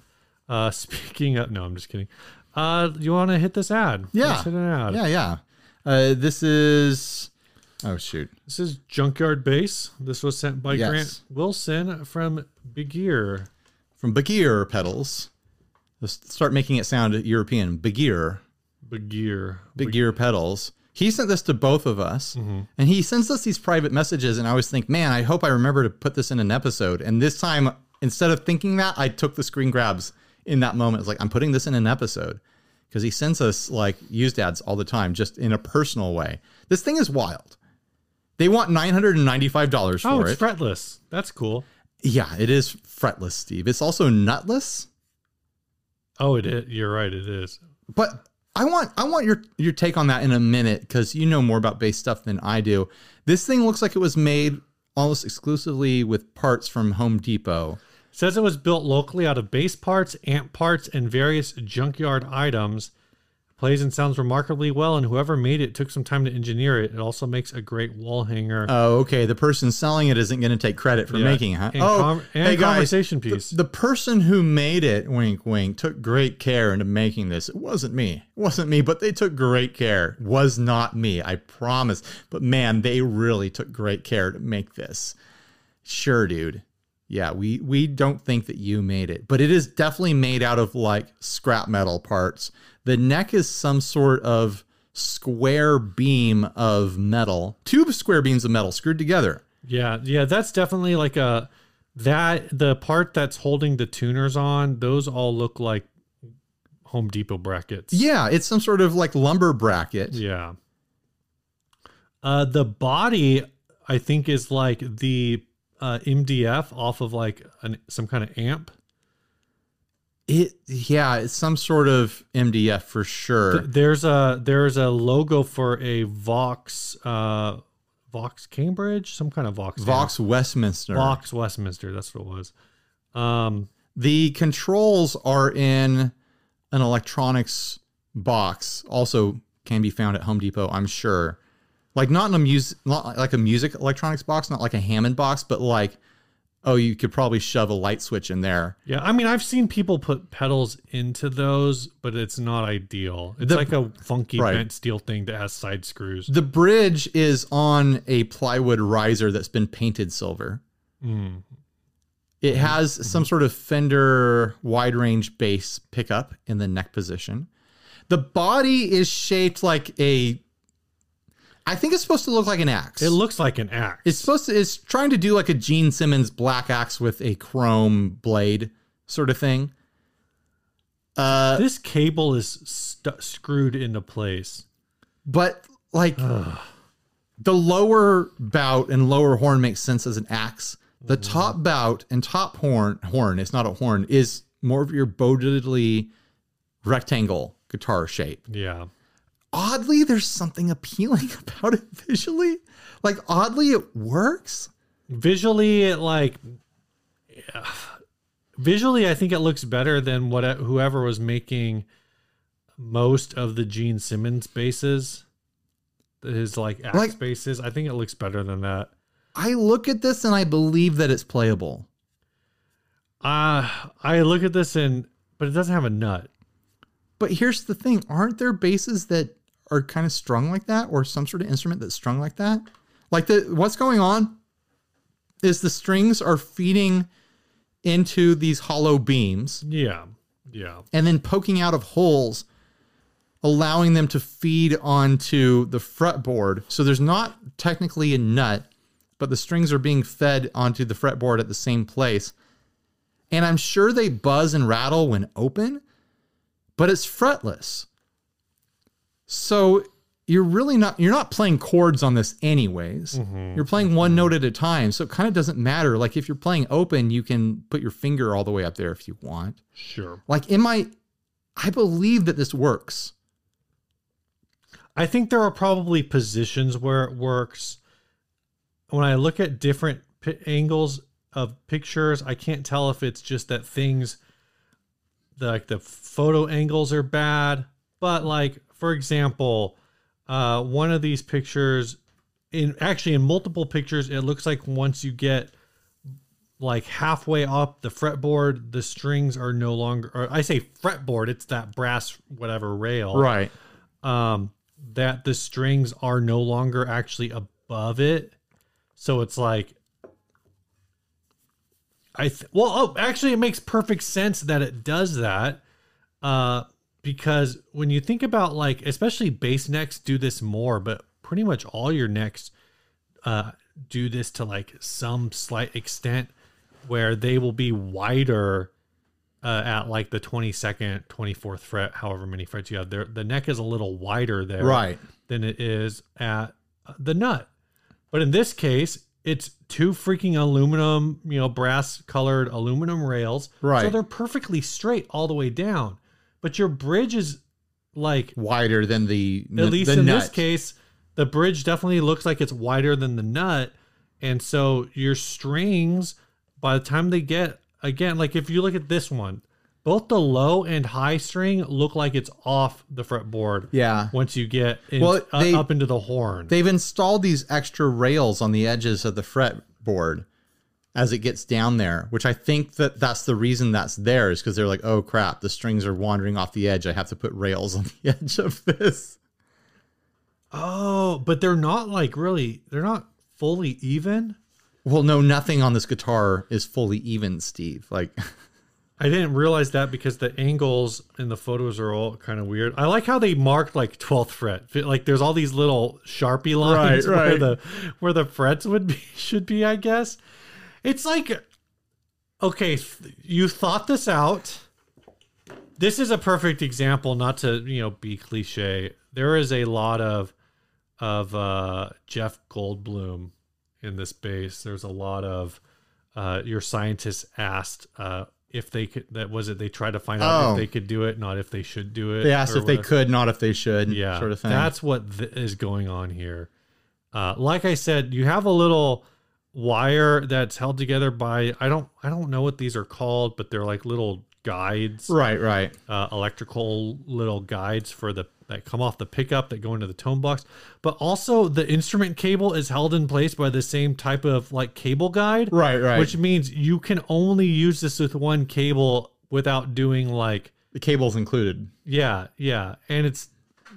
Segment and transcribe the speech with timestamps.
[0.48, 2.08] Uh, speaking of, no, I'm just kidding.
[2.56, 4.06] Uh, you want to hit this ad?
[4.12, 4.26] Yeah.
[4.28, 4.94] Let's hit an ad.
[4.94, 5.36] Yeah, yeah.
[5.86, 7.30] Uh, this is.
[7.84, 8.28] Oh shoot.
[8.44, 9.90] This is Junkyard Bass.
[10.00, 10.90] This was sent by Yes.
[10.90, 12.44] Grant Wilson from
[12.74, 13.46] Big Ear.
[13.96, 15.30] from Bagheer pedals.
[16.02, 17.76] Let's start making it sound European.
[17.76, 18.40] Bagheer,
[18.90, 19.60] Big Ear.
[19.76, 20.72] Bagheer pedals.
[20.92, 22.60] He sent this to both of us, Mm-hmm.
[22.76, 24.36] and he sends us these private messages.
[24.38, 27.00] And I always think, man, I hope I remember to put this in an episode.
[27.00, 27.70] And this time,
[28.02, 30.12] instead of thinking that, I took the screen grabs
[30.44, 31.00] in that moment.
[31.00, 32.40] It's like I'm putting this in an episode
[32.88, 36.40] because he sends us like used ads all the time, just in a personal way.
[36.68, 37.56] This thing is wild.
[38.38, 40.30] They want nine hundred and ninety-five dollars for Oh, it.
[40.32, 40.98] it's fretless.
[41.10, 41.64] That's cool.
[42.02, 43.68] yeah, it is fretless, Steve.
[43.68, 44.88] It's also nutless.
[46.18, 46.68] Oh, it is.
[46.68, 47.12] You're right.
[47.12, 47.60] It is.
[47.94, 48.26] But
[48.56, 51.40] I want I want your your take on that in a minute because you know
[51.40, 52.88] more about bass stuff than I do.
[53.24, 54.60] This thing looks like it was made
[54.96, 57.78] almost exclusively with parts from Home Depot.
[58.10, 62.90] says it was built locally out of bass parts, amp parts, and various junkyard items.
[63.60, 66.94] Plays and sounds remarkably well, and whoever made it took some time to engineer it.
[66.94, 68.64] It also makes a great wall hanger.
[68.70, 69.26] Oh, okay.
[69.26, 71.24] The person selling it isn't going to take credit for Yeah.
[71.26, 71.56] making it.
[71.56, 71.70] Huh?
[71.74, 73.50] And oh, com- and hey guys, conversation the- piece.
[73.50, 77.50] The, person who made it, wink, wink, took great care into making this.
[77.50, 78.12] It wasn't me.
[78.34, 80.16] It wasn't me, but they took great care.
[80.22, 81.20] Was not me.
[81.20, 82.02] I promise.
[82.30, 85.14] But man, they really took great care to make this.
[85.82, 86.62] Sure, dude.
[87.08, 90.58] Yeah, we we don't think that you made it, but it is definitely made out
[90.60, 92.52] of like scrap metal parts.
[92.84, 98.72] The neck is some sort of square beam of metal, two square beams of metal
[98.72, 99.44] screwed together.
[99.64, 101.48] Yeah, yeah, that's definitely like a
[101.96, 104.78] that the part that's holding the tuners on.
[104.80, 105.84] Those all look like
[106.84, 107.92] Home Depot brackets.
[107.92, 110.12] Yeah, it's some sort of like lumber bracket.
[110.12, 110.54] yeah.
[112.22, 113.42] Uh, the body
[113.88, 115.42] I think is like the
[115.80, 118.70] uh, MDF off of like an, some kind of amp.
[120.30, 123.58] It yeah, it's some sort of MDF for sure.
[123.60, 127.58] Th- There's a there's a logo for a Vox uh,
[128.12, 129.82] Vox Cambridge, some kind of Vox.
[129.82, 130.94] Vox Westminster.
[130.94, 131.92] Vox Westminster.
[131.92, 132.52] That's what it was.
[133.20, 136.12] Um, The controls are in
[136.72, 137.80] an electronics
[138.14, 138.84] box.
[138.88, 141.38] Also can be found at Home Depot, I'm sure.
[141.96, 145.16] Like not in a music, not like a music electronics box, not like a Hammond
[145.16, 145.96] box, but like
[146.64, 148.76] oh, you could probably shove a light switch in there.
[148.84, 153.34] Yeah, I mean, I've seen people put pedals into those, but it's not ideal.
[153.38, 154.52] It's The- like a funky Right.
[154.54, 156.26] bent steel thing that has side screws.
[156.26, 160.60] The bridge is on a plywood riser that's been painted silver.
[161.04, 161.42] Mm.
[162.42, 167.48] It has some sort of Fender wide range bass pickup in the neck position.
[168.08, 170.42] The body is shaped like a.
[171.70, 173.00] I think it's supposed to look like an axe.
[173.00, 174.02] It looks like an axe.
[174.04, 174.58] It's supposed to.
[174.58, 178.70] It's trying to do like a Gene Simmons black axe with a chrome blade
[179.06, 179.72] sort of thing.
[181.16, 184.64] Uh, this cable is stu screwed into place.
[185.24, 190.76] but like the lower bout and lower horn makes sense as an axe.
[191.02, 195.06] The top bout and top horn horn, it's not a horn, is more of your
[195.06, 196.10] bodily
[196.84, 198.44] rectangle guitar shape.
[198.50, 198.86] Yeah.
[199.52, 201.28] Oddly, there's something appealing
[201.58, 202.58] about it visually.
[203.02, 204.68] Like oddly, it works.
[205.08, 206.34] Visually, it like.
[207.28, 207.66] yeah.
[208.58, 211.84] Visually, I think it looks better than what whoever was making
[212.76, 215.24] most of the Gene Simmons bases.
[216.22, 217.58] His like axe Like- basses.
[217.60, 218.90] I think it looks better than that.
[219.34, 221.88] I look at this and I believe that it's playable.
[223.22, 223.68] Uh
[224.02, 225.06] I look at this and
[225.38, 226.30] but it doesn't have a nut.
[227.18, 229.36] But here's the thing: aren't there bases that
[229.70, 232.60] are kind of strung like that, or some sort of instrument that's strung like that?
[233.10, 234.36] Like the what's going on
[235.42, 237.06] is the strings are feeding
[237.82, 240.04] into these hollow beams Yeah.
[240.52, 240.82] Yeah.
[240.92, 242.44] and then poking out of holes,
[243.42, 246.62] allowing them to feed onto the fretboard.
[246.68, 248.64] So there's not technically a nut,
[249.18, 252.32] but the strings are being fed onto the fretboard at the same place.
[253.32, 255.80] And I'm sure they buzz and rattle when open,
[256.76, 257.86] but it's fretless.
[259.32, 259.84] So
[260.26, 263.14] you're really not you're not playing chords on this anyways.
[263.14, 263.54] Mm-hmm.
[263.54, 265.96] You're playing one note at a time, so it kind of doesn't matter.
[265.96, 268.90] Like if you're playing open, you can put your finger all the way up there
[268.90, 269.60] if you want.
[269.72, 270.24] Sure.
[270.26, 270.88] Like in my
[271.56, 273.12] I believe that this works.
[274.96, 277.78] I think there are probably positions where it works.
[278.88, 281.02] When I look at different pi angles
[281.32, 284.16] of pictures, I can't tell if it's just that things
[285.38, 287.66] the, like the photo angles are bad,
[288.00, 289.76] but like for example,
[290.26, 291.98] uh, one of these pictures
[292.50, 295.50] in actually in multiple pictures, it looks like once you get
[296.58, 301.44] like halfway up the fretboard, the strings are no longer or I say fretboard, it's
[301.46, 303.16] that brass whatever rail.
[303.16, 303.50] Right.
[304.02, 304.52] um
[304.94, 308.32] that the strings are no longer actually above it.
[308.94, 309.74] So it's like
[312.16, 315.62] i th- well oh actually it makes perfect sense that it does that.
[316.22, 316.64] Uh
[317.02, 321.64] because when you think about like especially bass necks do this more but pretty much
[321.66, 322.50] all your necks
[323.24, 323.52] uh
[323.88, 326.28] do this to like some slight extent
[326.88, 328.72] where they will be wider
[329.42, 333.48] uh, at like the 22nd 24th fret however many frets you have there the neck
[333.48, 334.98] is a little wider there Right.
[335.28, 336.52] than it is at
[336.86, 337.48] uh, the nut
[338.10, 343.84] but in this case it's two freaking aluminum you know brass colored aluminum rails Right.
[343.84, 345.96] so they're perfectly straight all the way down
[346.40, 347.40] but your bridge is
[347.94, 350.20] like Wider than the at least the in nut.
[350.22, 350.74] this case
[351.16, 353.72] the bridge definitely looks like it's wider than the nut
[354.22, 356.14] and so your strings
[356.60, 359.42] by the time they get again like if you look at this one
[359.82, 364.08] both the low and high string look like it's off the fretboard Yeah.
[364.12, 368.40] once you get in, Well, uh, up into the horn They've installed these extra rails
[368.42, 370.26] on the edges of the fretboard
[370.94, 374.40] as it gets down there, which I think that that's the reason that's there is
[374.40, 376.86] because they're like, oh crap, the strings are wandering off the edge.
[376.86, 379.18] I have to put rails on the edge of this.
[380.52, 384.34] oh but they're not like really they're not fully even
[384.84, 387.86] Well, no, nothing on this guitar is fully even, Steve.
[387.90, 388.10] Like,
[389.02, 392.74] I didn't realize that because the angles in the photos are all kind of weird.
[392.76, 394.74] I like how they marked like 12th fret.
[394.74, 397.58] Like there's all these little Sharpie lines Right, where the
[398.00, 400.18] where the frets would be should be, I guess.
[400.84, 401.30] It's like
[402.42, 404.58] okay, th- you thought this out.
[405.78, 408.92] This is a perfect example not to, you know, be cliche.
[409.12, 410.32] There is a lot of
[410.98, 413.30] of uh Jeff Goldblum
[413.82, 414.62] in this base.
[414.62, 415.60] There's a lot of
[416.16, 419.06] uh, your scientists asked uh, if they could.
[419.12, 419.58] That was it.
[419.58, 420.50] They tried to find out Oh.
[420.52, 422.24] if they could do it, not if they should do it.
[422.24, 424.50] they asked if they could, not if they should, Yeah, sort of thing.
[424.50, 426.50] That's what th- is going on here.
[427.14, 429.04] Uh, like I said, you have a little
[429.52, 433.50] wire that's held together by I don't I don't know what these are called, but
[433.50, 435.76] they're like little guides, Right, right.
[435.88, 439.92] uh, electrical little guides for the that come off the pickup that go into the
[439.92, 440.44] tone box.
[440.82, 444.74] But also the instrument cable is held in place by the same type of like
[444.74, 445.98] cable guide, Right, right.
[446.00, 451.14] which means you can only use this with one cable without doing like the cable's
[451.16, 451.68] included.
[451.84, 453.28] yeah, yeah, and it's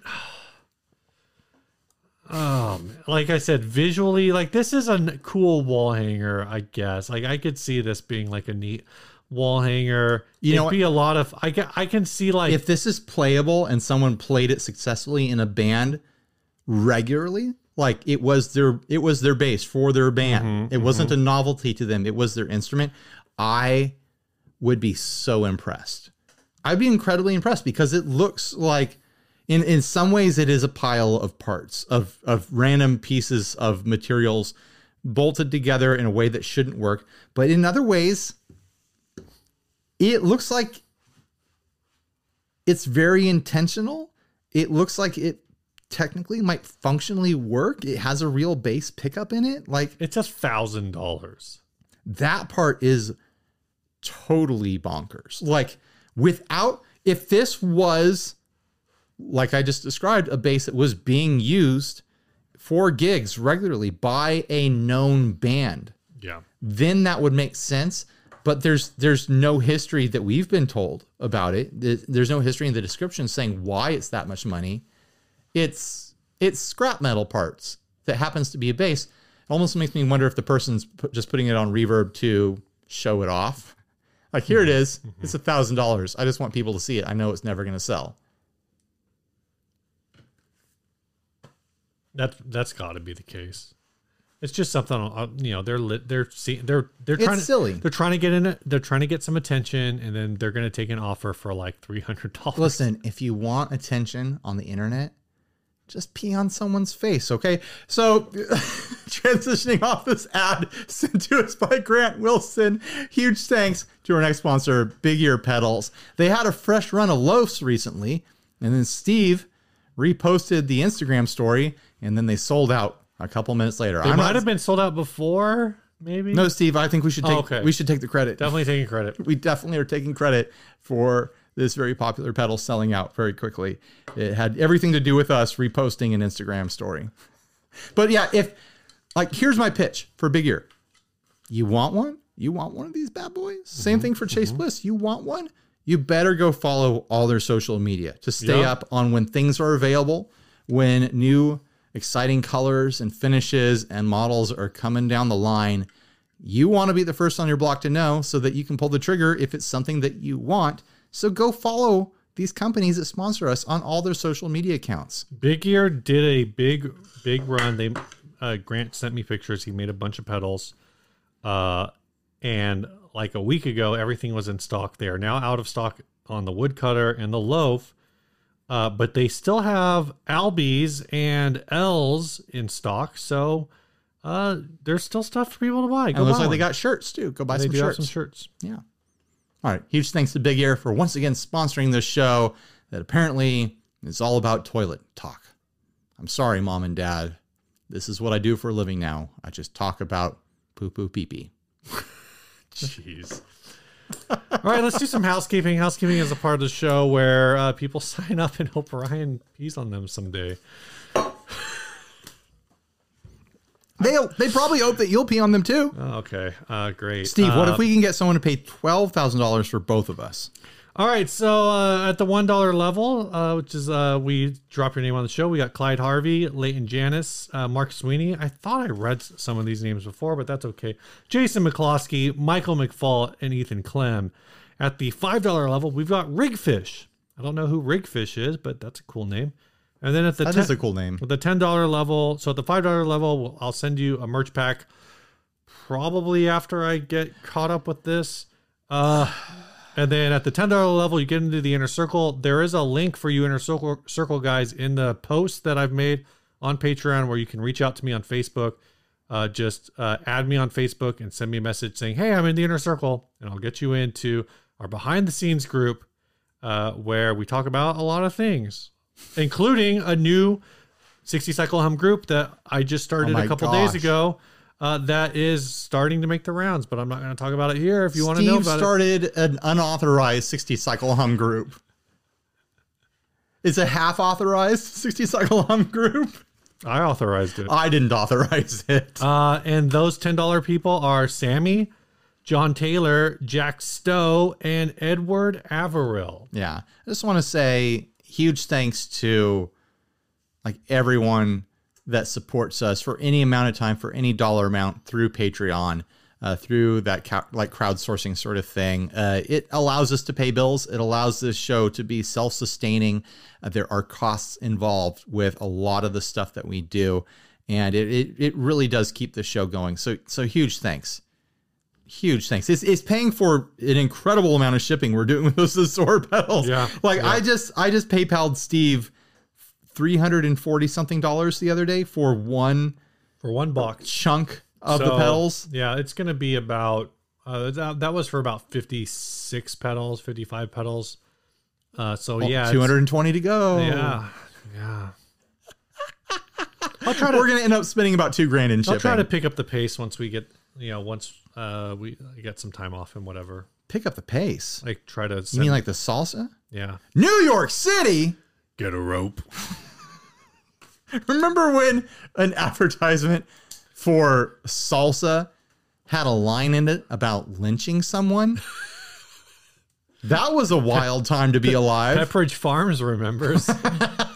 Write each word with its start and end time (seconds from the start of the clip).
oh, 2.33 2.81
like 3.07 3.29
I 3.29 3.37
said, 3.37 3.63
visually, 3.63 4.31
like 4.31 4.51
this 4.51 4.73
is 4.73 4.89
a 4.89 5.17
cool 5.19 5.63
wall 5.63 5.93
hanger. 5.93 6.45
I 6.49 6.61
guess, 6.61 7.09
like 7.09 7.23
I 7.23 7.37
could 7.37 7.57
see 7.57 7.81
this 7.81 8.01
being 8.01 8.29
like 8.29 8.47
a 8.47 8.53
neat 8.53 8.83
wall 9.29 9.61
hanger. 9.61 10.25
You 10.41 10.55
know 10.55 10.67
It'd 10.67 10.77
be 10.77 10.81
a 10.81 10.89
lot 10.89 11.17
of. 11.17 11.33
I 11.41 11.51
can, 11.51 11.69
I 11.75 11.85
can 11.85 12.05
see 12.05 12.31
like 12.31 12.53
If 12.53 12.65
this 12.65 12.85
is 12.85 12.99
playable 12.99 13.65
and 13.65 13.81
someone 13.81 14.17
played 14.17 14.51
it 14.51 14.61
successfully 14.61 15.29
in 15.29 15.39
a 15.39 15.45
band 15.45 15.99
regularly, 16.67 17.53
like 17.75 18.01
it 18.05 18.21
was 18.21 18.53
their 18.53 18.79
it 18.89 18.99
was 18.99 19.21
their 19.21 19.35
base 19.35 19.63
for 19.63 19.93
their 19.93 20.11
band. 20.11 20.45
Mm-hmm, 20.45 20.73
it 20.73 20.81
wasn't 20.81 21.09
mm-hmm. 21.09 21.21
a 21.21 21.23
novelty 21.23 21.73
to 21.75 21.85
them. 21.85 22.05
It 22.05 22.15
was 22.15 22.35
their 22.35 22.47
instrument. 22.47 22.91
I 23.37 23.93
would 24.59 24.79
be 24.79 24.93
so 24.93 25.45
impressed. 25.45 26.11
I'd 26.63 26.79
be 26.79 26.87
incredibly 26.87 27.35
impressed 27.35 27.65
because 27.65 27.93
it 27.93 28.05
looks 28.05 28.53
like 28.53 28.97
in 29.47 29.63
in 29.63 29.81
some 29.81 30.11
ways 30.11 30.37
it 30.37 30.49
is 30.49 30.63
a 30.63 30.69
pile 30.69 31.15
of 31.15 31.37
parts 31.39 31.83
of 31.85 32.17
of 32.23 32.47
random 32.51 32.99
pieces 32.99 33.55
of 33.55 33.85
materials 33.85 34.53
bolted 35.03 35.51
together 35.51 35.93
in 35.95 36.05
a 36.05 36.09
way 36.09 36.29
that 36.29 36.45
shouldn't 36.45 36.77
work, 36.77 37.05
but 37.33 37.49
in 37.49 37.65
other 37.65 37.83
ways 37.83 38.35
it 39.99 40.23
looks 40.23 40.49
like 40.51 40.81
it's 42.65 42.85
very 42.85 43.27
intentional. 43.27 44.11
It 44.51 44.71
looks 44.71 44.97
like 44.97 45.17
it 45.17 45.39
technically 45.89 46.41
might 46.41 46.65
functionally 46.65 47.35
work. 47.35 47.85
It 47.85 47.97
has 47.97 48.21
a 48.21 48.27
real 48.27 48.55
bass 48.55 48.89
pickup 48.91 49.31
in 49.33 49.45
it. 49.45 49.67
Like 49.67 49.91
it's 49.99 50.17
a 50.17 50.23
thousand 50.23 50.91
dollars. 50.91 51.59
that 52.05 52.49
part 52.49 52.81
is 52.83 53.13
totally 54.01 54.77
bonkers. 54.79 55.41
Like 55.41 55.77
without 56.15 56.81
if 57.05 57.29
this 57.29 57.61
was 57.61 58.35
like 59.27 59.53
I 59.53 59.61
just 59.61 59.83
described 59.83 60.27
a 60.29 60.37
bass 60.37 60.65
that 60.65 60.75
was 60.75 60.93
being 60.93 61.39
used 61.39 62.01
for 62.57 62.91
gigs 62.91 63.37
regularly 63.37 63.89
by 63.89 64.45
a 64.49 64.69
known 64.69 65.33
band, 65.33 65.93
Yeah. 66.21 66.41
then 66.61 67.03
that 67.03 67.21
would 67.21 67.33
make 67.33 67.55
sense. 67.55 68.05
But 68.45 68.61
there's 68.61 68.89
there's 68.97 69.29
no 69.29 69.59
history 69.59 70.07
that 70.07 70.21
we've 70.23 70.49
been 70.49 70.67
told 70.67 71.05
about 71.19 71.53
it. 71.55 71.69
There's 72.11 72.29
no 72.29 72.41
history 72.41 72.67
in 72.67 72.73
the 72.73 72.81
description 72.81 73.27
saying 73.29 73.63
why 73.63 73.91
it's 73.91 74.09
that 74.09 74.27
much 74.27 74.45
money. 74.45 74.83
It's 75.53 76.15
it's 76.39 76.59
scrap 76.59 76.99
metal 77.01 77.25
parts 77.25 77.77
that 78.05 78.17
happens 78.17 78.51
to 78.51 78.57
be 78.57 78.69
a 78.69 78.73
bass. 78.73 79.05
It 79.05 79.09
almost 79.49 79.75
makes 79.75 79.95
me 79.95 80.03
wonder 80.03 80.27
if 80.27 80.35
the 80.35 80.41
person's 80.41 80.85
just 81.11 81.29
putting 81.29 81.47
it 81.47 81.55
on 81.55 81.71
reverb 81.71 82.13
to 82.15 82.61
show 82.87 83.21
it 83.23 83.29
off. 83.29 83.75
Like 84.33 84.43
here 84.43 84.61
it 84.61 84.69
is. 84.69 84.99
It's 85.21 85.33
a 85.33 85.39
thousand 85.39 85.75
dollars. 85.77 86.15
I 86.17 86.25
just 86.25 86.39
want 86.41 86.53
people 86.53 86.73
to 86.73 86.79
see 86.81 86.97
it. 86.99 87.05
I 87.07 87.13
know 87.13 87.29
it's 87.31 87.43
never 87.45 87.63
going 87.63 87.75
to 87.75 87.79
sell. 87.79 88.17
That 92.15 92.35
that's 92.45 92.73
got 92.73 92.93
to 92.93 92.99
be 92.99 93.13
the 93.13 93.23
case. 93.23 93.73
It's 94.41 94.51
just 94.51 94.71
something 94.71 94.97
uh, 94.97 95.27
you 95.37 95.51
know. 95.51 95.61
They're 95.61 95.79
lit. 95.79 96.07
They're 96.09 96.29
see, 96.29 96.57
they're 96.57 96.91
they're 97.03 97.15
trying 97.15 97.37
to 97.37 97.43
silly. 97.43 97.73
They're 97.73 97.89
trying 97.89 98.11
to 98.11 98.17
get 98.17 98.33
in 98.33 98.45
it. 98.45 98.61
They're 98.65 98.79
trying 98.79 98.99
to 98.99 99.07
get 99.07 99.23
some 99.23 99.37
attention, 99.37 99.99
and 99.99 100.15
then 100.15 100.35
they're 100.35 100.51
going 100.51 100.65
to 100.65 100.69
take 100.69 100.89
an 100.89 100.99
offer 100.99 101.33
for 101.33 101.53
like 101.53 101.79
three 101.79 102.01
hundred 102.01 102.33
dollars. 102.33 102.59
Listen, 102.59 102.99
if 103.05 103.21
you 103.21 103.33
want 103.33 103.71
attention 103.71 104.41
on 104.43 104.57
the 104.57 104.65
internet, 104.65 105.13
just 105.87 106.13
pee 106.13 106.33
on 106.33 106.49
someone's 106.49 106.93
face, 106.93 107.31
okay? 107.31 107.59
So, 107.87 108.21
transitioning 109.09 109.81
off 109.81 110.05
this 110.05 110.27
ad 110.33 110.67
sent 110.87 111.21
to 111.23 111.39
us 111.39 111.55
by 111.55 111.79
Grant 111.79 112.19
Wilson, 112.19 112.81
huge 113.11 113.39
thanks 113.39 113.85
to 114.03 114.15
our 114.15 114.21
next 114.21 114.39
sponsor, 114.39 114.85
Big 114.85 115.21
Ear 115.21 115.37
Pedals. 115.37 115.91
They 116.17 116.29
had 116.29 116.45
a 116.45 116.51
fresh 116.51 116.91
run 116.93 117.09
of 117.09 117.19
loafs 117.19 117.61
recently, 117.61 118.25
and 118.59 118.73
then 118.73 118.85
Steve 118.85 119.47
reposted 119.97 120.67
the 120.67 120.81
Instagram 120.81 121.27
story, 121.27 121.75
and 122.03 122.17
then 122.17 122.25
they 122.25 122.35
sold 122.35 122.71
out 122.71 123.01
a 123.19 123.27
couple 123.27 123.55
minutes 123.55 123.79
later. 123.79 124.01
They 124.03 124.11
I'm 124.11 124.17
might 124.17 124.35
have 124.35 124.45
been 124.45 124.59
sold 124.59 124.79
out 124.79 124.93
before, 124.93 125.77
maybe. 125.99 126.33
no, 126.33 126.47
Steve. 126.49 126.75
I 126.75 126.87
think 126.87 127.03
we 127.03 127.09
should 127.11 127.25
oh, 127.25 127.29
take 127.29 127.37
Oh, 127.37 127.39
okay. 127.39 127.61
we 127.63 127.71
should 127.71 127.87
take 127.87 128.01
the 128.01 128.07
credit. 128.07 128.37
definitely 128.37 128.65
taking 128.65 128.85
credit. 128.87 129.25
we 129.25 129.35
definitely 129.35 129.77
are 129.77 129.85
taking 129.85 130.13
credit 130.13 130.53
for 130.79 131.33
this 131.55 131.75
very 131.75 131.95
popular 131.95 132.33
pedal 132.33 132.57
selling 132.57 132.93
out 132.93 133.15
very 133.15 133.33
quickly. 133.33 133.79
It 134.15 134.33
had 134.33 134.57
everything 134.59 134.91
to 134.93 134.99
do 134.99 135.15
with 135.15 135.31
us 135.31 135.55
reposting 135.55 136.13
an 136.13 136.21
Instagram 136.21 136.69
story. 136.69 137.09
But 137.95 138.09
yeah, 138.11 138.27
if 138.33 138.53
like 139.15 139.33
here's 139.33 139.57
my 139.57 139.69
pitch 139.69 140.09
for 140.17 140.29
Big 140.29 140.45
Ear. 140.45 140.67
You 141.49 141.65
want 141.65 141.93
one? 141.93 142.17
You 142.35 142.51
want 142.51 142.73
one 142.73 142.87
of 142.87 142.93
these 142.93 143.09
bad 143.09 143.33
boys? 143.33 143.57
Same 143.65 143.97
mm-hmm, 143.97 144.01
thing 144.01 144.15
for 144.15 144.25
Chase 144.25 144.49
mm-hmm. 144.49 144.57
Bliss. 144.57 144.83
You 144.83 144.95
want 144.95 145.23
one? 145.23 145.49
You 145.85 145.97
better 145.97 146.33
go 146.33 146.51
follow 146.51 147.05
all 147.09 147.27
their 147.27 147.39
social 147.39 147.79
media 147.79 148.13
to 148.21 148.31
stay 148.31 148.61
Yeah. 148.61 148.71
up 148.71 148.87
on 148.91 149.11
when 149.11 149.25
things 149.25 149.59
are 149.59 149.75
available, 149.75 150.31
when 150.67 151.09
new 151.13 151.59
exciting 151.93 152.41
colors 152.41 153.01
and 153.01 153.13
finishes 153.13 153.83
and 153.85 154.07
models 154.07 154.51
are 154.51 154.69
coming 154.69 155.07
down 155.07 155.29
the 155.29 155.35
line. 155.35 155.85
You 156.39 156.67
want 156.67 156.89
to 156.89 156.93
be 156.93 157.03
the 157.03 157.13
first 157.13 157.39
on 157.39 157.47
your 157.47 157.57
block 157.57 157.81
to 157.81 157.89
know 157.89 158.21
so 158.21 158.39
that 158.39 158.53
you 158.53 158.63
can 158.63 158.77
pull 158.77 158.89
the 158.89 158.99
trigger 158.99 159.35
if 159.35 159.53
it's 159.53 159.65
something 159.65 160.01
that 160.01 160.15
you 160.15 160.37
want. 160.37 160.83
So 161.11 161.29
go 161.29 161.51
follow 161.51 162.11
these 162.35 162.51
companies 162.51 162.97
that 162.97 163.05
sponsor 163.05 163.47
us 163.47 163.63
on 163.65 163.81
all 163.81 164.01
their 164.01 164.13
social 164.13 164.49
media 164.49 164.75
accounts. 164.75 165.25
Big 165.25 165.65
Ear 165.65 165.89
did 165.89 166.23
a 166.23 166.43
big 166.43 166.91
big 167.23 167.47
run. 167.47 167.77
They 167.77 167.93
uh, 168.41 168.57
Grant 168.57 168.95
sent 168.95 169.13
me 169.13 169.23
pictures. 169.23 169.63
He 169.63 169.71
made 169.71 169.89
a 169.89 169.93
bunch 169.93 170.19
of 170.19 170.25
pedals, 170.25 170.73
uh, 171.43 171.87
and 172.41 172.87
like 173.13 173.35
a 173.35 173.41
week 173.41 173.65
ago, 173.65 173.93
everything 173.93 174.33
was 174.33 174.47
in 174.47 174.59
stock. 174.59 174.97
They 174.97 175.07
are 175.07 175.19
now 175.19 175.37
out 175.37 175.59
of 175.59 175.67
stock 175.67 176.01
on 176.27 176.45
the 176.45 176.51
woodcutter 176.51 177.11
and 177.11 177.31
the 177.31 177.39
loaf, 177.39 177.93
uh, 178.69 178.89
but 178.89 179.13
they 179.13 179.27
still 179.27 179.61
have 179.61 180.13
Albies 180.27 181.05
and 181.11 181.63
L's 181.69 182.41
in 182.49 182.69
stock. 182.69 183.17
So 183.17 183.69
uh, 184.23 184.57
there's 184.83 185.03
still 185.03 185.23
stuff 185.23 185.53
for 185.53 185.59
people 185.59 185.83
to 185.83 185.89
buy. 185.89 186.07
And 186.07 186.17
Go 186.17 186.23
it 186.23 186.25
looks 186.25 186.37
buy 186.37 186.45
like 186.45 186.51
they 186.51 186.57
got 186.57 186.75
shirts 186.75 187.11
too. 187.11 187.31
Go 187.31 187.45
buy 187.45 187.57
they 187.57 187.65
some 187.65 187.71
do 187.71 187.77
have 187.79 187.87
shirts. 187.87 187.97
some 187.97 188.05
shirts. 188.05 188.49
Yeah. 188.61 188.77
All 189.63 189.71
right. 189.71 189.83
Huge 189.89 190.11
thanks 190.11 190.33
to 190.33 190.39
Big 190.39 190.59
Ear 190.59 190.75
for 190.75 190.93
once 190.93 191.15
again 191.15 191.33
sponsoring 191.33 191.91
this 191.91 192.05
show 192.05 192.55
that 192.89 193.01
apparently 193.01 193.77
is 194.03 194.21
all 194.21 194.37
about 194.37 194.65
toilet 194.65 195.01
talk. 195.15 195.45
I'm 196.19 196.27
sorry, 196.27 196.61
mom 196.61 196.83
and 196.83 196.95
dad. 196.95 197.37
This 197.89 198.07
is 198.09 198.21
what 198.21 198.33
I 198.33 198.39
do 198.39 198.55
for 198.55 198.69
a 198.69 198.73
living 198.73 198.99
now. 198.99 199.29
I 199.43 199.49
just 199.49 199.75
talk 199.75 200.01
about 200.01 200.39
poo 200.75 200.89
poo 200.89 201.09
pee 201.09 201.25
pee. 201.25 201.51
Jeez. 202.73 203.41
All 204.29 204.59
right, 204.63 204.83
let's 204.83 204.97
do 204.97 205.05
some 205.05 205.23
housekeeping. 205.23 205.77
Housekeeping 205.77 206.17
is 206.17 206.31
a 206.31 206.35
part 206.35 206.55
of 206.55 206.59
the 206.61 206.69
show 206.69 207.05
where 207.07 207.57
uh, 207.57 207.71
people 207.73 207.99
sign 208.01 208.39
up 208.39 208.59
and 208.59 208.69
hope 208.69 208.91
Ryan 208.93 209.41
pees 209.57 209.77
on 209.77 209.89
them 209.89 210.07
someday. 210.07 210.57
They 213.99 214.17
they 214.37 214.49
probably 214.49 214.79
hope 214.79 214.97
that 214.97 215.07
you'll 215.07 215.25
pee 215.25 215.39
on 215.39 215.51
them 215.51 215.63
too. 215.63 215.93
Oh, 215.97 216.17
okay, 216.19 216.53
uh, 216.67 216.91
great. 216.91 217.27
Steve, 217.27 217.55
what 217.55 217.69
Uh, 217.69 217.73
if 217.73 217.77
we 217.77 217.91
can 217.91 218.01
get 218.01 218.15
someone 218.15 218.33
to 218.33 218.39
pay 218.39 218.57
twelve 218.57 219.11
thousand 219.13 219.39
dollars 219.39 219.67
for 219.67 219.79
both 219.79 220.09
of 220.09 220.19
us? 220.19 220.49
All 220.95 221.07
right, 221.07 221.27
so 221.27 221.69
uh, 221.69 222.09
at 222.09 222.19
the 222.19 222.25
one 222.25 222.45
dollar 222.45 222.71
level, 222.71 223.33
uh, 223.35 223.55
which 223.55 223.73
is 223.73 223.89
uh, 223.89 224.19
we 224.21 224.55
drop 224.69 224.95
your 224.95 225.01
name 225.01 225.15
on 225.15 225.23
the 225.23 225.29
show, 225.29 225.47
we 225.47 225.57
got 225.57 225.73
Clyde 225.73 225.99
Harvey, 225.99 226.47
Leighton 226.47 226.85
Janis, 226.85 227.49
uh, 227.51 227.67
Mark 227.67 227.91
Sweeney. 227.91 228.35
I 228.39 228.47
thought 228.47 228.81
I 228.81 228.85
read 228.91 229.23
some 229.23 229.57
of 229.57 229.65
these 229.65 229.83
names 229.83 230.03
before, 230.05 230.35
but 230.35 230.45
that's 230.45 230.65
okay. 230.65 230.95
Jason 231.29 231.63
McCloskey, 231.63 232.37
Michael 232.37 232.75
McFall, 232.75 233.33
and 233.41 233.51
Ethan 233.55 233.81
Clem. 233.81 234.31
At 234.79 234.99
the 234.99 235.09
five 235.09 235.41
dollar 235.41 235.67
level, 235.67 235.89
we've 235.89 236.09
got 236.09 236.27
Rigfish. 236.27 237.07
I 237.39 237.41
don't 237.41 237.55
know 237.55 237.65
who 237.67 237.81
Rigfish 237.81 238.37
is, 238.37 238.57
but 238.57 238.79
that's 238.79 238.99
a 238.99 239.03
cool 239.03 239.25
name. 239.25 239.53
And 239.99 240.13
then 240.13 240.25
at 240.25 240.37
the 240.37 240.43
That 240.43 240.53
ten- 240.53 240.61
is 240.63 240.69
a 240.69 240.75
cool 240.77 240.93
name. 240.93 241.17
with 241.19 241.29
the 241.29 241.37
ten 241.37 241.57
dollar 241.57 241.87
level, 241.87 242.37
so 242.37 242.51
at 242.51 242.55
the 242.55 242.61
five 242.63 242.83
dollar 242.83 243.03
level, 243.03 243.57
I'll 243.59 243.71
send 243.71 243.97
you 243.97 244.19
a 244.21 244.27
merch 244.27 244.53
pack. 244.53 244.85
Probably 245.65 246.47
after 246.47 246.83
I 246.85 246.99
get 246.99 247.41
caught 247.41 247.71
up 247.71 247.87
with 247.87 248.03
this. 248.03 248.45
Uh, 248.91 249.31
and 249.95 250.11
then 250.11 250.31
at 250.31 250.43
the 250.43 250.51
ten 250.51 250.69
dollar 250.69 250.91
level, 250.91 251.19
you 251.19 251.25
get 251.25 251.41
into 251.41 251.61
the 251.61 251.73
inner 251.73 251.87
circle. 251.87 252.33
There 252.33 252.61
is 252.61 252.73
a 252.73 252.81
link 252.83 253.15
for 253.17 253.29
you 253.29 253.45
inner 253.45 253.59
circle 253.59 254.03
circle 254.07 254.39
guys 254.39 254.73
in 254.73 254.95
the 254.95 255.15
post 255.15 255.63
that 255.63 255.77
I've 255.77 255.91
made 255.91 256.25
on 256.61 256.77
Patreon, 256.77 257.27
where 257.27 257.37
you 257.37 257.45
can 257.45 257.61
reach 257.61 257.81
out 257.81 257.95
to 257.97 258.05
me 258.05 258.11
on 258.11 258.23
Facebook. 258.23 258.73
Uh, 259.29 259.47
just 259.47 259.89
uh, 259.97 260.17
add 260.25 260.47
me 260.47 260.55
on 260.57 260.69
Facebook 260.69 261.19
and 261.19 261.33
send 261.33 261.49
me 261.51 261.57
a 261.57 261.61
message 261.61 261.97
saying, 261.97 262.15
"Hey, 262.15 262.33
I'm 262.33 262.45
in 262.45 262.55
the 262.55 262.63
inner 262.63 262.77
circle," 262.77 263.29
and 263.39 263.49
I'll 263.49 263.57
get 263.59 263.81
you 263.81 263.93
into 263.93 264.45
our 264.79 264.87
behind 264.87 265.27
the 265.27 265.31
scenes 265.31 265.65
group 265.65 266.03
uh, 266.61 266.91
where 266.91 267.33
we 267.33 267.45
talk 267.45 267.65
about 267.65 267.95
a 267.97 268.01
lot 268.03 268.23
of 268.23 268.33
things, 268.33 268.91
including 269.37 269.99
a 270.01 270.15
new 270.15 270.59
60 271.23 271.51
cycle 271.51 271.81
hum 271.81 271.95
group 271.95 272.25
that 272.27 272.51
I 272.65 272.83
just 272.83 273.03
started 273.03 273.35
Oh 273.35 273.39
a 273.39 273.47
couple 273.47 273.69
gosh. 273.69 273.93
days 273.93 274.03
ago. 274.03 274.37
Uh, 274.81 274.97
that 274.99 275.35
is 275.35 275.73
starting 275.73 276.21
to 276.21 276.27
make 276.27 276.43
the 276.43 276.51
rounds, 276.51 276.85
but 276.85 276.99
I'm 276.99 277.07
not 277.07 277.19
going 277.19 277.29
to 277.29 277.35
talk 277.35 277.53
about 277.53 277.71
it 277.71 277.77
here. 277.77 278.05
If 278.05 278.15
you 278.15 278.25
want 278.25 278.39
to 278.39 278.45
know 278.45 278.57
about 278.57 278.75
it, 278.75 278.79
started 278.79 279.37
an 279.37 279.59
unauthorized 279.63 280.45
60 280.45 280.75
cycle 280.75 281.15
hum 281.15 281.37
group. 281.37 281.73
It's 283.63 283.77
a 283.77 283.85
half 283.85 284.19
authorized 284.19 284.83
60 284.83 285.25
cycle 285.25 285.63
hum 285.63 285.85
group. 285.85 286.35
I 286.85 286.99
authorized 287.01 287.59
it. 287.59 287.67
I 287.69 287.89
didn't 287.89 288.11
authorize 288.11 288.83
it. 288.89 289.21
Uh, 289.21 289.61
and 289.63 289.89
those 289.89 290.17
ten 290.17 290.35
dollar 290.35 290.61
people 290.61 290.91
are 290.91 291.27
Sammy, 291.29 291.91
John 292.43 292.73
Taylor, 292.73 293.39
Jack 293.43 293.81
Stowe, 293.81 294.55
and 294.59 294.93
Edward 294.97 295.61
Averill. 295.69 296.49
Yeah. 296.51 296.81
I 296.83 297.09
just 297.09 297.23
want 297.23 297.37
to 297.37 297.41
say 297.41 298.09
huge 298.23 298.65
thanks 298.65 299.07
to 299.19 299.69
like 300.65 300.75
everyone 300.89 301.65
that 302.07 302.27
supports 302.27 302.81
us 302.81 303.01
for 303.01 303.17
any 303.19 303.41
amount 303.41 303.69
of 303.69 303.75
time, 303.75 303.95
for 303.95 304.11
any 304.13 304.33
dollar 304.33 304.67
amount 304.67 305.05
through 305.05 305.29
Patreon, 305.29 306.03
uh, 306.41 306.55
through 306.55 307.01
that 307.01 307.23
ca- 307.23 307.47
like 307.53 307.71
crowdsourcing 307.71 308.37
sort 308.37 308.57
of 308.57 308.65
thing. 308.65 309.09
Uh, 309.11 309.41
it 309.47 309.67
allows 309.71 310.11
us 310.11 310.21
to 310.23 310.33
pay 310.33 310.51
bills. 310.51 310.85
It 310.87 310.99
allows 310.99 311.39
this 311.39 311.55
show 311.55 311.87
to 311.89 312.03
be 312.03 312.21
self 312.21 312.53
sustaining. 312.53 313.23
Uh, 313.61 313.69
there 313.69 313.91
are 313.91 314.03
costs 314.03 314.57
involved 314.57 315.23
with 315.27 315.59
a 315.61 315.65
lot 315.65 316.03
of 316.03 316.13
the 316.13 316.21
stuff 316.21 316.53
that 316.53 316.67
we 316.67 316.81
do. 316.81 317.23
And 317.69 317.95
it, 317.95 318.11
it, 318.11 318.35
it 318.37 318.55
really 318.57 318.89
does 318.89 319.13
keep 319.13 319.35
the 319.35 319.43
show 319.43 319.65
going. 319.65 319.95
So, 319.95 320.17
so 320.27 320.43
huge 320.43 320.79
thanks 320.79 321.21
huge 322.05 322.47
thanks. 322.47 322.69
It's, 322.69 322.83
it's 322.83 323.01
paying 323.01 323.31
for 323.31 323.71
an 323.79 323.97
incredible 323.97 324.55
amount 324.55 324.75
of 324.75 324.81
shipping 324.81 325.13
we're 325.13 325.25
doing 325.25 325.45
with 325.45 325.55
those 325.55 325.77
Azor 325.77 326.19
pedals. 326.19 326.67
Yeah, 326.67 326.87
Like 327.01 327.17
yeah. 327.17 327.27
I 327.29 327.39
just 327.39 327.71
I 327.75 327.89
just 327.89 328.09
PayPal'd 328.09 328.57
Steve 328.57 329.11
three 329.95 330.17
hundred 330.17 330.45
and 330.45 330.59
forty 330.59 330.87
something 330.87 331.19
dollars 331.21 331.59
the 331.59 331.69
other 331.69 331.85
day 331.85 332.03
for 332.03 332.33
one 332.35 332.95
for 333.37 333.51
one 333.51 333.71
box 333.73 334.09
chunk 334.09 334.61
of 334.81 334.99
the 334.99 335.05
So, 335.07 335.17
pedals. 335.17 335.67
Yeah, 335.71 335.97
it's 335.97 336.13
going 336.13 336.27
to 336.27 336.33
be 336.33 336.55
about 336.55 337.11
uh, 337.45 337.71
that, 337.71 337.99
that 337.99 338.13
was 338.13 338.27
for 338.29 338.39
about 338.39 338.71
56 338.71 339.75
pedals, 339.75 340.21
55 340.21 340.71
pedals. 340.71 341.17
Uh, 341.97 342.15
so 342.15 342.39
yeah, 342.41 342.71
Two 342.71 342.79
hundred 342.79 342.97
and 342.99 343.07
twenty 343.07 343.31
to 343.33 343.39
go. 343.39 343.77
Yeah, 343.79 344.29
yeah. 344.73 345.09
I'll 347.05 347.13
try 347.13 347.31
to 347.31 347.37
We're 347.37 347.47
gonna 347.47 347.61
end 347.61 347.73
up 347.73 347.85
spending 347.85 348.13
about 348.13 348.33
two 348.33 348.47
grand 348.47 348.71
in 348.71 348.81
chip. 348.81 348.89
I'll 348.93 348.99
shipping. 348.99 349.09
try 349.11 349.15
to 349.17 349.25
pick 349.25 349.45
up 349.45 349.55
the 349.55 349.63
pace 349.63 349.99
once 349.99 350.17
we 350.17 350.29
get 350.29 350.49
you 350.77 350.89
know 350.91 351.01
once 351.01 351.33
uh 351.55 351.95
we 351.99 352.17
get 352.41 352.59
some 352.59 352.71
time 352.71 352.93
off 352.93 353.15
and 353.15 353.25
whatever. 353.25 353.67
pick 353.89 354.05
up 354.07 354.15
the 354.15 354.21
pace. 354.21 354.81
Like 354.85 355.05
try 355.05 355.27
to 355.27 355.45
You 355.51 355.59
mean 355.59 355.71
like 355.71 355.85
the 355.85 355.91
salsa? 355.91 356.49
yeah. 356.71 356.97
New 357.13 357.27
York 357.43 357.69
City. 357.69 358.35
Get 358.77 358.93
a 358.93 358.99
rope. 358.99 359.41
Remember 361.27 361.71
when 361.71 362.07
an 362.35 362.53
advertisement 362.53 363.45
for 363.93 364.59
salsa 364.65 365.49
had 366.07 366.27
a 366.27 366.31
line 366.31 366.73
in 366.73 366.87
it 366.87 367.05
about 367.09 367.59
lynching 367.59 368.01
someone? 368.01 368.61
That 370.25 370.53
was 370.53 370.71
a 370.71 370.77
wild 370.77 371.25
time 371.25 371.51
to 371.51 371.59
be 371.59 371.73
alive. 371.73 372.17
Pepperidge 372.17 372.53
Farms 372.53 373.03
remembers. 373.03 373.65
that 373.65 374.31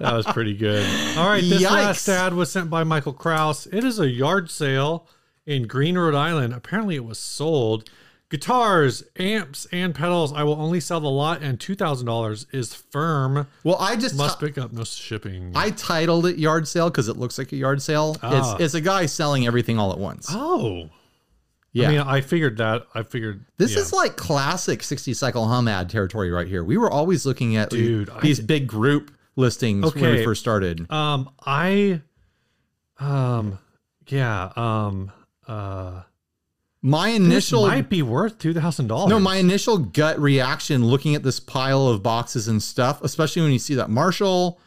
was 0.00 0.24
pretty 0.26 0.54
good. 0.54 0.86
All 1.18 1.28
right, 1.28 1.42
this 1.42 1.60
Yikes. 1.60 1.70
last 1.70 2.08
ad 2.08 2.34
was 2.34 2.52
sent 2.52 2.70
by 2.70 2.84
Michael 2.84 3.12
Kraus. 3.12 3.66
It 3.66 3.82
is 3.82 3.98
a 3.98 4.08
yard 4.08 4.52
sale 4.52 5.08
in 5.46 5.66
Green, 5.66 5.98
Rhode 5.98 6.14
Island. 6.14 6.54
Apparently, 6.54 6.94
it 6.94 7.04
was 7.04 7.18
sold. 7.18 7.90
Guitars, 8.30 9.04
amps, 9.18 9.66
and 9.70 9.94
pedals. 9.94 10.32
I 10.32 10.42
will 10.42 10.60
only 10.60 10.80
sell 10.80 10.98
the 10.98 11.10
lot, 11.10 11.42
and 11.42 11.60
two 11.60 11.74
thousand 11.74 12.06
dollars 12.06 12.46
is 12.52 12.74
firm. 12.74 13.46
Well, 13.62 13.76
I 13.78 13.96
just 13.96 14.16
Must 14.16 14.40
pick 14.40 14.58
up, 14.58 14.72
no 14.72 14.84
shipping. 14.84 15.52
I 15.54 15.70
titled 15.70 16.26
it 16.26 16.38
yard 16.38 16.66
sale 16.66 16.90
because 16.90 17.08
it 17.08 17.16
looks 17.16 17.38
like 17.38 17.52
a 17.52 17.56
yard 17.56 17.82
sale. 17.82 18.16
Ah. 18.22 18.54
It's 18.54 18.62
it's 18.62 18.74
a 18.74 18.80
guy 18.80 19.06
selling 19.06 19.46
everything 19.46 19.78
all 19.78 19.92
at 19.92 19.98
once. 19.98 20.28
oh, 20.30 20.88
yeah. 21.74 21.88
I 21.88 21.90
mean, 21.90 22.00
I 22.00 22.20
figured 22.20 22.56
that. 22.58 22.86
I 22.94 23.02
figured 23.02 23.44
this 23.58 23.74
yeah. 23.74 23.80
is 23.80 23.92
like 23.92 24.16
classic 24.16 24.82
60 24.82 25.12
cycle 25.12 25.46
hum 25.46 25.66
ad 25.66 25.90
territory 25.90 26.30
right 26.30 26.46
here. 26.46 26.62
We 26.62 26.76
were 26.76 26.90
always 26.90 27.26
looking 27.26 27.56
at 27.56 27.70
Dude, 27.70 28.08
I 28.10 28.20
these 28.20 28.38
big 28.40 28.68
group 28.68 29.10
listings 29.36 29.92
when 29.94 30.12
we 30.12 30.24
first 30.24 30.40
started. 30.40 30.90
Um, 30.90 31.30
I, 31.44 32.00
um, 33.00 33.58
yeah, 34.06 34.52
um, 34.54 35.10
uh, 35.48 36.02
My 36.86 37.08
this 37.12 37.18
initial 37.18 37.66
might 37.66 37.88
be 37.88 38.02
worth 38.02 38.38
two 38.38 38.52
thousand 38.52 38.88
dollars. 38.88 39.08
No, 39.08 39.18
my 39.18 39.36
initial 39.36 39.78
gut 39.78 40.18
reaction 40.18 40.84
looking 40.86 41.14
at 41.14 41.22
this 41.22 41.40
pile 41.40 41.88
of 41.88 42.02
boxes 42.02 42.46
and 42.46 42.62
stuff, 42.62 43.02
especially 43.02 43.40
when 43.40 43.52
you 43.52 43.58
see 43.58 43.74
that 43.76 43.88
Marshall 43.88 44.60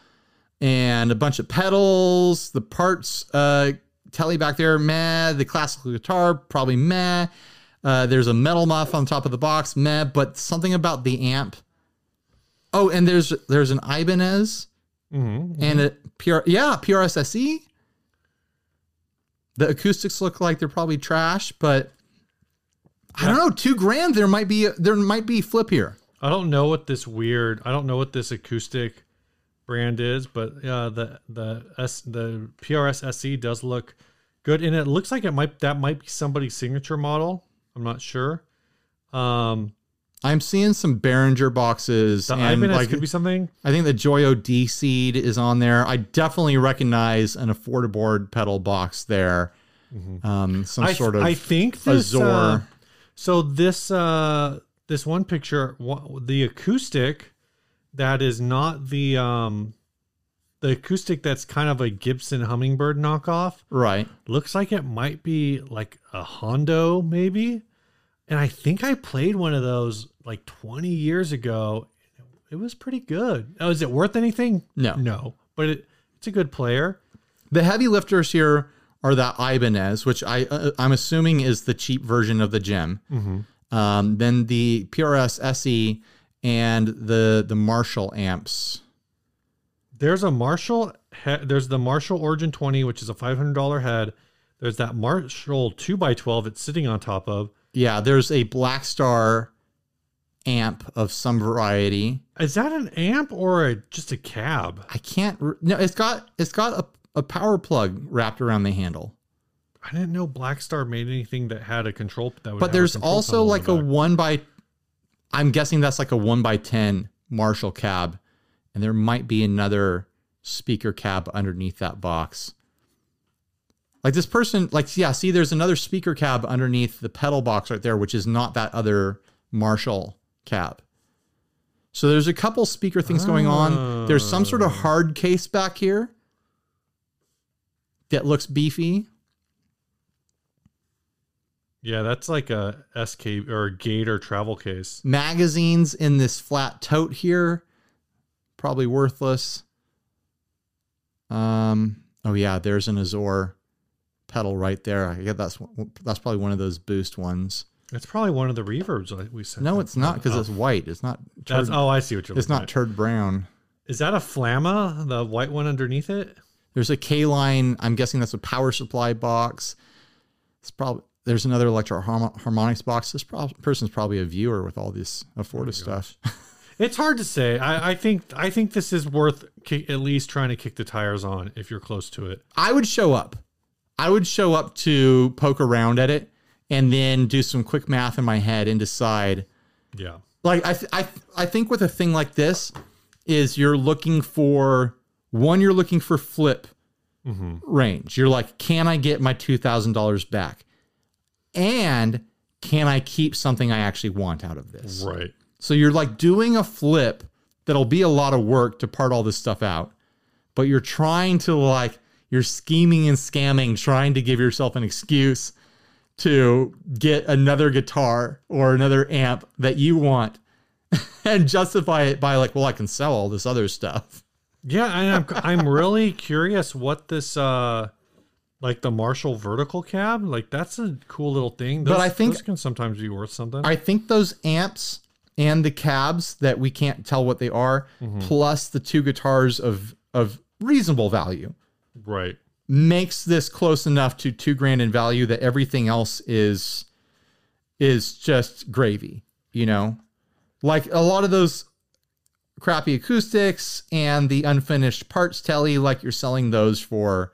and 0.59 1.11
a 1.11 1.15
bunch 1.15 1.38
of 1.38 1.47
pedals, 1.47 2.49
the 2.49 2.61
parts 2.61 3.24
uh 3.36 3.74
telly 4.11 4.36
back 4.38 4.57
there, 4.57 4.80
meh, 4.80 5.34
the 5.34 5.45
classical 5.45 5.91
guitar, 5.91 6.34
probably 6.34 6.76
meh. 6.76 7.28
Uh, 7.84 8.07
there's 8.07 8.26
a 8.26 8.34
metal 8.34 8.65
muff 8.65 8.95
on 8.95 9.05
top 9.05 9.26
of 9.26 9.32
the 9.32 9.38
box, 9.38 9.76
meh, 9.76 10.03
but 10.03 10.38
something 10.38 10.74
about 10.74 11.03
the 11.03 11.22
amp. 11.32 11.55
Oh, 12.74 12.89
and 12.89 13.07
there's 13.07 13.32
there's 13.47 13.70
an 13.70 13.80
Ibanez 13.88 14.65
Mhm. 15.13 15.55
and 15.61 15.80
a 15.80 15.91
PR 16.18 16.39
yeah, 16.47 16.78
PRS 16.82 17.15
SE. 17.18 17.63
The 19.57 19.70
acoustics 19.70 20.20
look 20.20 20.41
like 20.41 20.57
they're 20.57 20.68
probably 20.68 20.97
trash, 20.97 21.51
but 21.51 21.91
I 23.20 23.26
don't 23.28 23.38
know, 23.38 23.49
two 23.49 23.76
grand. 23.76 24.15
There 24.15 24.28
might 24.28 24.47
be 24.47 24.68
there 24.78 24.95
might 24.95 25.26
be 25.26 25.41
flip 25.41 25.70
here. 25.70 25.97
I 26.22 26.30
don't 26.30 26.49
know 26.49 26.68
what 26.68 26.88
this 26.88 27.07
weird. 27.07 27.61
I 27.65 27.72
don't 27.72 27.86
know 27.86 27.97
what 27.97 28.13
this 28.13 28.32
acoustic 28.32 29.03
brand 29.65 29.99
is, 29.99 30.28
but 30.28 30.63
uh, 30.65 30.89
the 30.89 31.20
the 31.30 31.65
S 31.78 32.01
the 32.01 32.49
PRS 32.61 33.07
SE 33.07 33.38
does 33.38 33.63
look 33.63 33.95
good, 34.43 34.63
and 34.63 34.76
it 34.76 34.86
looks 34.86 35.11
like 35.11 35.26
it 35.26 35.32
might 35.32 35.59
that 35.59 35.80
might 35.80 35.99
be 35.99 36.07
somebody's 36.07 36.55
signature 36.55 36.97
model. 36.97 37.43
I'm 37.76 37.84
not 37.84 38.01
sure. 38.01 38.43
Um, 39.13 39.74
I'm 40.24 40.41
seeing 40.41 40.74
some 40.74 40.99
Behringer 40.99 41.53
boxes 41.53 42.28
the 42.28 42.36
and 42.36 42.63
Ibanez 42.63 42.78
like 42.78 42.89
could 42.89 43.01
be 43.01 43.07
something. 43.07 43.49
I 43.63 43.72
think 43.72 43.86
the 43.86 43.93
Joyo 43.93 44.41
D 44.41 44.68
Seed 44.68 45.15
is 45.15 45.38
on 45.38 45.59
there. 45.59 45.86
I 45.86 45.97
definitely 45.97 46.57
recognize 46.57 47.36
an 47.36 47.49
affordable 47.49 48.30
pedal 48.32 48.59
box 48.59 49.03
there. 49.03 49.53
Um, 50.24 50.65
some 50.65 50.84
I, 50.84 50.93
sort 50.93 51.15
of 51.15 51.24
I 51.24 51.34
think 51.34 51.84
this. 51.84 52.13
Azor. 52.13 52.26
uh, 52.26 52.61
so 53.20 53.41
this 53.41 53.89
uh, 53.89 54.59
this 54.86 55.03
one 55.03 55.26
picture, 55.26 55.76
the 56.22 56.43
acoustic 56.43 57.34
that 57.95 58.22
is 58.22 58.39
not 58.39 58.89
the 58.89 59.18
um, 59.18 59.74
the 60.59 60.74
acoustic 60.74 61.24
that's 61.24 61.43
kind 61.43 61.68
of 61.68 61.82
a 61.82 61.89
Gibson 61.89 62.41
Hummingbird 62.41 62.95
knockoff. 62.95 63.63
right. 63.72 64.07
looks 64.28 64.53
like 64.53 64.72
it 64.72 64.84
might 64.84 65.24
be 65.24 65.59
like 65.61 65.97
a 66.13 66.22
Hondo 66.22 67.01
maybe. 67.01 67.63
And 68.28 68.39
I 68.39 68.47
think 68.47 68.84
I 68.84 68.93
played 68.93 69.36
one 69.36 69.55
of 69.55 69.63
those 69.63 70.09
like 70.24 70.45
20 70.45 70.88
years 70.88 71.32
ago. 71.32 71.88
It 72.51 72.57
was 72.57 72.76
pretty 72.76 72.99
good. 72.99 73.55
Oh, 73.59 73.72
is 73.72 73.82
it 73.82 73.89
worth 73.89 74.15
anything? 74.15 74.63
No. 74.76 74.93
No, 74.95 75.34
but 75.55 75.70
it, 75.70 75.86
it's 76.18 76.28
a 76.28 76.32
good 76.32 76.51
player. 76.51 76.99
The 77.51 77.63
heavy 77.63 77.88
lifters 77.88 78.32
here 78.32 78.70
are 79.03 79.15
that 79.15 79.35
Ibanez, 79.39 80.05
which 80.05 80.23
I 80.23 80.43
uh, 80.45 80.71
I'm 80.79 80.91
assuming 80.91 81.39
is 81.41 81.63
the 81.63 81.73
cheap 81.73 82.03
version 82.03 82.41
of 82.41 82.51
the 82.51 82.59
Jem. 82.59 82.99
Um, 83.71 84.17
then 84.17 84.45
the 84.47 84.87
PRS 84.91 85.39
SE 85.43 86.01
and 86.43 86.87
the 86.87 87.43
the 87.47 87.55
Marshall 87.55 88.13
amps. 88.15 88.81
There's 89.97 90.23
a 90.23 90.31
Marshall 90.31 90.93
he- 91.25 91.37
there's 91.43 91.67
the 91.67 91.79
Marshall 91.79 92.21
Origin 92.21 92.51
20 92.51 92.83
which 92.83 93.01
is 93.01 93.09
a 93.09 93.13
$500 93.15 93.81
head. 93.81 94.13
There's 94.59 94.77
that 94.77 94.95
Marshall 94.95 95.71
2x12 95.73 96.47
it's 96.47 96.61
sitting 96.61 96.87
on 96.87 96.99
top 96.99 97.27
of. 97.27 97.49
Yeah, 97.73 97.99
there's 98.01 98.31
a 98.31 98.45
Blackstar 98.45 99.49
amp 100.45 100.89
of 100.95 101.11
some 101.11 101.39
variety. 101.39 102.21
Is 102.39 102.53
that 102.53 102.71
an 102.71 102.87
amp 102.89 103.31
or 103.33 103.67
a, 103.67 103.75
just 103.91 104.11
a 104.11 104.17
cab? 104.17 104.85
I 104.93 104.97
can't. 104.99 105.37
Re- 105.41 105.55
no, 105.61 105.77
it's 105.77 105.93
got 105.95 106.29
it's 106.37 106.51
got 106.51 106.73
a, 106.73 106.85
a 107.18 107.24
power 107.24 107.57
plug 107.57 107.99
wrapped 108.09 108.39
around 108.39 108.63
the 108.63 108.72
handle. 108.72 109.15
I 109.84 109.91
didn't 109.91 110.13
know 110.13 110.28
Blackstar 110.28 110.88
made 110.88 111.07
anything 111.07 111.47
that 111.47 111.63
had 111.63 111.88
a 111.88 111.91
control 111.91 112.34
that 112.43 112.53
would 112.53 112.59
But 112.59 112.72
there's 112.72 112.95
also 112.95 113.43
like 113.43 113.68
a 113.68 113.76
back. 113.76 113.86
one 113.86 114.15
by. 114.15 114.41
I'm 115.34 115.51
guessing 115.51 115.82
that's 115.82 115.99
like 115.99 116.11
a 116.11 116.18
one 116.18 116.41
by 116.41 116.57
ten 116.57 117.09
Marshall 117.30 117.72
cab, 117.72 118.20
and 118.74 118.84
there 118.84 118.93
might 118.93 119.28
be 119.28 119.43
another 119.43 120.07
speaker 120.43 120.93
cab 120.93 121.30
underneath 121.34 121.80
that 121.80 121.99
box. 121.99 122.53
Like 124.03 124.13
this 124.13 124.26
person, 124.28 124.70
like 124.72 124.95
yeah, 124.95 125.11
see, 125.11 125.32
there's 125.32 125.51
another 125.51 125.76
speaker 125.76 126.13
cab 126.13 126.45
underneath 126.45 126.99
the 126.99 127.09
pedal 127.09 127.41
box 127.41 127.72
right 127.72 127.82
there, 127.82 127.97
which 127.97 128.13
is 128.13 128.28
not 128.28 128.53
that 128.53 128.74
other 128.76 129.22
Marshall 129.51 130.18
cab. 130.45 130.82
So 131.93 132.09
there's 132.09 132.28
a 132.28 132.34
couple 132.34 132.65
speaker 132.68 133.01
things 133.01 133.26
going 133.26 133.47
on. 133.47 134.05
There's 134.05 134.28
some 134.28 134.45
sort 134.45 134.61
of 134.61 134.68
ah. 134.68 134.82
hard 134.82 135.15
case 135.15 135.47
back 135.47 135.80
here 135.80 136.11
that 138.10 138.26
looks 138.26 138.45
beefy. 138.45 139.08
Yeah, 141.82 142.01
that's 142.01 142.28
like 142.28 142.49
a 142.49 142.86
SK 143.05 143.47
or 143.47 143.66
a 143.66 143.78
Gator 143.78 144.20
travel 144.20 144.55
case. 144.55 145.01
magazines 145.05 145.93
in 145.93 146.18
this 146.18 146.39
flat 146.39 146.82
tote 146.82 147.14
here 147.14 147.64
probably 148.58 148.88
worthless 148.88 149.64
um 151.30 151.97
Oh 152.26 152.34
yeah, 152.34 152.60
there's 152.60 152.88
an 152.89 152.97
Azor 152.97 153.55
pedal 154.28 154.58
right 154.58 154.84
there. 154.84 155.10
I 155.10 155.16
get 155.16 155.38
that's 155.38 155.58
that's 156.03 156.20
probably 156.20 156.39
one 156.39 156.51
of 156.51 156.58
those 156.58 156.78
boost 156.78 157.18
ones. 157.18 157.66
It's 157.93 158.05
probably 158.05 158.32
one 158.32 158.49
of 158.49 158.55
the 158.58 158.64
reverbs 158.64 159.12
like 159.18 159.30
we 159.32 159.43
said. 159.45 159.64
No, 159.64 159.80
it's 159.80 159.95
not 159.95 160.16
because 160.16 160.36
Oh. 160.36 160.39
it's 160.41 160.49
white. 160.49 160.88
It's 160.89 161.03
not. 161.03 161.20
That's, 161.45 161.70
oh, 161.72 161.88
I 161.88 161.99
see 161.99 162.16
what 162.18 162.28
you're 162.28 162.38
it's 162.38 162.49
not 162.49 162.64
at. 162.64 162.68
turd 162.70 162.95
brown. 162.97 163.47
Is 163.86 163.99
that 163.99 164.14
a 164.14 164.18
Flamma, 164.18 165.08
the 165.08 165.24
white 165.24 165.51
one 165.51 165.68
underneath 165.68 166.10
it? 166.10 166.38
There's 166.74 166.89
a 166.89 166.97
Caline. 166.97 167.76
I'm 167.80 167.95
guessing 167.95 168.20
that's 168.20 168.34
a 168.34 168.38
power 168.38 168.72
supply 168.72 169.13
box. 169.13 169.76
It's 170.61 170.72
probably 170.72 171.03
there's 171.26 171.43
another 171.45 171.68
Electro-Harmonix 171.68 172.86
box. 172.86 173.11
This 173.11 173.24
prob- 173.24 173.61
person's 173.61 173.89
probably 173.89 174.20
a 174.20 174.26
viewer 174.26 174.63
with 174.63 174.78
all 174.78 174.91
this 174.91 175.26
Afforda 175.38 175.74
stuff. 175.74 176.18
It's 176.80 176.95
hard 176.95 177.18
to 177.18 177.24
say. 177.24 177.57
I, 177.57 177.91
I 177.91 177.95
think 177.95 178.22
I 178.36 178.51
think 178.51 178.74
this 178.74 178.93
is 178.93 179.09
worth 179.09 179.45
ki- 179.63 179.88
at 179.89 179.99
least 179.99 180.30
trying 180.30 180.49
to 180.49 180.55
kick 180.55 180.76
the 180.76 180.84
tires 180.84 181.24
on 181.24 181.51
if 181.55 181.72
you're 181.72 181.80
close 181.80 182.07
to 182.11 182.28
it. 182.28 182.43
I 182.55 182.72
would 182.72 182.86
show 182.86 183.13
up. 183.13 183.36
I 183.97 184.11
would 184.11 184.28
show 184.28 184.53
up 184.53 184.76
to 184.76 185.34
poke 185.38 185.59
around 185.59 185.97
at 185.97 186.11
it 186.11 186.30
and 186.70 186.93
then 186.93 187.26
do 187.26 187.41
some 187.41 187.63
quick 187.63 187.89
math 187.89 188.20
in 188.20 188.26
my 188.26 188.38
head 188.38 188.68
and 188.68 188.80
decide. 188.80 189.47
Yeah. 189.95 190.18
Like 190.43 190.63
I, 190.68 190.74
th- 190.74 190.91
I, 190.93 191.01
th- 191.01 191.26
I 191.36 191.45
think 191.47 191.72
with 191.72 191.82
a 191.82 191.88
thing 191.88 192.13
like 192.13 192.36
this, 192.36 192.72
is 193.26 193.57
you're 193.57 193.76
looking 193.76 194.22
for 194.22 194.96
one. 195.38 195.61
You're 195.61 195.73
looking 195.73 195.99
for 195.99 196.17
flip 196.17 196.67
mm-hmm. 197.25 197.57
range. 197.63 198.17
You're 198.17 198.29
like, 198.29 198.57
can 198.57 198.88
I 198.88 198.97
get 198.97 199.21
my 199.21 199.33
two 199.33 199.57
thousand 199.57 199.93
dollars 199.93 200.25
back? 200.25 200.65
And 201.53 202.25
can 202.61 202.88
I 202.88 202.99
keep 202.99 203.35
something 203.35 203.71
I 203.71 203.79
actually 203.79 204.11
want 204.11 204.43
out 204.43 204.57
of 204.57 204.71
this? 204.71 205.03
Right. 205.05 205.31
So 205.59 205.73
you're 205.73 205.91
like 205.91 206.17
doing 206.17 206.55
a 206.55 206.63
flip 206.63 207.23
that'll 207.65 207.85
be 207.85 208.01
a 208.01 208.09
lot 208.09 208.33
of 208.33 208.43
work 208.43 208.79
to 208.79 208.88
part 208.88 209.11
all 209.11 209.23
this 209.23 209.38
stuff 209.38 209.61
out, 209.61 209.91
but 210.55 210.63
you're 210.63 210.79
trying 210.79 211.38
to 211.39 211.55
like, 211.55 211.97
you're 212.29 212.43
scheming 212.43 213.07
and 213.07 213.17
scamming, 213.17 213.77
trying 213.77 214.13
to 214.15 214.21
give 214.21 214.39
yourself 214.39 214.75
an 214.75 214.83
excuse 214.83 215.53
to 216.17 216.75
get 216.97 217.25
another 217.25 217.69
guitar 217.69 218.41
or 218.49 218.73
another 218.73 219.09
amp 219.11 219.47
that 219.59 219.77
you 219.77 219.97
want 219.97 220.39
and 221.25 221.47
justify 221.47 222.03
it 222.03 222.19
by 222.19 222.35
like, 222.35 222.55
well, 222.55 222.65
I 222.65 222.71
can 222.71 222.88
sell 222.88 223.13
all 223.13 223.29
this 223.29 223.45
other 223.45 223.67
stuff. 223.67 224.23
Yeah, 224.70 224.86
and 224.99 225.26
I'm 225.43 225.59
I'm 225.61 225.68
really 225.70 226.11
curious 226.11 226.76
what 226.76 227.07
this 227.07 227.38
uh 227.38 227.88
like 228.59 228.82
the 228.82 228.91
Marshall 228.91 229.36
vertical 229.36 229.82
cab, 229.84 230.24
like 230.24 230.49
that's 230.49 230.78
a 230.80 230.97
cool 231.07 231.32
little 231.32 231.51
thing. 231.51 231.84
But 231.84 231.99
I 231.99 232.09
think- 232.09 232.34
those 232.34 232.41
can 232.41 232.57
sometimes 232.57 232.99
be 232.99 233.07
worth 233.09 233.32
something. 233.32 233.65
I 233.65 233.76
think 233.76 234.07
those 234.07 234.36
amps 234.43 235.01
and 235.38 235.63
the 235.63 235.70
cabs 235.72 236.36
that 236.41 236.57
we 236.59 236.72
can't 236.72 237.05
tell 237.05 237.24
what 237.24 237.38
they 237.39 237.49
are, 237.49 237.88
plus 238.22 238.68
the 238.70 238.80
two 238.80 239.01
guitars 239.03 239.59
of 239.59 239.95
of 240.13 240.39
reasonable 240.59 241.09
value. 241.09 241.53
right. 242.05 242.36
makes 242.68 243.24
this 243.24 243.47
close 243.47 243.86
enough 243.86 244.18
to 244.18 244.32
two 244.32 244.53
grand 244.55 244.82
in 244.82 244.91
value 244.91 245.26
that 245.28 245.39
everything 245.41 245.88
else 245.88 246.20
is 246.22 246.86
is 247.80 248.13
just 248.18 248.72
gravy 248.72 249.24
you 249.53 249.65
know 249.65 249.95
like 250.63 250.91
a 250.91 250.99
lot 250.99 251.24
of 251.24 251.30
those 251.32 251.65
crappy 252.60 252.95
acoustics 252.95 253.84
and 253.91 254.30
the 254.30 254.43
unfinished 254.43 255.10
parts 255.10 255.41
telly 255.41 255.78
like 255.78 256.01
you're 256.03 256.12
selling 256.12 256.51
those 256.51 256.80
for 256.80 257.34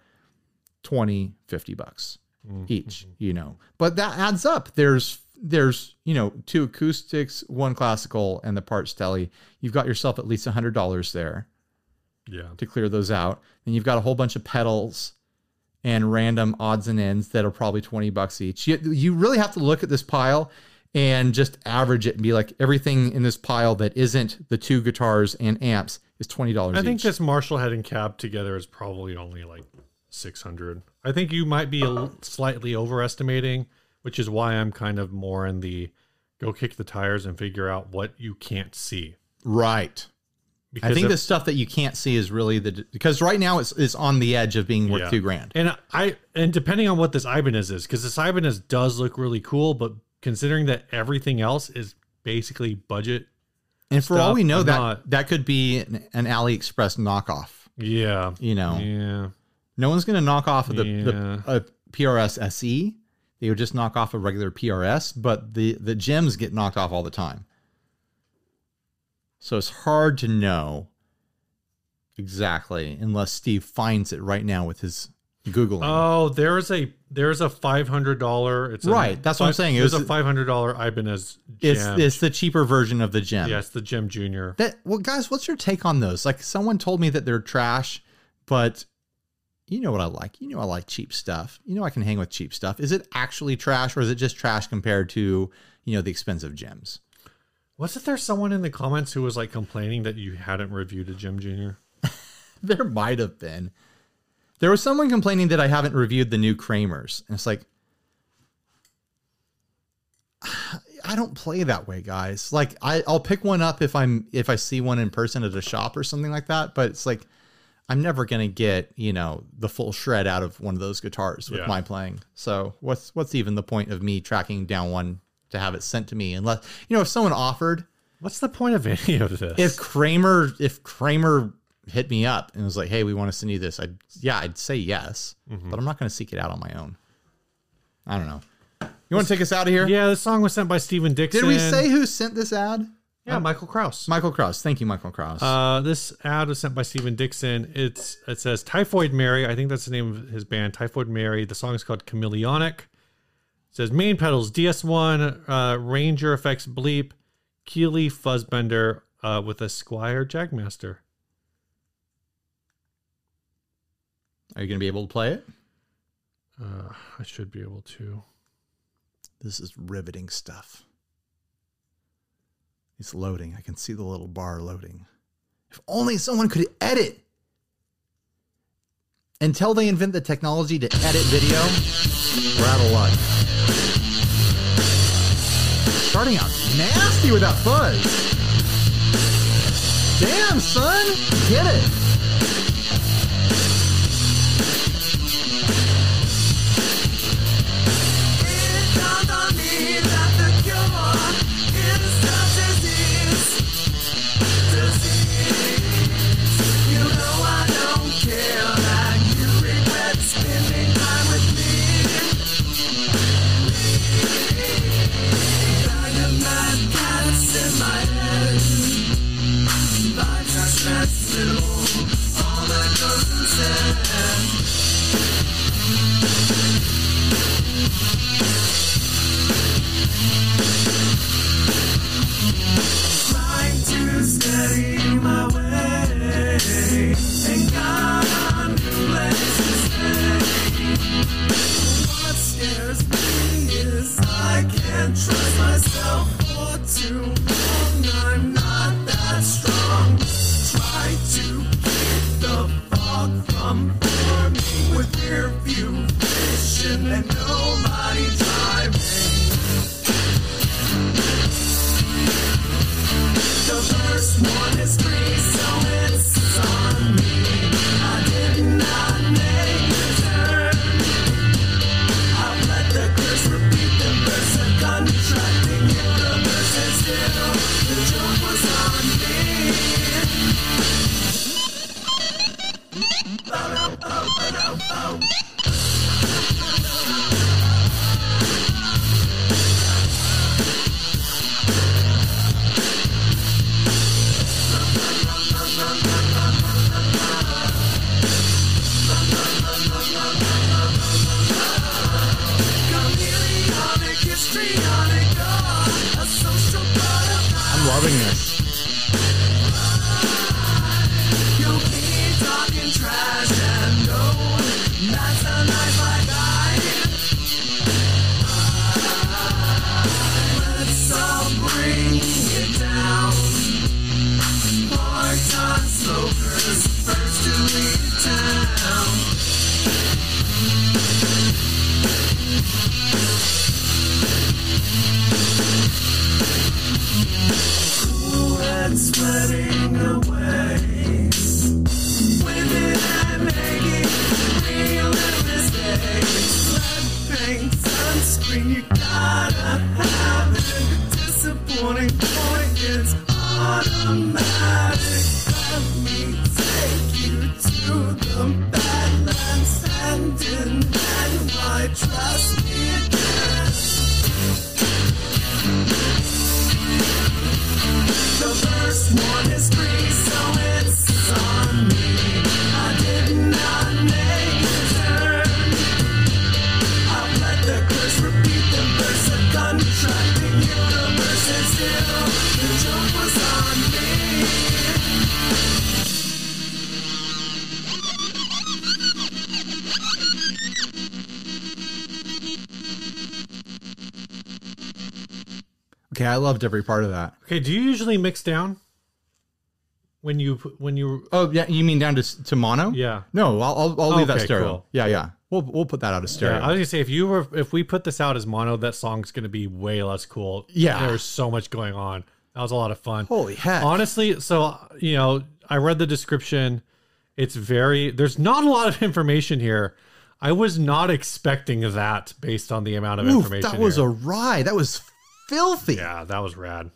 20 0.83 1.33
50 1.47 1.73
bucks 1.75 2.17
mm-hmm. 2.45 2.65
each 2.67 3.07
you 3.17 3.33
know 3.33 3.55
but 3.77 3.95
that 3.95 4.17
adds 4.17 4.45
up 4.45 4.73
there's 4.75 5.19
there's 5.41 5.95
you 6.03 6.13
know 6.13 6.33
two 6.45 6.63
acoustics 6.63 7.43
one 7.47 7.73
classical 7.73 8.41
and 8.43 8.55
the 8.57 8.61
parts 8.61 8.93
telly 8.93 9.31
you've 9.61 9.73
got 9.73 9.85
yourself 9.87 10.19
at 10.19 10.27
least 10.27 10.45
a 10.47 10.51
hundred 10.51 10.73
dollars 10.73 11.13
there 11.13 11.47
Yeah. 12.29 12.49
to 12.57 12.65
clear 12.65 12.87
those 12.87 13.11
out. 13.11 13.41
And 13.65 13.75
you've 13.75 13.83
got 13.83 13.97
a 13.97 14.01
whole 14.01 14.15
bunch 14.15 14.35
of 14.37 14.43
pedals 14.45 15.13
and 15.83 16.11
random 16.11 16.55
odds 16.59 16.87
and 16.87 16.97
ends 16.99 17.29
that 17.29 17.43
are 17.43 17.51
probably 17.51 17.81
20 17.81 18.09
bucks 18.11 18.39
each. 18.39 18.67
You, 18.67 18.77
you 18.83 19.13
really 19.13 19.37
have 19.37 19.53
to 19.53 19.59
look 19.59 19.83
at 19.83 19.89
this 19.89 20.03
pile 20.03 20.49
and 20.95 21.33
just 21.33 21.57
average 21.65 22.05
it 22.07 22.15
and 22.15 22.23
be 22.23 22.33
like 22.33 22.53
everything 22.59 23.11
in 23.13 23.23
this 23.23 23.37
pile 23.37 23.75
that 23.75 23.95
isn't 23.97 24.47
the 24.49 24.57
two 24.57 24.81
guitars 24.81 25.33
and 25.35 25.61
amps 25.63 25.99
is 26.19 26.27
$20 26.27 26.75
I 26.77 26.81
think 26.83 26.99
each. 26.99 27.03
this 27.03 27.19
Marshall 27.19 27.57
head 27.57 27.71
and 27.71 27.83
cab 27.83 28.17
together 28.17 28.55
is 28.55 28.65
probably 28.65 29.15
only 29.17 29.43
like 29.43 29.63
600. 30.09 30.81
I 31.03 31.11
think 31.11 31.31
you 31.31 31.45
might 31.45 31.69
be 31.71 31.81
a 31.81 31.85
l- 31.87 32.13
slightly 32.21 32.75
overestimating, 32.75 33.65
which 34.03 34.19
is 34.19 34.29
why 34.29 34.53
I'm 34.53 34.71
kind 34.71 34.99
of 34.99 35.11
more 35.11 35.47
in 35.47 35.59
the 35.61 35.89
go 36.39 36.53
kick 36.53 36.75
the 36.75 36.83
tires 36.83 37.25
and 37.25 37.37
figure 37.37 37.69
out 37.69 37.89
what 37.91 38.13
you 38.17 38.35
can't 38.35 38.75
see. 38.75 39.15
right. 39.43 40.05
Because 40.71 40.89
I 40.89 40.93
think 40.95 41.05
if- 41.05 41.11
the 41.11 41.17
stuff 41.17 41.45
that 41.45 41.53
you 41.53 41.67
can't 41.67 41.95
see 41.95 42.15
is 42.15 42.31
really 42.31 42.57
the 42.57 42.83
because 42.91 43.21
right 43.21 43.39
now 43.39 43.59
it's, 43.59 43.73
it's 43.73 43.93
on 43.93 44.17
the 44.17 44.35
edge 44.35 44.55
of 44.55 44.65
being 44.67 44.89
worth 44.89 45.03
Yeah. 45.03 45.09
two 45.11 45.21
grand. 45.21 45.51
And 45.53 45.77
I 45.91 46.15
and 46.33 46.51
depending 46.51 46.87
on 46.89 46.97
what 46.97 47.11
this 47.11 47.25
Ibanez 47.25 47.69
is, 47.69 47.83
because 47.85 48.01
this 48.01 48.17
Ibanez 48.17 48.57
does 48.59 48.99
look 48.99 49.19
really 49.19 49.39
cool, 49.39 49.75
but 49.75 49.93
considering 50.23 50.65
that 50.65 50.85
everything 50.91 51.39
else 51.41 51.69
is 51.69 51.93
basically 52.23 52.73
budget, 52.73 53.27
And 53.91 54.03
for 54.03 54.17
all 54.19 54.33
we 54.33 54.43
know, 54.43 54.61
I'm 54.61 54.65
that 54.65 54.77
not- 54.77 55.09
that 55.11 55.27
could 55.27 55.45
be 55.45 55.79
an, 55.79 56.03
an 56.13 56.25
AliExpress 56.25 56.97
knockoff. 56.97 57.67
yeah, 57.77 58.33
You 58.39 58.55
know, 58.55 58.79
yeah, 58.79 59.29
No 59.77 59.89
one's 59.89 60.05
going 60.05 60.15
to 60.15 60.21
knock 60.21 60.47
off 60.47 60.69
of 60.69 60.77
the, 60.77 60.85
Yeah. 60.85 61.03
the 61.03 61.43
a 61.47 61.61
PRS 61.91 62.37
SE. 62.41 62.95
They 63.39 63.49
would 63.49 63.57
just 63.57 63.75
knock 63.75 63.97
off 63.97 64.13
a 64.13 64.17
regular 64.17 64.49
PRS, 64.51 65.11
but 65.11 65.53
the 65.53 65.73
the 65.79 65.93
Jems 65.95 66.37
get 66.37 66.53
knocked 66.53 66.77
off 66.77 66.91
all 66.93 67.03
the 67.03 67.11
time. 67.11 67.45
So 69.39 69.57
it's 69.57 69.69
hard 69.69 70.17
to 70.19 70.27
know 70.29 70.87
exactly 72.17 72.97
unless 73.01 73.31
Steve 73.33 73.63
finds 73.65 74.13
it 74.13 74.21
right 74.21 74.45
now 74.45 74.65
with 74.65 74.79
his 74.79 75.09
googling. 75.45 75.81
Oh, 75.83 76.29
there's 76.29 76.71
a 76.71 76.91
there's 77.11 77.41
a 77.41 77.49
five 77.49 77.87
hundred 77.87 78.19
dollar. 78.19 78.71
It's 78.71 78.85
a- 78.85 78.89
Right, 78.91 79.21
that's 79.21 79.39
what 79.39 79.47
I'm 79.47 79.53
saying. 79.53 79.75
It 79.75 79.81
was- 79.83 79.93
a 79.93 80.05
five 80.05 80.25
hundred 80.25 80.45
dollar 80.45 80.71
Ibanez 80.71 81.37
it's 81.61 81.83
Jem. 81.83 81.99
it's 81.99 82.19
the 82.19 82.29
cheaper 82.29 82.63
version 82.65 83.01
of 83.01 83.11
the 83.11 83.21
Jem. 83.21 83.49
yeah, 83.49 83.59
it's 83.59 83.69
the 83.69 83.81
Jem 83.81 84.09
Junior. 84.09 84.55
That 84.57 84.75
well, 84.85 84.99
guys, 84.99 85.29
what's 85.29 85.47
your 85.47 85.57
take 85.57 85.85
on 85.85 85.99
those? 85.99 86.25
Like 86.25 86.41
someone 86.41 86.77
told 86.77 86.99
me 87.01 87.09
that 87.09 87.25
they're 87.25 87.39
trash, 87.39 88.01
but 88.45 88.85
you 89.67 89.79
know 89.81 89.91
what 89.91 90.01
I 90.01 90.05
like. 90.05 90.39
You 90.41 90.49
know 90.49 90.59
I 90.59 90.65
like 90.65 90.87
cheap 90.87 91.11
stuff. 91.13 91.59
You 91.65 91.75
know 91.75 91.83
I 91.83 91.89
can 91.89 92.01
hang 92.03 92.17
with 92.19 92.29
cheap 92.29 92.53
stuff. 92.53 92.79
Is 92.79 92.91
it 92.91 93.07
actually 93.13 93.55
trash 93.57 93.95
or 93.97 94.01
is 94.01 94.09
it 94.09 94.15
just 94.15 94.35
trash 94.37 94.67
compared 94.67 95.09
to, 95.11 95.49
you 95.85 95.95
know, 95.95 96.01
the 96.01 96.11
expensive 96.11 96.53
Jems? 96.55 96.99
Wasn't 97.77 98.05
there 98.05 98.17
someone 98.17 98.51
in 98.51 98.61
the 98.61 98.69
comments 98.69 99.13
who 99.13 99.21
was 99.23 99.35
like 99.35 99.51
complaining 99.51 100.03
that 100.03 100.15
you 100.15 100.33
hadn't 100.33 100.71
reviewed 100.71 101.09
a 101.09 101.13
Jem 101.13 101.39
Junior? 101.39 101.79
There 102.65 102.85
might 102.85 103.19
have 103.19 103.37
been. 103.39 103.71
There 104.63 104.71
was 104.71 104.81
someone 104.81 105.09
complaining 105.09 105.49
that 105.49 105.59
I 105.59 105.67
haven't 105.67 105.93
reviewed 105.93 106.31
the 106.31 106.37
new 106.37 106.55
Kramers. 106.55 107.21
And 107.27 107.35
it's 107.35 107.45
like 107.45 107.63
I 111.05 111.17
don't 111.17 111.35
play 111.35 111.63
that 111.63 111.85
way, 111.85 112.01
guys. 112.01 112.53
Like 112.53 112.75
I, 112.81 113.03
I'll 113.05 113.19
pick 113.19 113.43
one 113.43 113.61
up 113.61 113.81
if 113.81 113.93
I'm 113.93 114.25
if 114.31 114.49
I 114.49 114.55
see 114.55 114.79
one 114.79 114.99
in 114.99 115.09
person 115.09 115.43
at 115.43 115.53
a 115.53 115.61
shop 115.61 115.97
or 115.97 116.03
something 116.05 116.31
like 116.31 116.47
that. 116.47 116.75
But 116.75 116.91
it's 116.91 117.05
like 117.05 117.21
I'm 117.89 118.01
never 118.01 118.23
gonna 118.23 118.47
get 118.47 118.93
you 118.95 119.11
know 119.11 119.43
the 119.59 119.67
full 119.67 119.91
shred 119.91 120.27
out 120.27 120.43
of 120.43 120.61
one 120.61 120.75
of 120.75 120.79
those 120.79 121.01
guitars 121.01 121.49
with 121.51 121.59
Yeah. 121.59 121.67
my 121.67 121.81
playing. 121.81 122.21
So 122.33 122.73
what's 122.79 123.13
what's 123.15 123.35
even 123.35 123.55
the 123.55 123.63
point 123.63 123.91
of 123.91 124.01
me 124.01 124.21
tracking 124.21 124.65
down 124.65 124.91
one 124.91 125.19
to 125.49 125.59
have 125.59 125.75
it 125.75 125.83
sent 125.83 126.07
to 126.07 126.15
me? 126.15 126.35
Unless 126.35 126.63
you 126.87 126.95
know 126.95 127.01
if 127.01 127.09
someone 127.09 127.33
offered, 127.33 127.85
What's 128.21 128.39
the 128.39 128.47
point 128.47 128.75
of 128.75 128.87
any 128.87 129.17
of 129.19 129.37
this? 129.39 129.55
if 129.59 129.75
Kramer 129.75 130.53
if 130.57 130.81
Kramer 130.83 131.51
hit 131.87 132.09
me 132.09 132.25
up 132.25 132.51
and 132.55 132.63
was 132.63 132.77
like, 132.77 132.89
hey, 132.89 133.03
we 133.03 133.13
want 133.13 133.31
to 133.31 133.37
send 133.37 133.51
you 133.51 133.59
this, 133.59 133.79
I'd 133.79 133.97
yeah, 134.19 134.39
I'd 134.39 134.57
say 134.57 134.75
yes, 134.75 135.35
but 135.47 135.77
I'm 135.77 135.85
not 135.85 135.97
gonna 135.99 136.09
seek 136.09 136.33
it 136.33 136.39
out 136.39 136.51
on 136.51 136.59
my 136.59 136.71
own. 136.73 136.97
I 138.05 138.17
don't 138.17 138.27
know. 138.27 138.41
You 139.09 139.15
want 139.15 139.27
to 139.27 139.33
take 139.33 139.41
us 139.41 139.51
out 139.51 139.67
of 139.67 139.73
here? 139.73 139.87
yeah, 139.87 140.07
the 140.07 140.15
song 140.15 140.41
was 140.41 140.53
sent 140.53 140.67
by 140.67 140.77
Steven 140.77 141.13
Dixon. 141.13 141.41
Did 141.41 141.47
we 141.47 141.59
say 141.59 141.89
who 141.89 142.05
sent 142.05 142.35
this 142.35 142.51
ad? 142.51 142.87
Yeah, 143.25 143.39
Michael 143.39 143.67
Kraus. 143.67 144.09
Michael 144.09 144.31
Krause. 144.33 144.61
Thank 144.61 144.81
you, 144.81 144.85
Michael 144.85 145.11
Krause. 145.11 145.41
Uh, 145.41 145.79
this 145.81 146.11
ad 146.25 146.49
was 146.49 146.59
sent 146.59 146.75
by 146.75 146.81
Steven 146.81 147.15
Dixon. 147.15 147.71
It's 147.73 148.17
it 148.27 148.39
says 148.39 148.63
Typhoid 148.63 149.13
Mary. 149.13 149.45
I 149.47 149.55
think 149.55 149.69
that's 149.69 149.85
the 149.85 149.91
name 149.91 150.11
of 150.11 150.29
his 150.29 150.43
band, 150.43 150.73
Typhoid 150.73 151.07
Mary. 151.07 151.45
The 151.45 151.55
song 151.55 151.73
is 151.73 151.83
called 151.85 152.05
Chameleonic. 152.05 152.79
It 152.79 152.87
says 153.77 153.91
main 153.93 154.17
pedals 154.17 154.51
DS1, 154.51 155.47
uh, 155.47 155.77
Ranger 155.79 156.33
effects 156.33 156.67
bleep, 156.67 157.11
Keeley 157.65 158.09
Fuzzbender 158.09 159.01
uh, 159.23 159.41
with 159.45 159.61
a 159.61 159.65
Squier 159.65 160.25
Jagmaster. 160.27 160.97
Are 164.55 164.61
you 164.61 164.67
going 164.67 164.77
to 164.77 164.83
be 164.83 164.87
able 164.87 165.07
to 165.07 165.11
play 165.11 165.33
it? 165.33 165.45
Uh, 166.61 166.89
I 167.17 167.23
should 167.23 167.51
be 167.51 167.61
able 167.61 167.81
to. 167.81 168.21
This 169.41 169.59
is 169.59 169.73
riveting 169.77 170.29
stuff. 170.29 170.83
It's 172.99 173.15
loading. 173.15 173.55
I 173.57 173.61
can 173.61 173.75
see 173.75 173.93
the 173.93 174.03
little 174.03 174.27
bar 174.27 174.61
loading. 174.61 175.05
If 175.71 175.79
only 175.87 176.17
someone 176.17 176.49
could 176.49 176.67
edit. 176.79 177.19
Until 179.41 179.73
they 179.73 179.87
invent 179.89 180.13
the 180.13 180.21
technology 180.21 180.77
to 180.79 180.85
edit 180.85 181.23
video, 181.23 181.59
we're 182.59 182.67
out 182.67 182.79
of 182.79 182.91
luck. 182.91 183.11
Starting 185.89 186.37
out 186.37 186.51
nasty 186.77 187.31
with 187.31 187.41
that 187.41 187.55
fuzz. 187.63 188.03
Damn, 190.19 190.59
son. 190.59 191.05
Get 191.49 191.65
it. 191.65 192.02
Jesus. 326.39 326.82
I 396.33 396.37
loved 396.37 396.63
every 396.63 396.83
part 396.83 397.03
of 397.03 397.11
that. 397.11 397.33
Okay, 397.45 397.59
do 397.59 397.71
you 397.71 397.81
usually 397.81 398.17
mix 398.17 398.43
down 398.43 398.77
when 400.21 400.39
you 400.39 400.55
when 400.79 400.97
you 400.97 401.27
Oh 401.31 401.51
yeah, 401.51 401.65
you 401.67 401.83
mean 401.83 401.99
down 401.99 402.15
to 402.15 402.43
to 402.45 402.55
mono? 402.55 402.91
yeah 402.91 403.23
No, 403.33 403.59
I'll 403.61 403.75
I'll, 403.77 404.01
I'll 404.01 404.15
leave 404.17 404.27
that 404.27 404.41
stereo. 404.41 404.65
cool. 404.67 404.85
Yeah, 404.91 405.05
yeah. 405.07 405.29
We'll 405.49 405.61
we'll 405.61 405.85
put 405.85 405.99
that 405.99 406.13
out 406.13 406.23
of 406.23 406.29
stereo. 406.29 406.57
Yeah, 406.57 406.63
I 406.65 406.67
was 406.69 406.75
gonna 406.77 406.85
say 406.85 406.99
if 406.99 407.09
you 407.09 407.27
were 407.27 407.47
if 407.53 407.73
we 407.73 407.83
put 407.83 408.03
this 408.03 408.19
out 408.21 408.35
as 408.35 408.47
mono, 408.47 408.77
that 408.77 408.95
song's 408.95 409.31
gonna 409.31 409.49
be 409.49 409.67
way 409.67 410.01
less 410.03 410.25
cool. 410.25 410.65
Yeah. 410.69 411.05
there's 411.05 411.23
so 411.23 411.51
much 411.51 411.69
going 411.69 411.93
on. 411.93 412.23
That 412.55 412.61
was 412.61 412.71
a 412.71 412.75
lot 412.75 412.91
of 412.91 412.99
fun. 412.99 413.25
Holy 413.25 413.55
heck! 413.55 413.83
Honestly, 413.83 414.39
so 414.39 414.77
you 414.99 415.15
know, 415.15 415.43
I 415.69 415.77
read 415.77 415.99
the 415.99 416.07
description. 416.07 416.81
It's 417.35 417.55
very 417.55 418.11
there's 418.11 418.37
not 418.39 418.63
a 418.63 418.69
lot 418.69 418.87
of 418.87 419.01
information 419.09 419.59
here. 419.59 419.95
I 420.41 420.51
was 420.51 420.77
not 420.77 421.09
expecting 421.09 421.79
that 421.93 422.33
based 422.41 422.71
on 422.71 422.83
the 422.83 422.95
amount 422.95 423.21
of 423.21 423.27
Oof, 423.27 423.35
information. 423.45 423.71
that 423.71 423.79
was 423.79 423.95
here. 423.95 424.05
a 424.05 424.09
ride. 424.09 424.65
That 424.65 424.75
was 424.75 425.01
filthy. 425.47 425.95
yeah, 425.95 426.23
that 426.23 426.39
was 426.39 426.55
rad. 426.55 426.91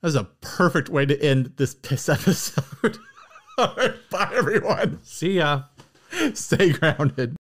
That 0.00 0.08
was 0.08 0.16
a 0.16 0.24
perfect 0.40 0.88
way 0.88 1.06
to 1.06 1.20
end 1.22 1.52
this 1.56 1.74
piss 1.74 2.08
episode. 2.08 2.98
All 3.58 3.74
right, 3.76 3.94
bye 4.10 4.32
everyone. 4.34 5.00
See 5.02 5.34
ya. 5.34 5.64
Stay 6.34 6.72
grounded. 6.72 7.36